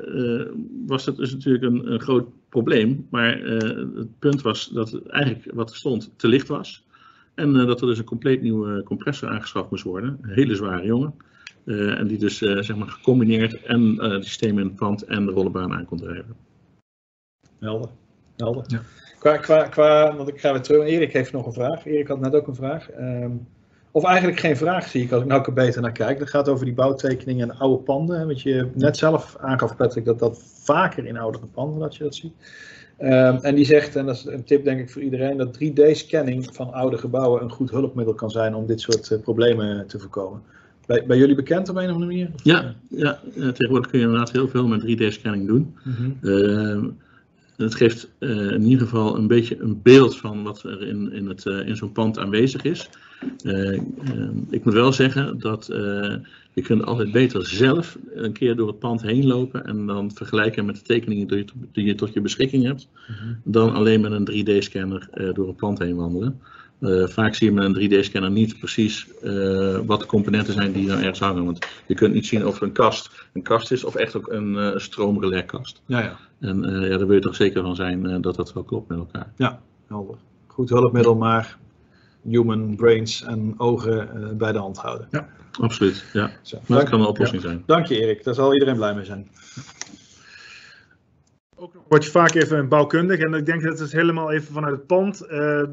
was 0.88 1.06
dat 1.06 1.18
dus 1.18 1.32
natuurlijk 1.34 1.64
een, 1.64 2.00
groot 2.00 2.28
probleem. 2.50 3.08
Maar 3.10 3.40
het 3.40 4.20
punt 4.20 4.42
was 4.42 4.70
dat 4.70 5.02
eigenlijk 5.08 5.52
wat 5.54 5.70
er 5.70 5.76
stond 5.76 6.12
te 6.16 6.28
licht 6.28 6.48
was. 6.48 6.84
En 7.36 7.56
eh, 7.56 7.66
dat 7.66 7.82
er 7.82 7.88
dus 7.88 7.98
een 7.98 8.06
compleet 8.06 8.42
nieuwe 8.42 8.84
compressor 8.84 9.30
aangeschaft 9.30 9.70
moest 9.70 9.84
worden. 9.84 10.20
Een 10.22 10.30
hele 10.30 10.56
zware 10.56 10.86
jongen. 10.86 11.14
Eh, 11.66 12.00
en 12.00 12.08
die 12.08 12.18
dus 12.18 12.42
eh, 12.42 12.58
zeg 12.58 12.76
maar 12.76 12.88
gecombineerd 12.88 13.62
en 13.62 13.98
eh 14.00 14.12
het 14.12 14.26
systeem 14.26 14.60
in 14.60 14.66
het 14.66 14.76
pand 14.76 15.04
en 15.04 15.26
de 15.26 15.32
rollenbaan 15.32 15.74
aan 15.74 15.86
kon 15.86 15.98
drijven. 15.98 16.36
Helder. 17.60 17.90
Helder. 18.36 18.64
Ja. 18.68 18.82
Qua, 19.20 19.38
qua, 19.38 19.64
qua, 19.64 20.16
want 20.16 20.30
ik 20.30 20.40
ga 20.40 20.52
weer 20.52 20.62
terug. 20.62 20.88
Erik 20.88 21.14
heeft 21.14 21.32
nog 21.32 21.46
een 21.46 21.54
vraag. 21.54 21.86
Erik 21.86 22.08
had 22.08 22.20
net 22.20 22.36
ook 22.36 22.48
een 22.48 22.56
vraag. 22.56 22.90
Ehm, 22.90 23.32
of 23.92 24.04
eigenlijk 24.04 24.40
geen 24.40 24.58
vraag 24.58 24.88
zie 24.88 25.04
ik 25.04 25.12
als 25.12 25.22
ik 25.22 25.28
nou 25.28 25.44
er 25.46 25.54
beter 25.54 25.82
naar 25.82 25.92
kijk. 25.92 26.20
Dat 26.20 26.30
gaat 26.30 26.50
over 26.50 26.66
die 26.66 26.74
bouwtekeningen 26.74 27.50
en 27.50 27.58
oude 27.58 27.84
panden. 27.84 28.20
hè, 28.20 28.26
Want 28.26 28.42
je 28.42 28.70
net 28.74 28.98
zelf 28.98 29.38
aangaf, 29.40 29.76
Patrick, 29.76 30.06
dat 30.06 30.20
dat 30.20 30.44
vaker 30.64 31.06
in 31.06 31.18
oudere 31.18 31.46
panden 31.46 31.80
dat 31.80 31.96
je 31.96 32.04
dat 32.04 32.16
ziet. 32.16 32.34
Ehm, 32.98 33.38
en 33.42 33.56
die 33.56 33.66
zegt, 33.66 33.96
en 33.96 34.06
dat 34.06 34.16
is 34.16 34.26
een 34.26 34.44
tip 34.44 34.64
denk 34.64 34.80
ik 34.80 34.90
voor 34.90 35.02
iedereen, 35.02 35.38
dat 35.38 35.54
3D-scanning 35.54 36.48
van 36.52 36.74
oude 36.74 36.98
gebouwen 36.98 37.42
een 37.42 37.52
goed 37.52 37.70
hulpmiddel 37.70 38.14
kan 38.14 38.32
zijn 38.32 38.56
om 38.56 38.66
dit 38.66 38.82
soort 38.82 39.12
eh, 39.12 39.20
problemen 39.20 39.88
te 39.88 40.00
voorkomen. 40.00 40.42
Bij, 40.86 41.06
bij 41.06 41.18
jullie 41.18 41.36
bekend 41.36 41.70
op 41.70 41.76
een 41.76 41.90
of 41.90 41.94
andere 41.94 42.12
manier? 42.12 42.30
Ja, 42.44 42.76
ja 42.90 43.20
eh, 43.36 43.48
tegenwoordig 43.48 43.90
kun 43.90 44.00
je 44.00 44.06
inderdaad 44.06 44.32
heel 44.32 44.48
veel 44.48 44.68
met 44.68 44.82
3D-scanning 44.82 45.48
doen. 45.48 45.76
Ehm, 46.22 46.86
het 47.58 47.76
geeft 47.76 48.10
eh, 48.20 48.30
in 48.30 48.64
ieder 48.64 48.88
geval 48.88 49.18
een 49.18 49.28
beetje 49.28 49.60
een 49.60 49.82
beeld 49.82 50.18
van 50.18 50.44
wat 50.44 50.64
er 50.64 50.88
in, 50.88 51.12
in, 51.12 51.28
het, 51.28 51.46
eh, 51.46 51.68
in 51.68 51.76
zo'n 51.76 51.92
pand 51.92 52.20
aanwezig 52.20 52.64
is. 52.64 52.90
Eh, 53.44 53.74
ehm, 53.74 54.38
ik 54.50 54.64
moet 54.64 54.74
wel 54.74 54.94
zeggen 54.94 55.40
dat 55.40 55.70
eh, 55.70 56.16
je 56.54 56.62
kunt 56.62 56.86
altijd 56.86 57.12
beter 57.12 57.46
zelf 57.46 57.98
een 58.14 58.32
keer 58.32 58.56
door 58.56 58.68
het 58.68 58.80
pand 58.80 59.02
heen 59.02 59.26
lopen 59.28 59.66
en 59.66 59.86
dan 59.86 60.12
vergelijken 60.12 60.66
met 60.66 60.76
de 60.76 60.82
tekeningen 60.82 61.28
die 61.28 61.38
je, 61.38 61.46
die 61.72 61.86
je 61.86 61.96
tot 61.96 62.14
je 62.14 62.22
beschikking 62.22 62.64
hebt, 62.64 62.88
Mhm. 63.08 63.34
dan 63.44 63.74
alleen 63.74 64.02
met 64.02 64.12
een 64.12 64.26
3D-scanner 64.26 65.08
eh, 65.12 65.34
door 65.34 65.48
het 65.48 65.56
pand 65.58 65.80
heen 65.80 65.96
wandelen. 65.96 66.40
Eh, 66.80 67.08
vaak 67.08 67.36
zie 67.36 67.48
je 67.48 67.54
met 67.54 67.64
een 67.66 67.74
3D-scanner 67.74 68.32
niet 68.32 68.60
precies 68.60 69.08
eh, 69.24 69.80
wat 69.86 70.00
de 70.00 70.06
componenten 70.06 70.54
zijn 70.54 70.72
die 70.72 70.86
nou 70.86 71.00
ergens 71.00 71.20
hangen. 71.20 71.46
Want 71.46 71.66
je 71.88 71.94
kunt 71.94 72.14
niet 72.14 72.26
zien 72.26 72.46
of 72.46 72.62
een 72.62 72.72
kast 72.72 73.28
een 73.34 73.42
kast 73.42 73.72
is 73.72 73.84
of 73.84 73.96
echt 73.96 74.16
ook 74.16 74.32
een 74.32 74.54
uh, 74.54 74.78
stroomrelaskast. 74.78 75.82
Ja, 75.86 76.00
ja. 76.00 76.18
En 76.40 76.62
ja, 76.62 76.98
daar 76.98 77.08
wil 77.08 77.16
je 77.16 77.22
toch 77.22 77.36
zeker 77.36 77.62
van 77.62 77.76
zijn 77.76 78.22
dat 78.22 78.36
dat 78.36 78.54
wel 78.54 78.64
klopt 78.64 78.90
met 78.90 78.98
elkaar. 78.98 79.34
Ja, 79.38 79.62
helder. 79.88 80.16
Goed 80.48 80.70
hulpmiddel, 80.70 81.16
maar 81.16 81.58
human 82.24 82.76
brains 82.76 83.24
en 83.24 83.54
ogen 83.58 84.10
uh, 84.16 84.30
bij 84.30 84.52
de 84.52 84.58
hand 84.60 84.78
houden. 84.78 85.08
Ja, 85.12 85.28
absoluut. 85.60 86.06
Ja. 86.14 86.32
Zo, 86.42 86.58
maar 86.68 86.80
dat 86.80 86.90
kan 86.90 87.00
een 87.00 87.08
oplossing 87.08 87.42
ja. 87.42 87.48
zijn. 87.48 87.64
Dank 87.66 87.86
je 87.86 88.00
Erik, 88.00 88.24
daar 88.24 88.34
zal 88.34 88.54
iedereen 88.54 88.76
blij 88.76 88.96
mee 88.96 89.06
zijn. 89.06 89.28
Ook 91.56 91.74
nog 91.74 91.84
word 91.88 92.06
je 92.06 92.12
vaak 92.12 92.34
even 92.34 92.68
bouwkundig 92.68 93.20
en 93.20 93.34
ik 93.34 93.46
denk 93.46 93.64
dat 93.64 93.80
het 93.80 93.92
helemaal 93.92 94.32
even 94.32 94.54
vanuit 94.54 94.74
het 94.74 94.88
pand, 94.88 95.26
uh, 95.30 95.64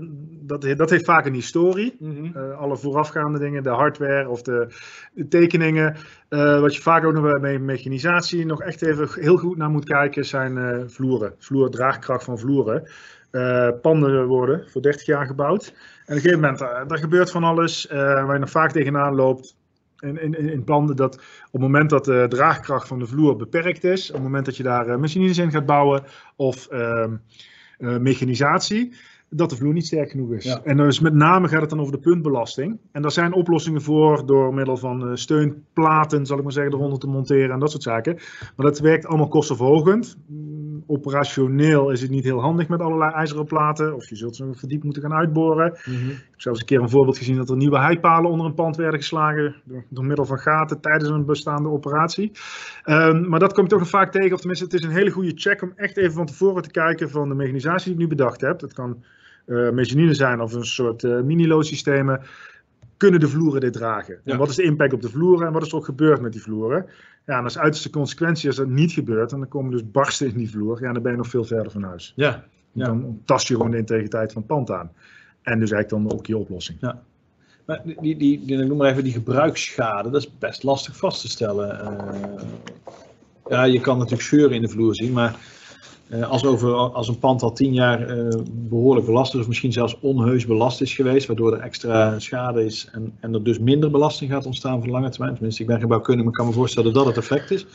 dat, 0.40 0.62
dat 0.76 0.90
heeft 0.90 1.04
vaak 1.04 1.26
een 1.26 1.34
historie. 1.34 1.96
Mm 1.98 2.16
-hmm. 2.16 2.32
uh, 2.36 2.58
alle 2.58 2.76
voorafgaande 2.76 3.38
dingen, 3.38 3.62
de 3.62 3.68
hardware 3.68 4.28
of 4.28 4.42
de, 4.42 4.66
de 5.12 5.28
tekeningen. 5.28 5.96
Uh, 6.28 6.60
wat 6.60 6.74
je 6.74 6.82
vaak 6.82 7.04
ook 7.04 7.12
nog 7.12 7.40
bij 7.40 7.58
mechanisatie 7.58 8.46
nog 8.46 8.62
echt 8.62 8.82
even 8.82 9.22
heel 9.22 9.36
goed 9.36 9.56
naar 9.56 9.70
moet 9.70 9.84
kijken 9.84 10.24
zijn 10.24 10.90
vloeren. 10.90 11.34
Vloer, 11.38 11.70
draagkracht 11.70 12.24
van 12.24 12.38
vloeren. 12.38 12.88
Panden 13.82 14.26
worden 14.26 14.70
voor 14.70 14.82
30 14.82 15.06
jaar 15.06 15.26
gebouwd. 15.26 15.66
En 15.66 15.72
op 15.72 16.08
een 16.08 16.20
gegeven 16.20 16.40
moment, 16.40 16.60
er 16.90 16.98
gebeurt 16.98 17.30
van 17.30 17.44
alles 17.44 17.86
waar 17.90 18.32
je 18.32 18.38
nog 18.38 18.50
vaak 18.50 18.72
tegenaan 18.72 19.14
loopt 19.14 19.58
in, 20.00 20.22
in, 20.22 20.34
in 20.34 20.64
panden 20.64 20.96
dat 20.96 21.14
op 21.16 21.52
het 21.52 21.60
moment 21.60 21.90
dat 21.90 22.04
de 22.04 22.26
draagkracht 22.28 22.88
van 22.88 22.98
de 22.98 23.06
vloer 23.06 23.36
beperkt 23.36 23.84
is, 23.84 24.08
op 24.08 24.14
het 24.14 24.24
moment 24.24 24.44
dat 24.44 24.56
je 24.56 24.62
daar 24.62 25.00
machines 25.00 25.38
in 25.38 25.50
gaat 25.50 25.66
bouwen 25.66 26.02
of 26.36 26.68
uh, 26.72 27.06
mechanisatie, 27.78 28.94
dat 29.28 29.50
de 29.50 29.56
vloer 29.56 29.72
niet 29.72 29.86
sterk 29.86 30.10
genoeg 30.10 30.32
is. 30.32 30.44
Ja. 30.44 30.60
En 30.64 30.76
dus 30.76 31.00
met 31.00 31.14
name 31.14 31.48
gaat 31.48 31.60
het 31.60 31.70
dan 31.70 31.80
over 31.80 31.92
de 31.92 31.98
puntbelasting. 31.98 32.78
En 32.92 33.02
daar 33.02 33.10
zijn 33.10 33.32
oplossingen 33.32 33.82
voor 33.82 34.26
door 34.26 34.54
middel 34.54 34.76
van 34.76 35.18
steunplaten, 35.18 36.26
zal 36.26 36.36
ik 36.36 36.42
maar 36.42 36.52
zeggen, 36.52 36.72
eronder 36.72 36.98
te 36.98 37.06
monteren 37.06 37.50
en 37.50 37.58
dat 37.58 37.70
soort 37.70 37.82
zaken. 37.82 38.14
Maar 38.56 38.66
dat 38.66 38.78
werkt 38.78 39.06
allemaal 39.06 39.28
kostenverhogend. 39.28 40.16
Operationeel 40.86 41.90
is 41.90 42.00
het 42.00 42.10
niet 42.10 42.24
heel 42.24 42.40
handig 42.40 42.68
met 42.68 42.80
allerlei 42.80 43.12
ijzeren 43.12 43.44
platen. 43.44 43.94
Of 43.94 44.08
je 44.08 44.16
zult 44.16 44.36
ze 44.36 44.48
verdiep 44.52 44.82
moeten 44.82 45.02
gaan 45.02 45.14
uitboren. 45.14 45.78
Mhm. 45.84 46.08
Ik 46.08 46.28
heb 46.30 46.40
zelfs 46.40 46.60
een 46.60 46.66
keer 46.66 46.80
een 46.80 46.90
voorbeeld 46.90 47.18
gezien 47.18 47.36
dat 47.36 47.50
er 47.50 47.56
nieuwe 47.56 47.78
heipalen 47.78 48.30
onder 48.30 48.46
een 48.46 48.54
pand 48.54 48.76
werden 48.76 49.00
geslagen. 49.00 49.54
Door, 49.64 49.84
door 49.88 50.04
middel 50.04 50.24
van 50.24 50.38
gaten 50.38 50.80
tijdens 50.80 51.10
een 51.10 51.24
bestaande 51.24 51.68
operatie. 51.68 52.32
Ehm, 52.82 53.28
maar 53.28 53.40
dat 53.40 53.52
kom 53.52 53.62
je 53.62 53.70
toch 53.70 53.78
nog 53.78 53.88
vaak 53.88 54.12
tegen. 54.12 54.32
Of 54.32 54.38
tenminste, 54.38 54.64
het 54.64 54.74
is 54.74 54.82
een 54.82 54.90
hele 54.90 55.10
goede 55.10 55.32
check 55.34 55.62
om 55.62 55.72
echt 55.76 55.96
even 55.96 56.12
van 56.12 56.26
tevoren 56.26 56.62
te 56.62 56.70
kijken 56.70 57.10
van 57.10 57.28
de 57.28 57.34
mechanisatie 57.34 57.84
die 57.84 57.92
ik 57.92 57.98
nu 57.98 58.16
bedacht 58.16 58.40
heb. 58.40 58.58
Dat 58.58 58.72
kan 58.72 59.02
mezzanine 59.72 60.14
zijn 60.14 60.40
of 60.40 60.52
een 60.52 60.64
soort 60.64 61.04
eh 61.04 61.20
mini-loodsystemen. 61.20 62.20
Kunnen 63.00 63.20
de 63.20 63.28
vloeren 63.28 63.60
dit 63.60 63.72
dragen? 63.72 64.20
Ja. 64.24 64.32
En 64.32 64.38
wat 64.38 64.48
is 64.48 64.56
de 64.56 64.62
impact 64.62 64.92
op 64.92 65.02
de 65.02 65.08
vloeren 65.08 65.46
en 65.46 65.52
wat 65.52 65.62
is 65.62 65.68
er 65.68 65.76
ook 65.76 65.84
gebeurd 65.84 66.20
met 66.20 66.32
die 66.32 66.42
vloeren? 66.42 66.86
Ja, 67.26 67.38
en 67.38 67.44
als 67.44 67.58
uiterste 67.58 67.90
consequentie 67.90 68.48
als 68.48 68.56
dat 68.56 68.68
niet 68.68 68.92
gebeurt, 68.92 69.32
en 69.32 69.38
dan 69.38 69.48
komen 69.48 69.70
dus 69.70 69.90
barsten 69.90 70.26
in 70.26 70.36
die 70.36 70.50
vloer, 70.50 70.82
ja, 70.82 70.92
dan 70.92 71.02
ben 71.02 71.12
je 71.12 71.18
nog 71.18 71.28
veel 71.28 71.44
verder 71.44 71.72
van 71.72 71.82
huis. 71.82 72.12
Ja, 72.16 72.44
Ja. 72.72 72.84
Dan 72.84 73.20
tast 73.24 73.48
je 73.48 73.54
gewoon 73.54 73.70
de 73.70 73.76
integriteit 73.76 74.32
van 74.32 74.42
het 74.42 74.50
pand 74.50 74.70
aan. 74.70 74.92
En 75.42 75.58
dus 75.58 75.70
eigenlijk 75.70 76.04
dan 76.04 76.18
ook 76.18 76.26
je 76.26 76.36
oplossing. 76.36 76.78
maar 77.66 77.82
die, 78.00 78.16
die, 78.16 78.56
noem 78.56 78.76
maar 78.76 78.90
even 78.90 79.04
die 79.04 79.12
gebruiksschade, 79.12 80.10
dat 80.10 80.22
is 80.22 80.38
best 80.38 80.62
lastig 80.62 80.96
vast 80.96 81.20
te 81.20 81.28
stellen. 81.28 81.80
Eh, 81.80 82.42
ja, 83.48 83.64
je 83.64 83.80
kan 83.80 83.96
natuurlijk 83.96 84.22
scheuren 84.22 84.56
in 84.56 84.62
de 84.62 84.68
vloer 84.68 84.94
zien, 84.94 85.12
maar 85.12 85.36
als, 86.28 86.44
over, 86.44 86.74
als 86.74 87.08
een 87.08 87.18
pand 87.18 87.42
al 87.42 87.52
tien 87.52 87.74
jaar 87.74 88.08
eh, 88.08 88.40
behoorlijk 88.52 89.06
belast 89.06 89.34
is, 89.34 89.40
of 89.40 89.48
misschien 89.48 89.72
zelfs 89.72 89.98
onheus 90.00 90.46
belast 90.46 90.80
is 90.80 90.94
geweest, 90.94 91.26
waardoor 91.26 91.52
er 91.52 91.60
extra 91.60 92.18
schade 92.18 92.64
is 92.64 92.88
en, 92.92 93.12
en 93.20 93.34
er 93.34 93.44
dus 93.44 93.58
minder 93.58 93.90
belasting 93.90 94.30
gaat 94.30 94.46
ontstaan 94.46 94.80
voor 94.80 94.90
lange 94.90 95.10
termijn. 95.10 95.34
Tenminste, 95.34 95.62
ik 95.62 95.68
ben 95.68 95.78
geen 95.78 95.88
bouwkundige, 95.88 96.24
maar 96.24 96.32
ik 96.32 96.38
kan 96.38 96.48
me 96.48 96.58
voorstellen 96.58 96.92
dat 96.92 97.04
dat 97.04 97.14
het 97.14 97.24
effect 97.24 97.50
is. 97.50 97.66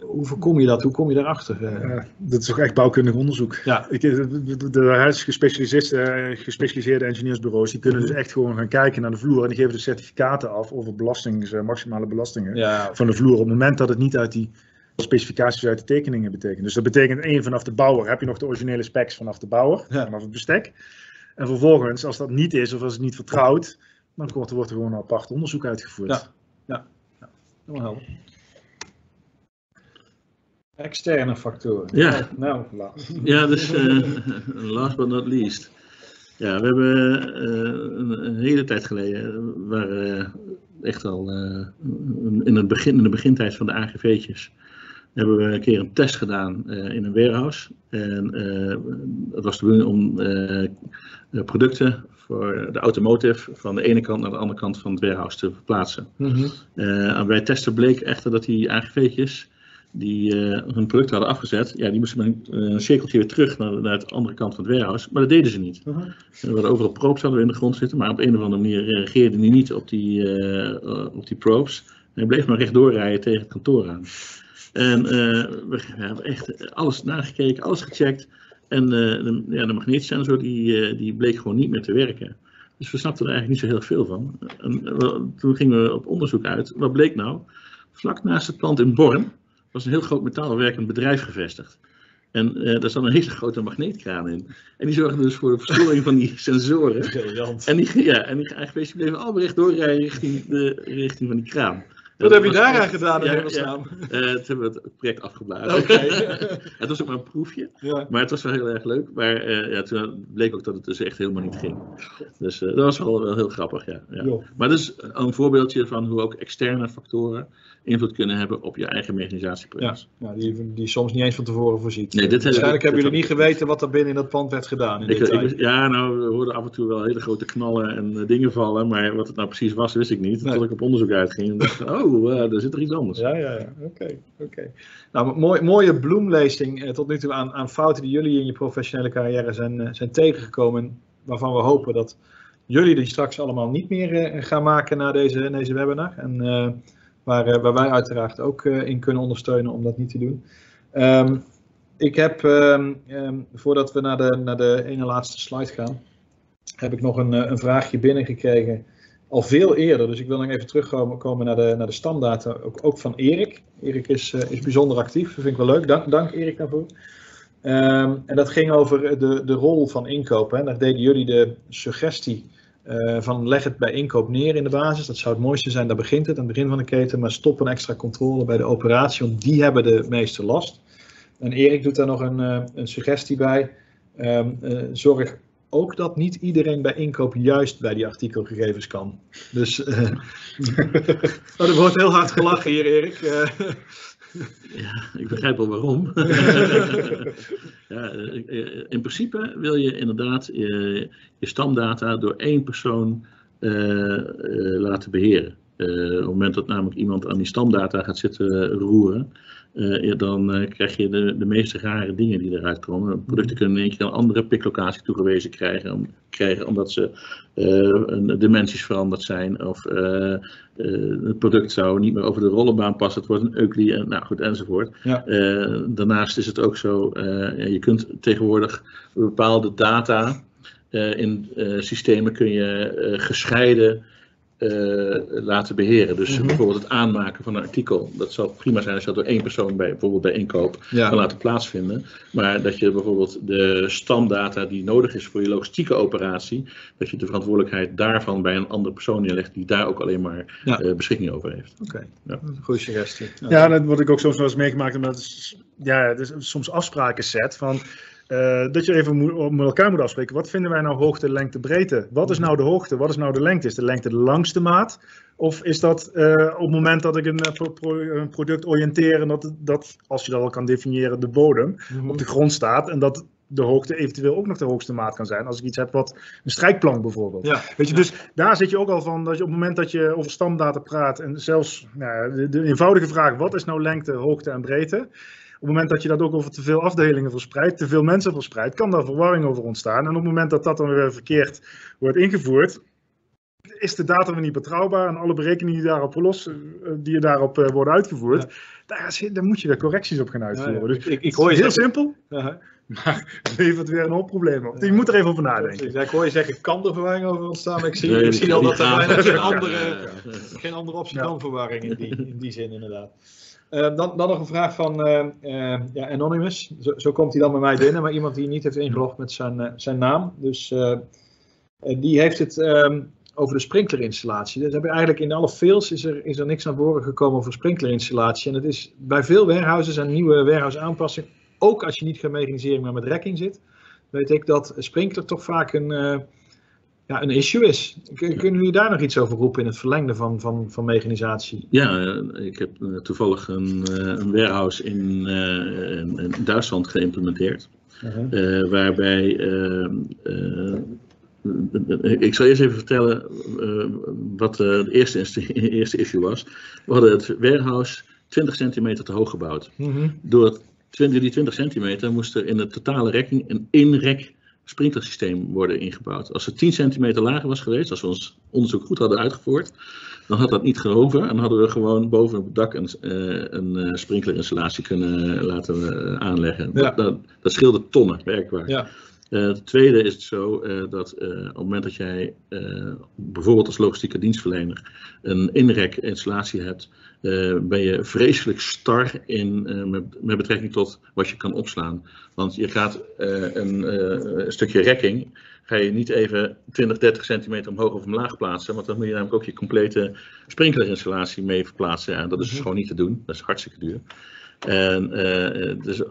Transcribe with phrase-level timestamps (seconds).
[0.00, 0.82] Hoe voorkom je dat?
[0.82, 1.64] Hoe kom je daarachter?
[1.64, 3.54] Eh, Eh, dat is toch echt bouwkundig onderzoek.
[3.64, 9.02] ja, Ik, de, de, huisgespecialiseerde eh, gespecialiseerde ingenieursbureaus die kunnen dus echt gewoon gaan kijken
[9.02, 12.90] naar de vloer en die geven de certificaten af over belastings, eh, maximale belastingen ja,
[12.92, 14.50] van de vloer op het moment dat het niet uit die
[14.96, 16.62] specificaties uit de tekeningen betekent.
[16.64, 19.46] Dus dat betekent één vanaf de bouwer heb je nog de originele specs vanaf de
[19.46, 20.04] bouwer, Ja.
[20.04, 20.72] vanaf het bestek.
[21.34, 23.78] En vervolgens, als dat niet is of als het niet vertrouwt,
[24.14, 26.30] dan wordt er, wordt er gewoon een apart onderzoek uitgevoerd.
[26.66, 26.86] Ja.
[27.66, 28.08] helemaal helder.
[30.76, 31.88] Externe factoren.
[31.92, 32.28] Ja.
[32.36, 32.64] Nou.
[33.24, 34.02] Ja, dus eh,
[34.54, 35.70] last but not least.
[36.36, 40.26] Ja, we hebben eh, een, een hele tijd geleden, waar eh,
[40.82, 41.66] echt al eh,
[42.44, 44.52] in, het begin, in de begintijd van de AGV'tjes,
[45.14, 47.70] hebben we een keer een test gedaan eh, in een warehouse.
[47.88, 48.76] En eh
[49.32, 54.30] dat was de bedoeling om eh, producten voor de automotive van de ene kant naar
[54.30, 56.06] de andere kant van het warehouse te verplaatsen.
[56.74, 59.48] En bij testen bleek echter dat die AGV'tjes
[59.90, 60.34] die
[60.74, 64.06] hun product hadden afgezet, ja, die moesten met een, cirkeltje weer terug naar, naar de
[64.06, 65.08] andere kant van het warehouse.
[65.12, 65.84] Maar dat deden ze niet.
[65.84, 65.98] Mhm.
[65.98, 68.62] Er hadden overal probes hadden we in de grond zitten, maar op een of andere
[68.62, 70.22] manier reageerde die niet op die,
[71.12, 71.84] op die probes.
[71.86, 74.04] En hij bleef maar rechtdoor rijden tegen het kantoor aan.
[74.74, 78.28] En eh, we, hebben echt alles nagekeken, alles gecheckt.
[78.68, 78.90] En eh,
[79.24, 82.36] de, ja, de magneetsensor die, eh, die bleek gewoon niet meer te werken.
[82.78, 84.38] Dus we snapten er eigenlijk niet zo heel veel van.
[84.58, 86.72] En, toen gingen we op onderzoek uit.
[86.76, 87.38] Wat bleek nou?
[87.92, 89.32] Vlak naast het plant in Born
[89.70, 91.78] was een heel groot metaalwerkend bedrijf gevestigd.
[92.30, 94.46] En eh daar zat een hele grote magneetkraan in.
[94.78, 97.00] En die zorgde dus voor de verstoring van die sensoren.
[97.00, 97.66] Briljant.
[97.66, 101.50] En die, ja, en die die bleven allemaal rechtdoor rijden richting de richting van die
[101.50, 101.84] kraan.
[102.18, 103.86] Wat heb je was daaraan echt- gedaan in ja, hemelsnaam?
[104.00, 104.06] ja.
[104.08, 105.82] Eh, toen hebben we het project afgeblazen.
[106.78, 108.06] Het was ook maar een proefje, Ja.
[108.10, 109.08] maar het was wel heel erg leuk.
[109.14, 111.76] Maar eh, ja, toen bleek ook dat het dus echt helemaal niet ging.
[112.38, 114.00] Dus eh, dat was wel, wel heel grappig, ja.
[114.56, 117.48] Maar dat is een voorbeeldje van hoe ook externe factoren
[117.84, 120.08] invloed kunnen hebben op je eigen mechanisatieproces.
[120.18, 122.14] Ja, die, die soms niet eens van tevoren voorziet.
[122.14, 125.02] Nee, dit Waarschijnlijk hebben jullie niet geweten wat er binnen in dat pand werd gedaan
[125.02, 128.16] in Ik, ik- ja, nou, we hoorden af en toe wel hele grote knallen en
[128.20, 130.42] eh, dingen vallen, maar wat het nou precies was, wist ik niet.
[130.42, 130.54] Nee.
[130.54, 133.18] Tot ik op onderzoek uitging en dacht, oh, eh, er zit er iets anders.
[133.18, 133.72] Ja, ja, ja.
[133.80, 134.06] Oké,
[134.38, 134.70] oké.
[135.12, 138.52] Nou, mooi, mooie bloemlezing eh, tot nu toe aan, aan fouten die jullie in je
[138.52, 140.98] professionele carrière zijn, eh, zijn tegengekomen.
[141.24, 142.16] Waarvan we hopen dat
[142.66, 146.12] jullie die straks allemaal niet meer eh, gaan maken na deze, deze webinar.
[146.16, 146.68] En eh,
[147.24, 150.44] waar, eh, waar wij uiteraard ook eh, in kunnen ondersteunen om dat niet te doen.
[150.90, 151.36] Ehm,
[151.96, 156.00] ik heb, ehm, ehm, voordat we naar de, naar de ene laatste slide gaan,
[156.76, 158.84] heb ik nog een, eh, een vraagje binnengekregen.
[159.28, 162.56] Al veel eerder, dus ik wil nog even terugkomen komen naar de, naar de stamdata,
[162.62, 163.62] ook, ook van Erik.
[163.82, 165.86] Erik is, is bijzonder actief, dat vind ik wel leuk.
[165.86, 166.86] Dank, dank Erik daarvoor.
[167.60, 170.50] Ehm, en dat ging over de, de rol van inkoop.
[170.50, 170.62] Hè.
[170.62, 172.50] Daar deden jullie de suggestie
[172.84, 175.06] eh, van leg het bij inkoop neer in de basis.
[175.06, 177.18] Dat zou het mooiste zijn, daar begint het aan het begin van de keten.
[177.18, 180.80] Maar stop een extra controle bij de operatie, want die hebben de meeste last.
[181.38, 183.70] En Erik doet daar nog een, eh, een suggestie bij.
[184.16, 185.36] Ehm, eh, zorg
[185.68, 189.20] ook dat niet iedereen bij inkoop juist bij die artikelgegevens kan.
[189.50, 189.98] Dus oh,
[191.68, 193.20] er wordt heel hard gelachen hier, Erik.
[194.76, 196.12] Ja, ik begrijp wel waarom.
[197.88, 200.56] ja, eh, in principe wil je inderdaad eh,
[201.38, 203.24] je stamdata door één persoon
[203.58, 205.56] eh, eh, laten beheren.
[205.76, 209.32] Eh, op het moment dat namelijk iemand aan die stamdata gaat zitten roeren,
[209.72, 213.24] eh, dan eh, krijg je de, de meest rare dingen die eruit komen.
[213.24, 217.10] Producten kunnen in één keer een andere piklocatie toegewezen krijgen, om, krijgen omdat ze
[217.54, 219.64] een- dimensies veranderd zijn.
[219.66, 219.82] Of
[220.76, 224.40] het product zou niet meer over de rollenbaan passen, het wordt een en, nou goed,
[224.40, 224.96] enzovoort.
[225.02, 225.24] Ja.
[225.86, 227.10] Daarnaast is het ook zo,
[227.56, 230.42] je kunt tegenwoordig bepaalde data
[230.90, 231.48] in
[231.78, 234.04] systemen kun je gescheiden
[234.58, 236.16] eh, laten beheren.
[236.16, 236.46] Dus Mhm.
[236.46, 238.10] bijvoorbeeld het aanmaken van een artikel.
[238.12, 241.08] Dat zou prima zijn als je dat door één persoon bij, bijvoorbeeld bij inkoop Ja.
[241.08, 242.04] kan laten plaatsvinden.
[242.32, 246.64] Maar dat je bijvoorbeeld de stamdata die nodig is voor je logistieke operatie,
[246.98, 250.60] dat je de verantwoordelijkheid daarvan bij een andere persoon neerlegt die daar ook alleen maar
[250.64, 250.78] Ja.
[250.78, 251.74] eh, beschikking over heeft.
[251.82, 252.40] Oké, Ja.
[252.62, 253.26] goede suggestie.
[253.48, 254.96] Ja, dat word ik ook soms wel eens meegemaakt.
[254.96, 257.80] Omdat het is- ja, het is soms afspraken set van.
[258.26, 260.34] Eh, dat je even moet, met elkaar moet afspreken.
[260.34, 262.08] Wat vinden wij nou hoogte, lengte, breedte?
[262.10, 262.96] Wat is nou de hoogte?
[262.96, 263.66] Wat is nou de lengte?
[263.66, 265.00] Is de lengte de langste maat?
[265.36, 269.28] Of is dat eh, op het moment dat ik een, eh, een product oriënteer en
[269.28, 272.10] dat, dat, als je dat al kan definiëren, de bodem Mhm.
[272.10, 275.26] op de grond staat en dat de hoogte eventueel ook nog de hoogste maat kan
[275.26, 275.46] zijn.
[275.46, 276.12] Als ik iets heb wat
[276.44, 277.46] een strijkplank bijvoorbeeld.
[277.46, 279.76] Ja, Weet je, dus daar zit je ook al van dat je op het moment
[279.76, 284.12] dat je over stamdata praat en zelfs nou, de eenvoudige vraag: wat is nou lengte,
[284.12, 285.08] hoogte en breedte?
[285.64, 288.32] Op het moment dat je dat ook over te veel afdelingen verspreidt, te veel mensen
[288.32, 290.02] verspreidt, kan daar verwarring over ontstaan.
[290.04, 291.60] En op het moment dat dat dan weer verkeerd
[291.98, 292.80] wordt ingevoerd,
[293.78, 296.54] is de data weer niet betrouwbaar en alle berekeningen die daarop los, eh,
[296.96, 298.54] die daarop eh, worden uitgevoerd,
[298.86, 300.74] daar, moet je weer correcties op gaan uitvoeren.
[300.74, 300.86] Ja, ja.
[300.94, 304.10] Dus Ik- ik het hoor je is heel zeggen- simpel, Ja, maar levert weer een
[304.12, 304.82] hoop problemen op.
[304.82, 305.92] Je moet er even over nadenken.
[305.92, 307.80] Ja, ik hoor je zeggen, kan er verwarring over ontstaan?
[307.80, 310.08] Maar ik zie, Nee, ik zie die- al dat er bijna geen andere,
[310.56, 311.24] geen andere optie Ja.
[311.24, 313.10] kan verwarring in die, in die zin inderdaad.
[313.68, 316.72] Eh, dan, dan nog een vraag van eh, eh, ja, Anonymous.
[316.80, 319.32] Zo, zo komt hij dan bij mij binnen, maar iemand die niet heeft ingelogd met
[319.32, 320.32] zijn, zijn naam.
[320.36, 320.74] Dus
[321.80, 323.00] die heeft het ehm,
[323.34, 324.62] over de sprinklerinstallatie.
[324.62, 327.38] Dus heb je eigenlijk in alle fails is er, is er niks naar voren gekomen
[327.38, 328.50] over sprinklerinstallatie.
[328.50, 332.30] En het is bij veel warehouses en nieuwe warehouse aanpassingen, ook als je niet geen
[332.30, 333.60] mechanisering maar met rekking zit,
[334.10, 336.24] weet ik dat sprinkler toch vaak een,
[337.06, 337.96] ja, een issue is.
[338.14, 341.66] Kunnen jullie daar nog iets over roepen in het verlengde van, van, van mechanisatie?
[341.70, 347.68] Ja, eh, ik heb eh, toevallig een, eh, een warehouse in, in, Duitsland geïmplementeerd.
[348.30, 349.26] eh, waarbij.
[352.18, 353.26] ik zal eerst even vertellen
[354.36, 356.44] wat de eerste, eerste issue was.
[356.86, 359.70] We hadden het warehouse 20 centimeter te hoog gebouwd.
[359.76, 360.08] Mhm.
[360.20, 364.34] Door het 20, die 20 centimeter moest er in de totale rekking een inrek
[364.64, 366.32] sprinklersysteem worden ingebouwd.
[366.32, 369.72] Als het 10 centimeter lager was geweest, als we ons onderzoek goed hadden uitgevoerd,
[370.26, 373.44] dan had dat niet gehoven en hadden we gewoon boven op het dak een, eh,
[373.50, 376.70] een eh, sprinklerinstallatie kunnen laten eh, aanleggen.
[376.74, 376.82] Ja.
[376.82, 378.68] Dat, dat, dat scheelde tonnen werkbaar.
[378.68, 378.88] Ja.
[379.30, 382.34] Eh, het tweede is het zo eh, dat eh, op het moment dat jij
[383.14, 384.90] bijvoorbeeld als logistieke dienstverlener
[385.22, 386.88] een inrek-installatie hebt,
[387.20, 392.06] eh, ben je vreselijk star in, met, met betrekking tot wat je kan opslaan.
[392.34, 393.82] Want je gaat een,
[394.44, 398.86] een stukje rekking, ga je niet even 20, 30 centimeter omhoog of omlaag plaatsen, want
[398.86, 400.12] dan moet je namelijk ook je complete
[400.46, 402.16] sprinklerinstallatie mee verplaatsen.
[402.16, 402.56] En dat is Mhm.
[402.62, 404.00] gewoon niet te doen, dat is hartstikke duur.
[404.58, 406.02] En eh, dus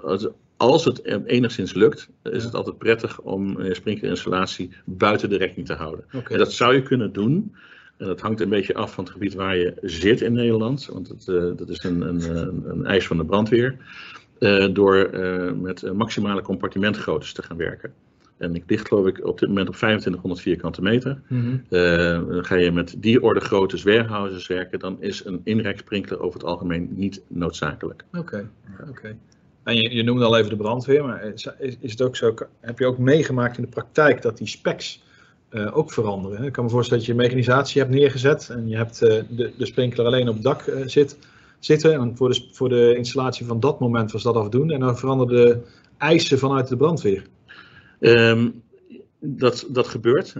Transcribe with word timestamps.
als, 0.71 0.85
het 0.85 1.03
enigszins 1.25 1.73
lukt, 1.73 2.09
is 2.23 2.43
het 2.43 2.53
altijd 2.53 2.77
prettig 2.77 3.19
om 3.21 3.63
je 3.63 3.73
sprinklerinstallatie 3.75 4.69
buiten 4.85 5.29
de 5.29 5.37
rekking 5.37 5.65
te 5.65 5.73
houden. 5.73 6.05
En 6.29 6.37
dat 6.37 6.53
zou 6.53 6.73
je 6.73 6.81
kunnen 6.83 7.13
doen. 7.13 7.55
En 7.97 8.07
dat 8.07 8.21
hangt 8.21 8.41
een 8.41 8.49
beetje 8.49 8.73
af 8.75 8.93
van 8.93 9.03
het 9.03 9.13
gebied 9.13 9.33
waar 9.33 9.57
je 9.57 9.73
zit 9.81 10.21
in 10.21 10.33
Nederland. 10.33 10.85
Want 10.93 11.07
het, 11.07 11.27
eh, 11.27 11.51
dat 11.55 11.69
is 11.69 11.83
een, 11.83 12.01
een, 12.01 12.37
een, 12.37 12.63
een 12.69 12.85
eis 12.85 13.07
van 13.07 13.17
de 13.17 13.25
brandweer. 13.25 13.75
eh, 14.39 14.67
door 14.73 14.95
eh, 14.95 15.51
met 15.53 15.83
eh, 15.83 15.91
maximale 15.91 16.41
compartimentgroottes 16.41 17.33
te 17.33 17.43
gaan 17.43 17.57
werken. 17.57 17.93
En 18.37 18.55
ik 18.55 18.63
ligt 18.67 18.87
geloof 18.87 19.07
ik 19.07 19.25
op 19.25 19.39
dit 19.39 19.49
moment 19.49 19.67
op 19.67 19.75
2500 19.75 20.41
vierkante 20.41 20.81
meter. 20.81 21.21
Eh, 21.69 22.21
ga 22.43 22.55
je 22.55 22.71
met 22.71 22.95
die 22.97 23.21
orde 23.21 23.39
grootte 23.39 23.83
warehouses 23.83 24.47
werken, 24.47 24.79
dan 24.79 24.97
is 24.99 25.25
een 25.25 25.41
inreksprinkler 25.43 26.19
over 26.19 26.39
het 26.39 26.47
algemeen 26.49 26.89
niet 26.91 27.21
noodzakelijk. 27.27 28.03
Oké, 28.17 28.49
oké. 28.89 29.17
En 29.63 29.75
je, 29.75 29.95
je 29.95 30.03
noemde 30.03 30.25
al 30.25 30.37
even 30.37 30.49
de 30.49 30.55
brandweer, 30.55 31.05
maar 31.05 31.33
is, 31.59 31.91
het 31.91 32.01
ook 32.01 32.15
zo, 32.15 32.33
heb 32.59 32.79
je 32.79 32.85
ook 32.85 32.97
meegemaakt 32.97 33.57
in 33.57 33.63
de 33.63 33.69
praktijk 33.69 34.21
dat 34.21 34.37
die 34.37 34.47
specs 34.47 35.03
eh, 35.49 35.77
ook 35.77 35.91
veranderen? 35.91 36.43
Ik 36.43 36.51
kan 36.51 36.63
me 36.63 36.69
voorstellen 36.69 37.03
dat 37.03 37.11
je 37.13 37.21
mechanisatie 37.21 37.81
hebt 37.81 37.93
neergezet 37.93 38.49
en 38.49 38.67
je 38.67 38.75
hebt 38.75 39.01
eh, 39.01 39.23
de, 39.29 39.53
de 39.57 39.65
sprinkler 39.65 40.05
alleen 40.05 40.27
op 40.27 40.33
het 40.33 40.43
dak 40.43 40.61
eh, 40.61 40.81
zit, 40.85 41.17
zitten. 41.59 41.93
En 41.93 42.17
voor 42.17 42.29
de, 42.29 42.47
voor 42.51 42.69
de 42.69 42.95
installatie 42.95 43.45
van 43.45 43.59
dat 43.59 43.79
moment 43.79 44.11
was 44.11 44.23
dat 44.23 44.35
afdoende 44.35 44.73
en 44.73 44.79
dan 44.79 44.97
veranderden 44.97 45.47
de 45.47 45.59
eisen 45.97 46.39
vanuit 46.39 46.67
de 46.67 46.77
brandweer. 46.77 47.25
Ehm, 47.99 48.49
dat, 49.19 49.67
dat 49.69 49.87
gebeurt. 49.87 50.35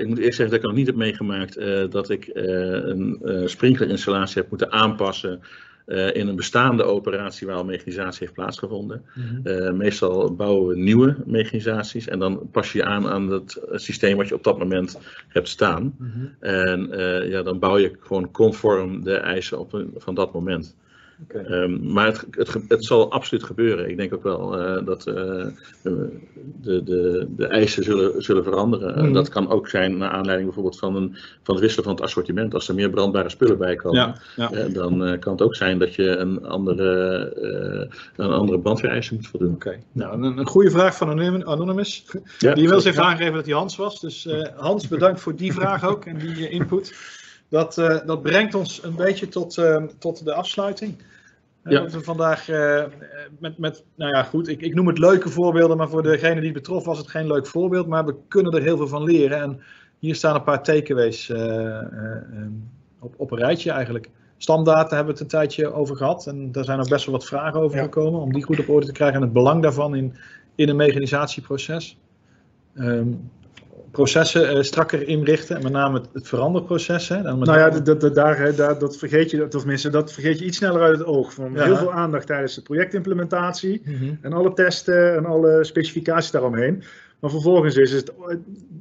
Ik 0.00 0.06
moet 0.06 0.18
eerst 0.18 0.36
zeggen 0.36 0.50
dat 0.50 0.54
ik 0.58 0.62
nog 0.62 0.74
niet 0.74 0.86
heb 0.86 0.96
meegemaakt 0.96 1.60
dat 1.90 2.10
ik 2.10 2.30
een 2.32 3.20
sprinklerinstallatie 3.44 4.40
heb 4.40 4.50
moeten 4.50 4.72
aanpassen 4.72 5.40
eh, 5.88 6.14
in 6.14 6.28
een 6.28 6.36
bestaande 6.36 6.82
operatie 6.82 7.46
waar 7.46 7.56
al 7.56 7.64
mechanisatie 7.64 8.18
heeft 8.20 8.32
plaatsgevonden. 8.32 9.02
Eh, 9.44 9.70
meestal 9.72 10.34
bouwen 10.34 10.68
we 10.68 10.76
nieuwe 10.82 11.16
mechanisaties 11.26 12.08
en 12.08 12.18
dan 12.18 12.48
pas 12.52 12.72
je 12.72 12.84
aan 12.84 13.06
aan 13.08 13.30
het 13.30 13.60
systeem 13.72 14.16
wat 14.16 14.28
je 14.28 14.34
op 14.34 14.44
dat 14.44 14.58
moment 14.58 14.98
hebt 15.28 15.48
staan. 15.48 15.96
En 16.40 16.92
eh, 16.92 17.30
ja, 17.30 17.42
dan 17.42 17.58
bouw 17.58 17.78
je 17.78 17.96
gewoon 18.00 18.30
conform 18.30 19.04
de 19.04 19.14
eisen 19.14 19.58
op, 19.58 19.72
een- 19.72 19.90
van 19.96 20.14
dat 20.14 20.32
moment. 20.32 20.76
Ehm, 21.28 21.92
maar 21.92 22.06
het, 22.06 22.26
het, 22.30 22.58
het 22.68 22.84
zal 22.84 23.10
absoluut 23.10 23.44
gebeuren. 23.44 23.90
Ik 23.90 23.96
denk 23.96 24.14
ook 24.14 24.22
wel 24.22 24.58
eh, 24.58 24.84
dat 24.86 25.06
eh, 25.06 25.14
de, 25.82 26.20
de, 26.84 27.26
de 27.36 27.46
eisen 27.46 27.84
zullen, 27.84 28.22
zullen 28.22 28.44
veranderen. 28.44 29.04
Mhm. 29.04 29.12
Dat 29.12 29.28
kan 29.28 29.50
ook 29.50 29.68
zijn 29.68 29.96
naar 29.96 30.10
aanleiding 30.10 30.44
bijvoorbeeld 30.46 30.78
van, 30.78 30.96
een, 30.96 31.16
van 31.42 31.54
het 31.54 31.60
wisselen 31.64 31.84
van 31.84 31.94
het 31.94 32.02
assortiment. 32.04 32.54
Als 32.54 32.68
er 32.68 32.74
meer 32.74 32.90
brandbare 32.90 33.28
spullen 33.28 33.58
bij 33.58 33.76
komen, 33.76 33.98
Ja, 34.00 34.14
ja. 34.36 34.50
eh, 34.52 34.74
dan 34.74 35.16
kan 35.18 35.32
het 35.32 35.42
ook 35.42 35.54
zijn 35.54 35.78
dat 35.78 35.94
je 35.94 36.02
een 36.16 36.46
andere, 36.46 36.86
een 38.16 38.30
andere 38.30 38.58
brandweereisen 38.60 39.14
moet 39.14 39.26
voldoen. 39.26 39.54
Oké, 39.54 39.78
nou 39.92 40.22
een, 40.22 40.38
een 40.38 40.46
goede 40.46 40.70
vraag 40.70 40.96
van 40.96 41.08
Anonym- 41.08 41.42
Anonymous. 41.42 42.04
Ja, 42.12 42.20
Die 42.38 42.48
inmiddels 42.48 42.84
heeft 42.84 42.96
ja. 42.96 43.02
aangegeven 43.02 43.34
dat 43.34 43.46
hij 43.46 43.54
Hans 43.54 43.76
was. 43.76 44.00
Dus 44.00 44.28
Hans, 44.56 44.88
bedankt 44.88 45.20
voor 45.20 45.36
die 45.36 45.52
vraag 45.52 45.84
ook 45.84 46.04
en 46.04 46.18
die 46.18 46.48
input. 46.48 46.94
Dat, 47.48 47.78
eh, 47.78 47.98
dat 48.06 48.22
brengt 48.22 48.54
ons 48.54 48.82
een 48.82 48.94
beetje 48.96 49.28
tot, 49.28 49.58
eh, 49.58 49.82
tot 49.98 50.24
de 50.24 50.34
afsluiting. 50.34 50.98
Eh, 51.62 51.72
Ja. 51.72 51.80
Dat 51.80 51.92
we 51.92 52.00
vandaag 52.00 52.48
eh, 52.48 52.84
met, 53.38 53.58
met, 53.58 53.84
nou 53.94 54.14
ja 54.16 54.22
goed, 54.22 54.48
ik, 54.48 54.60
ik 54.60 54.74
noem 54.74 54.86
het 54.86 54.98
leuke 54.98 55.28
voorbeelden, 55.28 55.76
maar 55.76 55.88
voor 55.88 56.02
degene 56.02 56.34
die 56.34 56.44
het 56.44 56.52
betrof 56.52 56.84
was 56.84 56.98
het 56.98 57.08
geen 57.10 57.26
leuk 57.26 57.46
voorbeeld. 57.46 57.86
Maar 57.86 58.04
we 58.04 58.14
kunnen 58.28 58.52
er 58.52 58.62
heel 58.62 58.76
veel 58.76 58.88
van 58.88 59.02
leren. 59.04 59.38
En 59.40 59.60
hier 59.98 60.14
staan 60.14 60.34
een 60.34 60.42
paar 60.42 60.62
takeaways 60.62 61.28
eh, 61.28 61.40
eh, 61.78 62.16
eh, 62.16 62.46
op, 62.98 63.14
op 63.16 63.30
een 63.30 63.38
rijtje 63.38 63.70
eigenlijk. 63.70 64.10
Stamdata 64.36 64.96
hebben 64.96 65.04
we 65.04 65.10
het 65.12 65.20
een 65.20 65.26
tijdje 65.38 65.72
over 65.72 65.96
gehad. 65.96 66.26
En 66.26 66.52
daar 66.52 66.64
zijn 66.64 66.80
ook 66.80 66.88
best 66.88 67.04
wel 67.06 67.14
wat 67.14 67.26
vragen 67.26 67.60
over 67.60 67.76
Ja. 67.76 67.82
gekomen. 67.82 68.20
Om 68.20 68.32
die 68.32 68.42
goed 68.42 68.58
op 68.58 68.68
orde 68.68 68.86
te 68.86 68.92
krijgen 68.92 69.16
en 69.16 69.22
het 69.22 69.32
belang 69.32 69.62
daarvan 69.62 69.94
in, 69.94 70.14
in 70.54 70.68
een 70.68 70.76
mechanisatieproces. 70.76 71.98
Ehm, 72.74 73.08
processen 73.90 74.56
uh, 74.56 74.62
strakker 74.62 75.08
inrichten. 75.08 75.62
Met 75.62 75.72
name 75.72 75.98
het, 75.98 76.08
het 76.12 76.28
veranderproces. 76.28 77.08
Hè? 77.08 77.22
Dan 77.22 77.38
nou 77.38 77.58
ja, 77.58 77.70
dat, 77.70 78.00
dat, 78.00 78.14
daar, 78.14 78.54
daar, 78.56 78.78
dat 78.78 78.96
vergeet 78.96 79.30
je, 79.30 79.42
of 79.42 79.48
tenminste, 79.48 79.90
dat 79.90 80.12
vergeet 80.12 80.38
je 80.38 80.44
iets 80.44 80.56
sneller 80.56 80.82
uit 80.82 80.98
het 80.98 81.06
oog. 81.06 81.34
Van 81.34 81.52
ja. 81.54 81.64
Heel 81.64 81.76
veel 81.76 81.92
aandacht 81.92 82.26
tijdens 82.26 82.54
de 82.54 82.62
projectimplementatie. 82.62 83.82
Mm 83.84 83.94
-hmm. 83.94 84.18
En 84.22 84.32
alle 84.32 84.52
testen 84.52 85.16
en 85.16 85.26
alle 85.26 85.64
specificaties 85.64 86.30
daaromheen. 86.30 86.82
Maar 87.18 87.30
vervolgens 87.30 87.76
is 87.76 87.92
het 87.92 88.12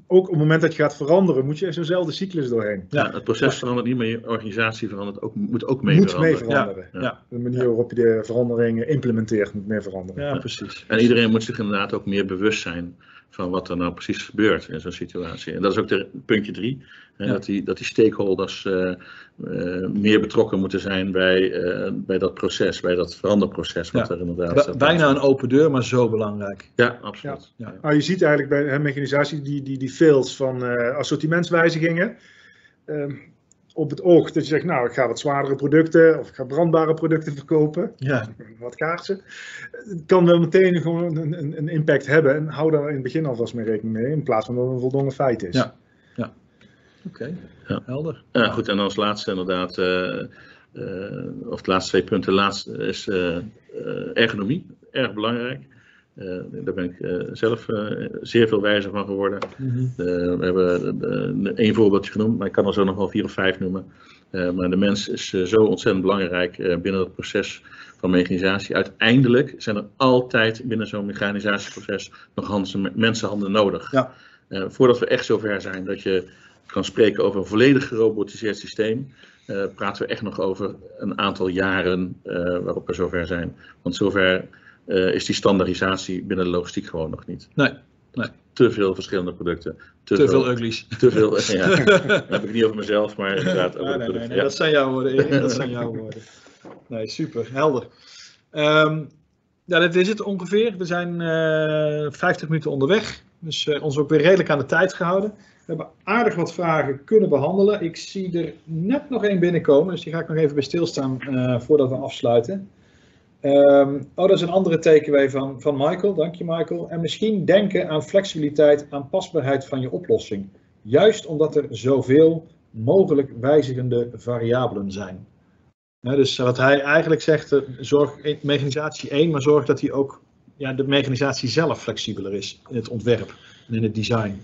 ook 0.08 0.24
op 0.24 0.30
het 0.30 0.38
moment 0.38 0.62
dat 0.62 0.76
je 0.76 0.82
gaat 0.82 0.95
veranderen, 0.95 1.45
moet 1.45 1.60
je 1.60 1.72
zo'nzelfde 1.72 2.12
cyclus 2.12 2.49
doorheen. 2.49 2.84
Ja, 2.89 3.12
het 3.12 3.24
proces 3.24 3.58
verandert 3.58 3.88
niet, 3.88 3.97
maar 3.97 4.05
je 4.05 4.28
organisatie 4.28 4.89
verandert 4.89 5.22
ook, 5.22 5.36
moet 5.36 5.66
ook 5.66 5.84
mee 5.84 5.97
moet 5.97 6.10
veranderen. 6.10 6.45
Mee 6.45 6.49
veranderen. 6.49 6.89
Ja. 6.93 7.01
ja. 7.01 7.20
De 7.30 7.39
manier 7.39 7.66
waarop 7.66 7.89
je 7.89 7.95
de 7.95 8.20
veranderingen 8.24 8.88
implementeert 8.88 9.53
moet 9.53 9.68
meer 9.68 9.84
veranderen. 9.84 10.24
Ja, 10.24 10.38
precies. 10.38 10.86
En 10.88 10.99
iedereen 10.99 11.30
moet 11.30 11.43
zich 11.43 11.60
inderdaad 11.60 11.93
ook 11.93 12.05
meer 12.05 12.26
bewust 12.26 12.62
zijn 12.62 12.95
van 13.38 13.49
wat 13.49 13.69
er 13.69 13.77
nou 13.77 13.93
precies 13.93 14.23
gebeurt 14.23 14.67
in 14.67 14.79
zo'n 14.79 14.91
situatie. 14.91 15.53
En 15.53 15.61
dat 15.61 15.71
is 15.71 15.77
ook 15.77 15.88
de, 15.88 16.07
puntje 16.25 16.51
drie. 16.51 16.83
Ja. 17.17 17.25
Dat, 17.25 17.45
die, 17.45 17.63
dat 17.63 17.77
die 17.77 17.85
stakeholders 17.85 18.65
uh, 18.65 18.93
uh, 19.43 19.88
meer 19.88 20.19
betrokken 20.19 20.59
moeten 20.59 20.79
zijn 20.79 21.11
bij, 21.11 21.41
uh, 21.41 21.89
bij 21.93 22.17
dat 22.17 22.33
proces, 22.33 22.79
bij 22.79 22.95
dat 22.95 23.15
veranderproces. 23.15 23.91
Wat 23.91 24.07
ja. 24.07 24.13
er 24.13 24.19
inderdaad 24.19 24.77
Bijna 24.77 25.09
een 25.09 25.19
open 25.19 25.49
deur, 25.49 25.71
maar 25.71 25.83
zo 25.83 26.09
belangrijk. 26.09 26.69
Ja, 26.75 26.99
absoluut. 27.01 27.53
Ja. 27.55 27.73
Nou, 27.81 27.95
je 27.95 28.01
ziet 28.01 28.21
eigenlijk 28.21 28.49
bij 28.49 28.73
de 28.73 28.83
mechanisatie 28.83 29.41
die, 29.41 29.63
die, 29.63 29.77
die 29.77 29.89
fails 29.89 30.35
van 30.35 30.63
assortimentswijzigingen. 30.95 32.15
Ehm, 32.85 33.11
op 33.78 33.89
het 33.89 34.01
oog 34.01 34.32
dat 34.32 34.43
je 34.43 34.49
zegt, 34.49 34.65
nou, 34.65 34.88
ik 34.88 34.93
ga 34.93 35.07
wat 35.07 35.19
zwaardere 35.19 35.55
producten 35.55 36.19
of 36.19 36.30
ik 36.30 36.36
ga 36.36 36.43
brandbare 36.43 36.93
producten 36.93 37.36
verkopen. 37.36 37.91
Ja. 37.95 38.28
Wat 38.59 38.75
kaarsen. 38.75 39.21
Het 39.71 40.03
kan 40.05 40.25
wel 40.25 40.39
meteen 40.39 40.82
gewoon 40.82 41.17
een, 41.17 41.39
een, 41.39 41.57
een, 41.57 41.67
impact 41.67 42.05
hebben 42.05 42.36
en 42.36 42.47
hou 42.47 42.71
daar 42.71 42.88
in 42.88 42.93
het 42.93 43.03
begin 43.03 43.25
alvast 43.25 43.53
mee 43.53 43.65
rekening 43.65 43.95
mee, 43.95 44.11
in 44.11 44.23
plaats 44.23 44.45
van 44.45 44.55
dat 44.55 44.63
het 44.63 44.73
een 44.73 44.80
voldongen 44.80 45.11
feit 45.11 45.43
is. 45.43 45.55
Ja, 45.55 45.75
ja. 46.15 46.34
oké, 47.05 47.23
okay. 47.23 47.36
ja. 47.67 47.82
helder. 47.86 48.23
Ja, 48.32 48.49
goed, 48.49 48.67
en 48.67 48.80
als 48.80 48.95
laatste 48.95 49.30
inderdaad, 49.30 49.78
uh, 49.78 50.23
uh, 50.73 51.49
of 51.49 51.61
de 51.61 51.71
laatste 51.71 51.91
twee 51.91 52.03
punten, 52.03 52.34
laatste 52.34 52.78
is 52.78 53.07
uh, 53.07 53.38
ergonomie, 54.13 54.65
erg 54.91 55.13
belangrijk. 55.13 55.61
Uh, 56.20 56.38
daar 56.51 56.74
ben 56.74 56.84
ik 56.84 56.99
uh, 56.99 57.24
zelf 57.32 57.68
uh, 57.68 58.07
zeer 58.22 58.47
veel 58.47 58.61
wijzer 58.61 58.91
van 58.91 59.05
geworden. 59.05 59.39
Mm 59.57 59.70
-hmm. 59.70 59.93
we 60.38 60.45
hebben 60.45 61.55
één 61.55 61.74
voorbeeldje 61.74 62.11
genoemd, 62.11 62.38
maar 62.38 62.47
ik 62.47 62.53
kan 62.53 62.68
er 62.68 62.74
zo 62.74 62.84
nog 62.84 62.95
wel 62.95 63.09
vier 63.09 63.24
of 63.24 63.32
vijf 63.32 63.59
noemen. 63.59 63.86
maar 64.32 64.70
de 64.70 64.76
mens 64.76 65.07
is 65.07 65.30
zo 65.30 65.55
ontzettend 65.55 66.05
belangrijk 66.05 66.57
binnen 66.82 67.01
het 67.01 67.13
proces 67.13 67.61
van 67.97 68.09
mechanisatie. 68.09 68.76
Uiteindelijk 68.76 69.53
zijn 69.57 69.76
er 69.76 69.86
altijd 69.95 70.61
binnen 70.65 70.88
zo'n 70.88 71.05
mechanisatieproces 71.05 72.11
nog 72.36 72.47
handen, 72.47 72.91
mensenhanden 72.95 73.51
nodig. 73.51 73.91
Ja. 73.91 74.11
voordat 74.49 74.99
we 74.99 75.05
echt 75.05 75.26
zover 75.26 75.61
zijn 75.61 75.86
dat 75.86 76.01
je 76.01 76.24
kan 76.65 76.84
spreken 76.84 77.24
over 77.24 77.39
een 77.39 77.45
volledig 77.45 77.88
gerobotiseerd 77.88 78.57
systeem, 78.57 79.11
praten 79.76 80.05
we 80.05 80.11
echt 80.11 80.22
nog 80.22 80.39
over 80.39 80.76
een 80.97 81.20
aantal 81.20 81.47
jaren 81.47 82.22
waarop 82.63 82.88
we 82.88 82.93
zover 82.93 83.28
zijn. 83.28 83.55
Want 83.82 83.95
zover 83.95 84.47
uh, 84.88 85.13
is 85.13 85.25
die 85.25 85.35
standaardisatie 85.35 86.23
binnen 86.23 86.45
de 86.45 86.51
logistiek 86.51 86.88
gewoon 86.88 87.09
nog 87.09 87.25
niet. 87.25 87.47
Nee. 87.53 87.71
nee. 88.13 88.27
Te 88.53 88.71
veel 88.71 88.93
verschillende 88.95 89.33
producten. 89.33 89.77
Te, 90.03 90.15
te 90.15 90.27
veel, 90.27 90.41
veel 90.41 90.51
uglies. 90.51 90.88
Te 90.99 91.11
veel, 91.11 91.39
ja. 91.57 91.83
dat 91.83 92.23
heb 92.29 92.43
ik 92.43 92.53
niet 92.53 92.63
over 92.63 92.75
mezelf, 92.75 93.17
maar 93.17 93.38
inderdaad 93.38 93.77
over 93.77 93.97
nee, 93.97 94.07
nee, 94.07 94.27
nee, 94.27 94.38
ja. 94.38 94.43
Dat 94.43 94.55
zijn 94.55 94.71
jouw 94.71 94.91
woorden, 94.91 95.11
Erik. 95.11 95.31
Dat 95.31 95.51
zijn 95.51 95.69
jouw 95.69 95.95
woorden. 95.97 96.21
Nee, 96.88 97.07
super. 97.07 97.47
Helder. 97.51 97.88
Um, 98.51 99.09
ja, 99.65 99.79
dit 99.79 99.95
is 99.95 100.07
het 100.07 100.21
ongeveer. 100.21 100.77
We 100.77 100.85
zijn 100.85 101.21
uh, 101.21 102.11
50 102.11 102.47
minuten 102.47 102.71
onderweg. 102.71 103.21
Dus 103.39 103.65
uh, 103.65 103.83
ons 103.83 103.97
ook 103.97 104.09
weer 104.09 104.21
redelijk 104.21 104.49
aan 104.49 104.57
de 104.57 104.65
tijd 104.65 104.93
gehouden. 104.93 105.33
We 105.38 105.73
hebben 105.73 105.88
aardig 106.03 106.35
wat 106.35 106.53
vragen 106.53 107.03
kunnen 107.03 107.29
behandelen. 107.29 107.81
Ik 107.81 107.95
zie 107.95 108.39
er 108.39 108.53
net 108.63 109.09
nog 109.09 109.23
één 109.23 109.39
binnenkomen, 109.39 109.93
dus 109.93 110.03
die 110.03 110.13
ga 110.13 110.19
ik 110.19 110.27
nog 110.27 110.38
even 110.38 110.53
bij 110.53 110.63
stilstaan 110.63 111.19
uh, 111.29 111.59
voordat 111.59 111.89
we 111.89 111.95
afsluiten. 111.95 112.69
Um, 113.47 114.09
oh, 114.15 114.27
dat 114.27 114.35
is 114.35 114.41
een 114.41 114.49
andere 114.49 114.79
takeaway 114.79 115.29
van, 115.29 115.61
van 115.61 115.77
Michael. 115.77 116.13
Dank 116.13 116.35
je, 116.35 116.45
Michael. 116.45 116.89
En 116.89 116.99
misschien 116.99 117.45
denken 117.45 117.89
aan 117.89 118.03
flexibiliteit, 118.03 118.87
aanpasbaarheid 118.89 119.65
van 119.65 119.81
je 119.81 119.91
oplossing. 119.91 120.49
Juist 120.81 121.25
omdat 121.25 121.55
er 121.55 121.65
zoveel 121.69 122.47
mogelijk 122.71 123.31
wijzigende 123.39 124.09
variabelen 124.13 124.91
zijn. 124.91 125.27
Dus 125.99 126.37
wat 126.37 126.57
hij 126.57 126.81
eigenlijk 126.81 127.21
zegt, 127.21 127.61
zorg 127.79 128.11
mechanisatie 128.41 129.09
1, 129.09 129.29
maar 129.29 129.41
zorg 129.41 129.65
dat 129.65 129.81
hij 129.81 129.91
ook 129.91 130.21
ja, 130.57 130.73
de 130.73 130.87
mechanisatie 130.87 131.49
zelf 131.49 131.81
flexibeler 131.81 132.33
is 132.33 132.61
in 132.69 132.75
het 132.75 132.89
ontwerp 132.89 133.35
en 133.67 133.73
in 133.73 133.83
het 133.83 133.95
design. 133.95 134.41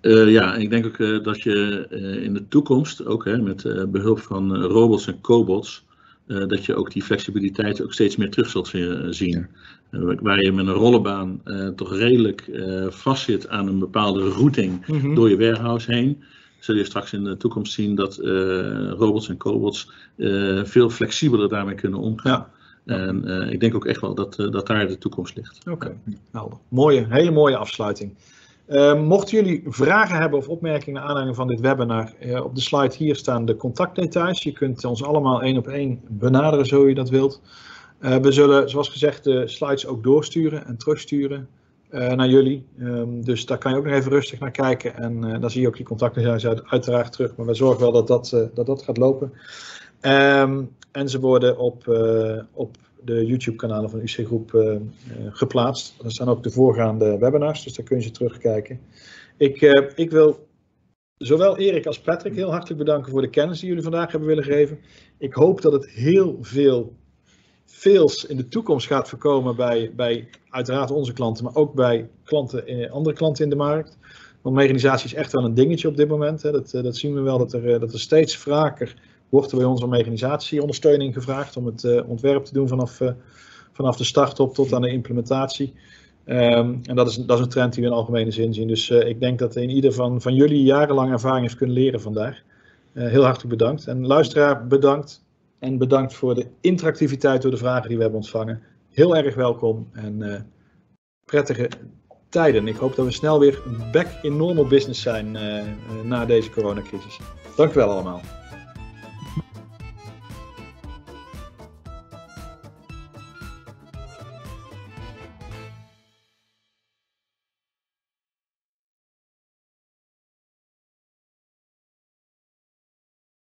Uh, 0.00 0.30
ja, 0.30 0.54
ik 0.54 0.70
denk 0.70 0.86
ook 0.86 1.24
dat 1.24 1.42
je 1.42 1.86
in 2.22 2.34
de 2.34 2.48
toekomst, 2.48 3.06
ook 3.06 3.24
hè, 3.24 3.38
met 3.38 3.90
behulp 3.90 4.18
van 4.18 4.56
robots 4.62 5.06
en 5.06 5.20
cobots, 5.20 5.84
uh, 6.30 6.46
dat 6.46 6.64
je 6.64 6.74
ook 6.74 6.92
die 6.92 7.02
flexibiliteit 7.02 7.82
ook 7.82 7.92
steeds 7.92 8.16
meer 8.16 8.30
terug 8.30 8.48
zult 8.48 8.68
zien. 9.10 9.46
Uh, 9.90 10.18
waar 10.20 10.42
je 10.42 10.52
met 10.52 10.66
een 10.66 10.72
rollenbaan 10.72 11.40
uh, 11.44 11.68
toch 11.68 11.96
redelijk 11.96 12.44
vastzit 12.88 13.48
aan 13.48 13.66
een 13.66 13.78
bepaalde 13.78 14.28
routing 14.28 14.86
mm 14.86 15.00
-hmm. 15.00 15.14
door 15.14 15.28
je 15.28 15.36
warehouse 15.36 15.92
heen. 15.92 16.22
Zul 16.58 16.74
je 16.74 16.84
straks 16.84 17.12
in 17.12 17.24
de 17.24 17.36
toekomst 17.36 17.72
zien 17.72 17.94
dat 17.94 18.16
robots 18.96 19.28
en 19.28 19.36
cobots 19.36 19.90
veel 20.64 20.90
flexibeler 20.90 21.48
daarmee 21.48 21.74
kunnen 21.74 21.98
omgaan. 21.98 22.46
Ja. 22.84 22.94
En 22.94 23.50
ik 23.50 23.60
denk 23.60 23.74
ook 23.74 23.86
echt 23.86 24.00
wel 24.00 24.14
dat, 24.14 24.36
dat 24.36 24.66
daar 24.66 24.88
de 24.88 24.98
toekomst 24.98 25.36
ligt. 25.36 25.58
Oké, 25.60 25.70
okay. 25.70 25.96
nou, 26.32 26.52
mooie, 26.68 27.06
hele 27.08 27.30
mooie 27.30 27.56
afsluiting. 27.56 28.14
Uh, 28.70 29.02
mochten 29.02 29.36
jullie 29.36 29.62
vragen 29.66 30.16
hebben 30.16 30.38
of 30.38 30.48
opmerkingen 30.48 31.00
naar 31.00 31.08
aanleiding 31.08 31.36
van 31.36 31.46
dit 31.46 31.60
webinar, 31.60 32.12
uh, 32.20 32.44
op 32.44 32.54
de 32.54 32.60
slide 32.60 32.94
hier 32.96 33.16
staan 33.16 33.44
de 33.44 33.56
contactdetails. 33.56 34.42
Je 34.42 34.52
kunt 34.52 34.84
ons 34.84 35.04
allemaal 35.04 35.42
één 35.42 35.56
op 35.56 35.66
één 35.66 36.00
benaderen 36.08 36.66
zo 36.66 36.88
je 36.88 36.94
dat 36.94 37.08
wilt. 37.08 37.40
Uh, 38.00 38.16
we 38.16 38.32
zullen, 38.32 38.70
zoals 38.70 38.88
gezegd, 38.88 39.24
de 39.24 39.48
slides 39.48 39.86
ook 39.86 40.02
doorsturen 40.02 40.66
en 40.66 40.76
terugsturen 40.76 41.48
naar 41.90 42.28
jullie. 42.28 42.66
Um, 42.80 43.24
dus 43.24 43.46
daar 43.46 43.58
kan 43.58 43.72
je 43.72 43.78
ook 43.78 43.84
nog 43.84 43.94
even 43.94 44.10
rustig 44.10 44.40
naar 44.40 44.50
kijken 44.50 44.96
en 44.96 45.40
dan 45.40 45.50
zie 45.50 45.60
je 45.60 45.66
ook 45.66 45.76
die 45.76 45.84
contactdetails 45.84 46.46
uit, 46.46 46.62
uiteraard 46.66 47.12
terug. 47.12 47.36
Maar 47.36 47.46
we 47.46 47.54
zorgen 47.54 47.80
wel 47.80 47.92
dat 47.92 48.06
dat, 48.06 48.50
dat, 48.54 48.66
dat 48.66 48.82
gaat 48.82 48.96
lopen. 48.96 49.32
Um, 50.00 50.74
en 50.92 51.08
ze 51.08 51.20
worden 51.20 51.58
op, 51.58 51.88
op 52.52 52.76
de 53.04 53.26
YouTube-kanalen 53.26 53.90
van 53.90 54.00
UC 54.00 54.26
Groep 54.26 54.52
uh, 54.52 54.62
uh, 54.62 54.78
geplaatst. 55.30 55.94
Er 56.04 56.10
staan 56.10 56.28
ook 56.28 56.42
de 56.42 56.50
voorgaande 56.50 57.18
webinars, 57.18 57.62
dus 57.64 57.74
daar 57.74 57.86
kun 57.86 57.96
je 57.96 58.02
ze 58.02 58.10
terugkijken. 58.10 58.80
Ik, 59.36 59.60
uh, 59.60 59.88
ik 59.94 60.10
wil 60.10 60.48
zowel 61.16 61.56
Erik 61.58 61.86
als 61.86 62.00
Patrick 62.00 62.34
heel 62.34 62.50
hartelijk 62.50 62.78
bedanken 62.78 63.10
voor 63.10 63.20
de 63.20 63.30
kennis 63.30 63.58
die 63.58 63.68
jullie 63.68 63.82
vandaag 63.82 64.10
hebben 64.10 64.28
willen 64.28 64.44
geven. 64.44 64.78
Ik 65.18 65.34
hoop 65.34 65.60
dat 65.60 65.72
het 65.72 65.88
heel 65.88 66.38
veel 66.40 66.92
fails 67.66 68.24
in 68.24 68.36
de 68.36 68.48
toekomst 68.48 68.86
gaat 68.86 69.08
voorkomen 69.08 69.56
bij, 69.56 69.92
bij 69.96 70.28
uiteraard 70.48 70.90
onze 70.90 71.12
klanten, 71.12 71.44
maar 71.44 71.54
ook 71.54 71.74
bij 71.74 72.08
klanten, 72.24 72.90
andere 72.90 73.16
klanten 73.16 73.44
in 73.44 73.50
de 73.50 73.56
markt. 73.56 73.98
Want 74.42 74.56
mechanisatie 74.56 75.06
is 75.06 75.14
echt 75.14 75.32
wel 75.32 75.44
een 75.44 75.54
dingetje 75.54 75.88
op 75.88 75.96
dit 75.96 76.08
moment. 76.08 76.42
Hè. 76.42 76.50
Dat, 76.52 76.70
dat 76.70 76.96
zien 76.96 77.14
we 77.14 77.20
wel, 77.20 77.38
dat 77.38 77.52
er, 77.52 77.80
dat 77.80 77.92
er 77.92 78.00
steeds 78.00 78.36
vaker 78.36 78.94
wordt 79.30 79.50
er 79.50 79.58
bij 79.58 79.66
ons 79.66 79.82
om 79.82 79.88
mechanisatieondersteuning 79.88 81.14
gevraagd 81.14 81.56
om 81.56 81.66
het 81.66 81.82
uh, 81.82 82.08
ontwerp 82.08 82.44
te 82.44 82.52
doen 82.52 82.68
vanaf, 82.68 83.00
uh, 83.00 83.10
vanaf 83.72 83.96
de 83.96 84.04
start 84.04 84.40
op 84.40 84.54
tot 84.54 84.72
aan 84.72 84.82
de 84.82 84.90
implementatie. 84.90 85.74
Um, 86.26 86.80
en 86.82 86.96
dat 86.96 87.08
is, 87.08 87.16
dat 87.16 87.38
is 87.38 87.44
een 87.44 87.50
trend 87.50 87.72
die 87.72 87.82
we 87.82 87.88
in 87.88 87.94
algemene 87.94 88.30
zin 88.30 88.54
zien. 88.54 88.68
Dus 88.68 88.90
uh, 88.90 89.08
ik 89.08 89.20
denk 89.20 89.38
dat 89.38 89.56
in 89.56 89.70
ieder 89.70 89.92
van, 89.92 90.20
van 90.20 90.34
jullie 90.34 90.62
jarenlang 90.62 91.12
ervaring 91.12 91.42
heeft 91.42 91.56
kunnen 91.56 91.76
leren 91.76 92.00
vandaag. 92.00 92.42
heel 92.92 93.24
hartelijk 93.24 93.48
bedankt. 93.48 93.86
En 93.86 94.06
luisteraar, 94.06 94.66
bedankt. 94.66 95.24
En 95.58 95.78
bedankt 95.78 96.14
voor 96.14 96.34
de 96.34 96.46
interactiviteit 96.60 97.42
door 97.42 97.50
de 97.50 97.56
vragen 97.56 97.88
die 97.88 97.96
we 97.96 98.02
hebben 98.02 98.20
ontvangen. 98.20 98.62
Heel 98.90 99.16
erg 99.16 99.34
welkom 99.34 99.88
en 99.92 100.46
prettige 101.24 101.68
tijden. 102.28 102.68
Ik 102.68 102.76
hoop 102.76 102.94
dat 102.96 103.04
we 103.04 103.12
snel 103.12 103.38
weer 103.38 103.62
back 103.92 104.06
in 104.22 104.36
normal 104.36 104.66
business 104.66 105.02
zijn 105.02 105.38
na 106.04 106.26
deze 106.26 106.50
coronacrisis. 106.50 107.18
Dank 107.56 107.70
u 107.70 107.74
wel 107.74 107.90
allemaal. 107.90 108.39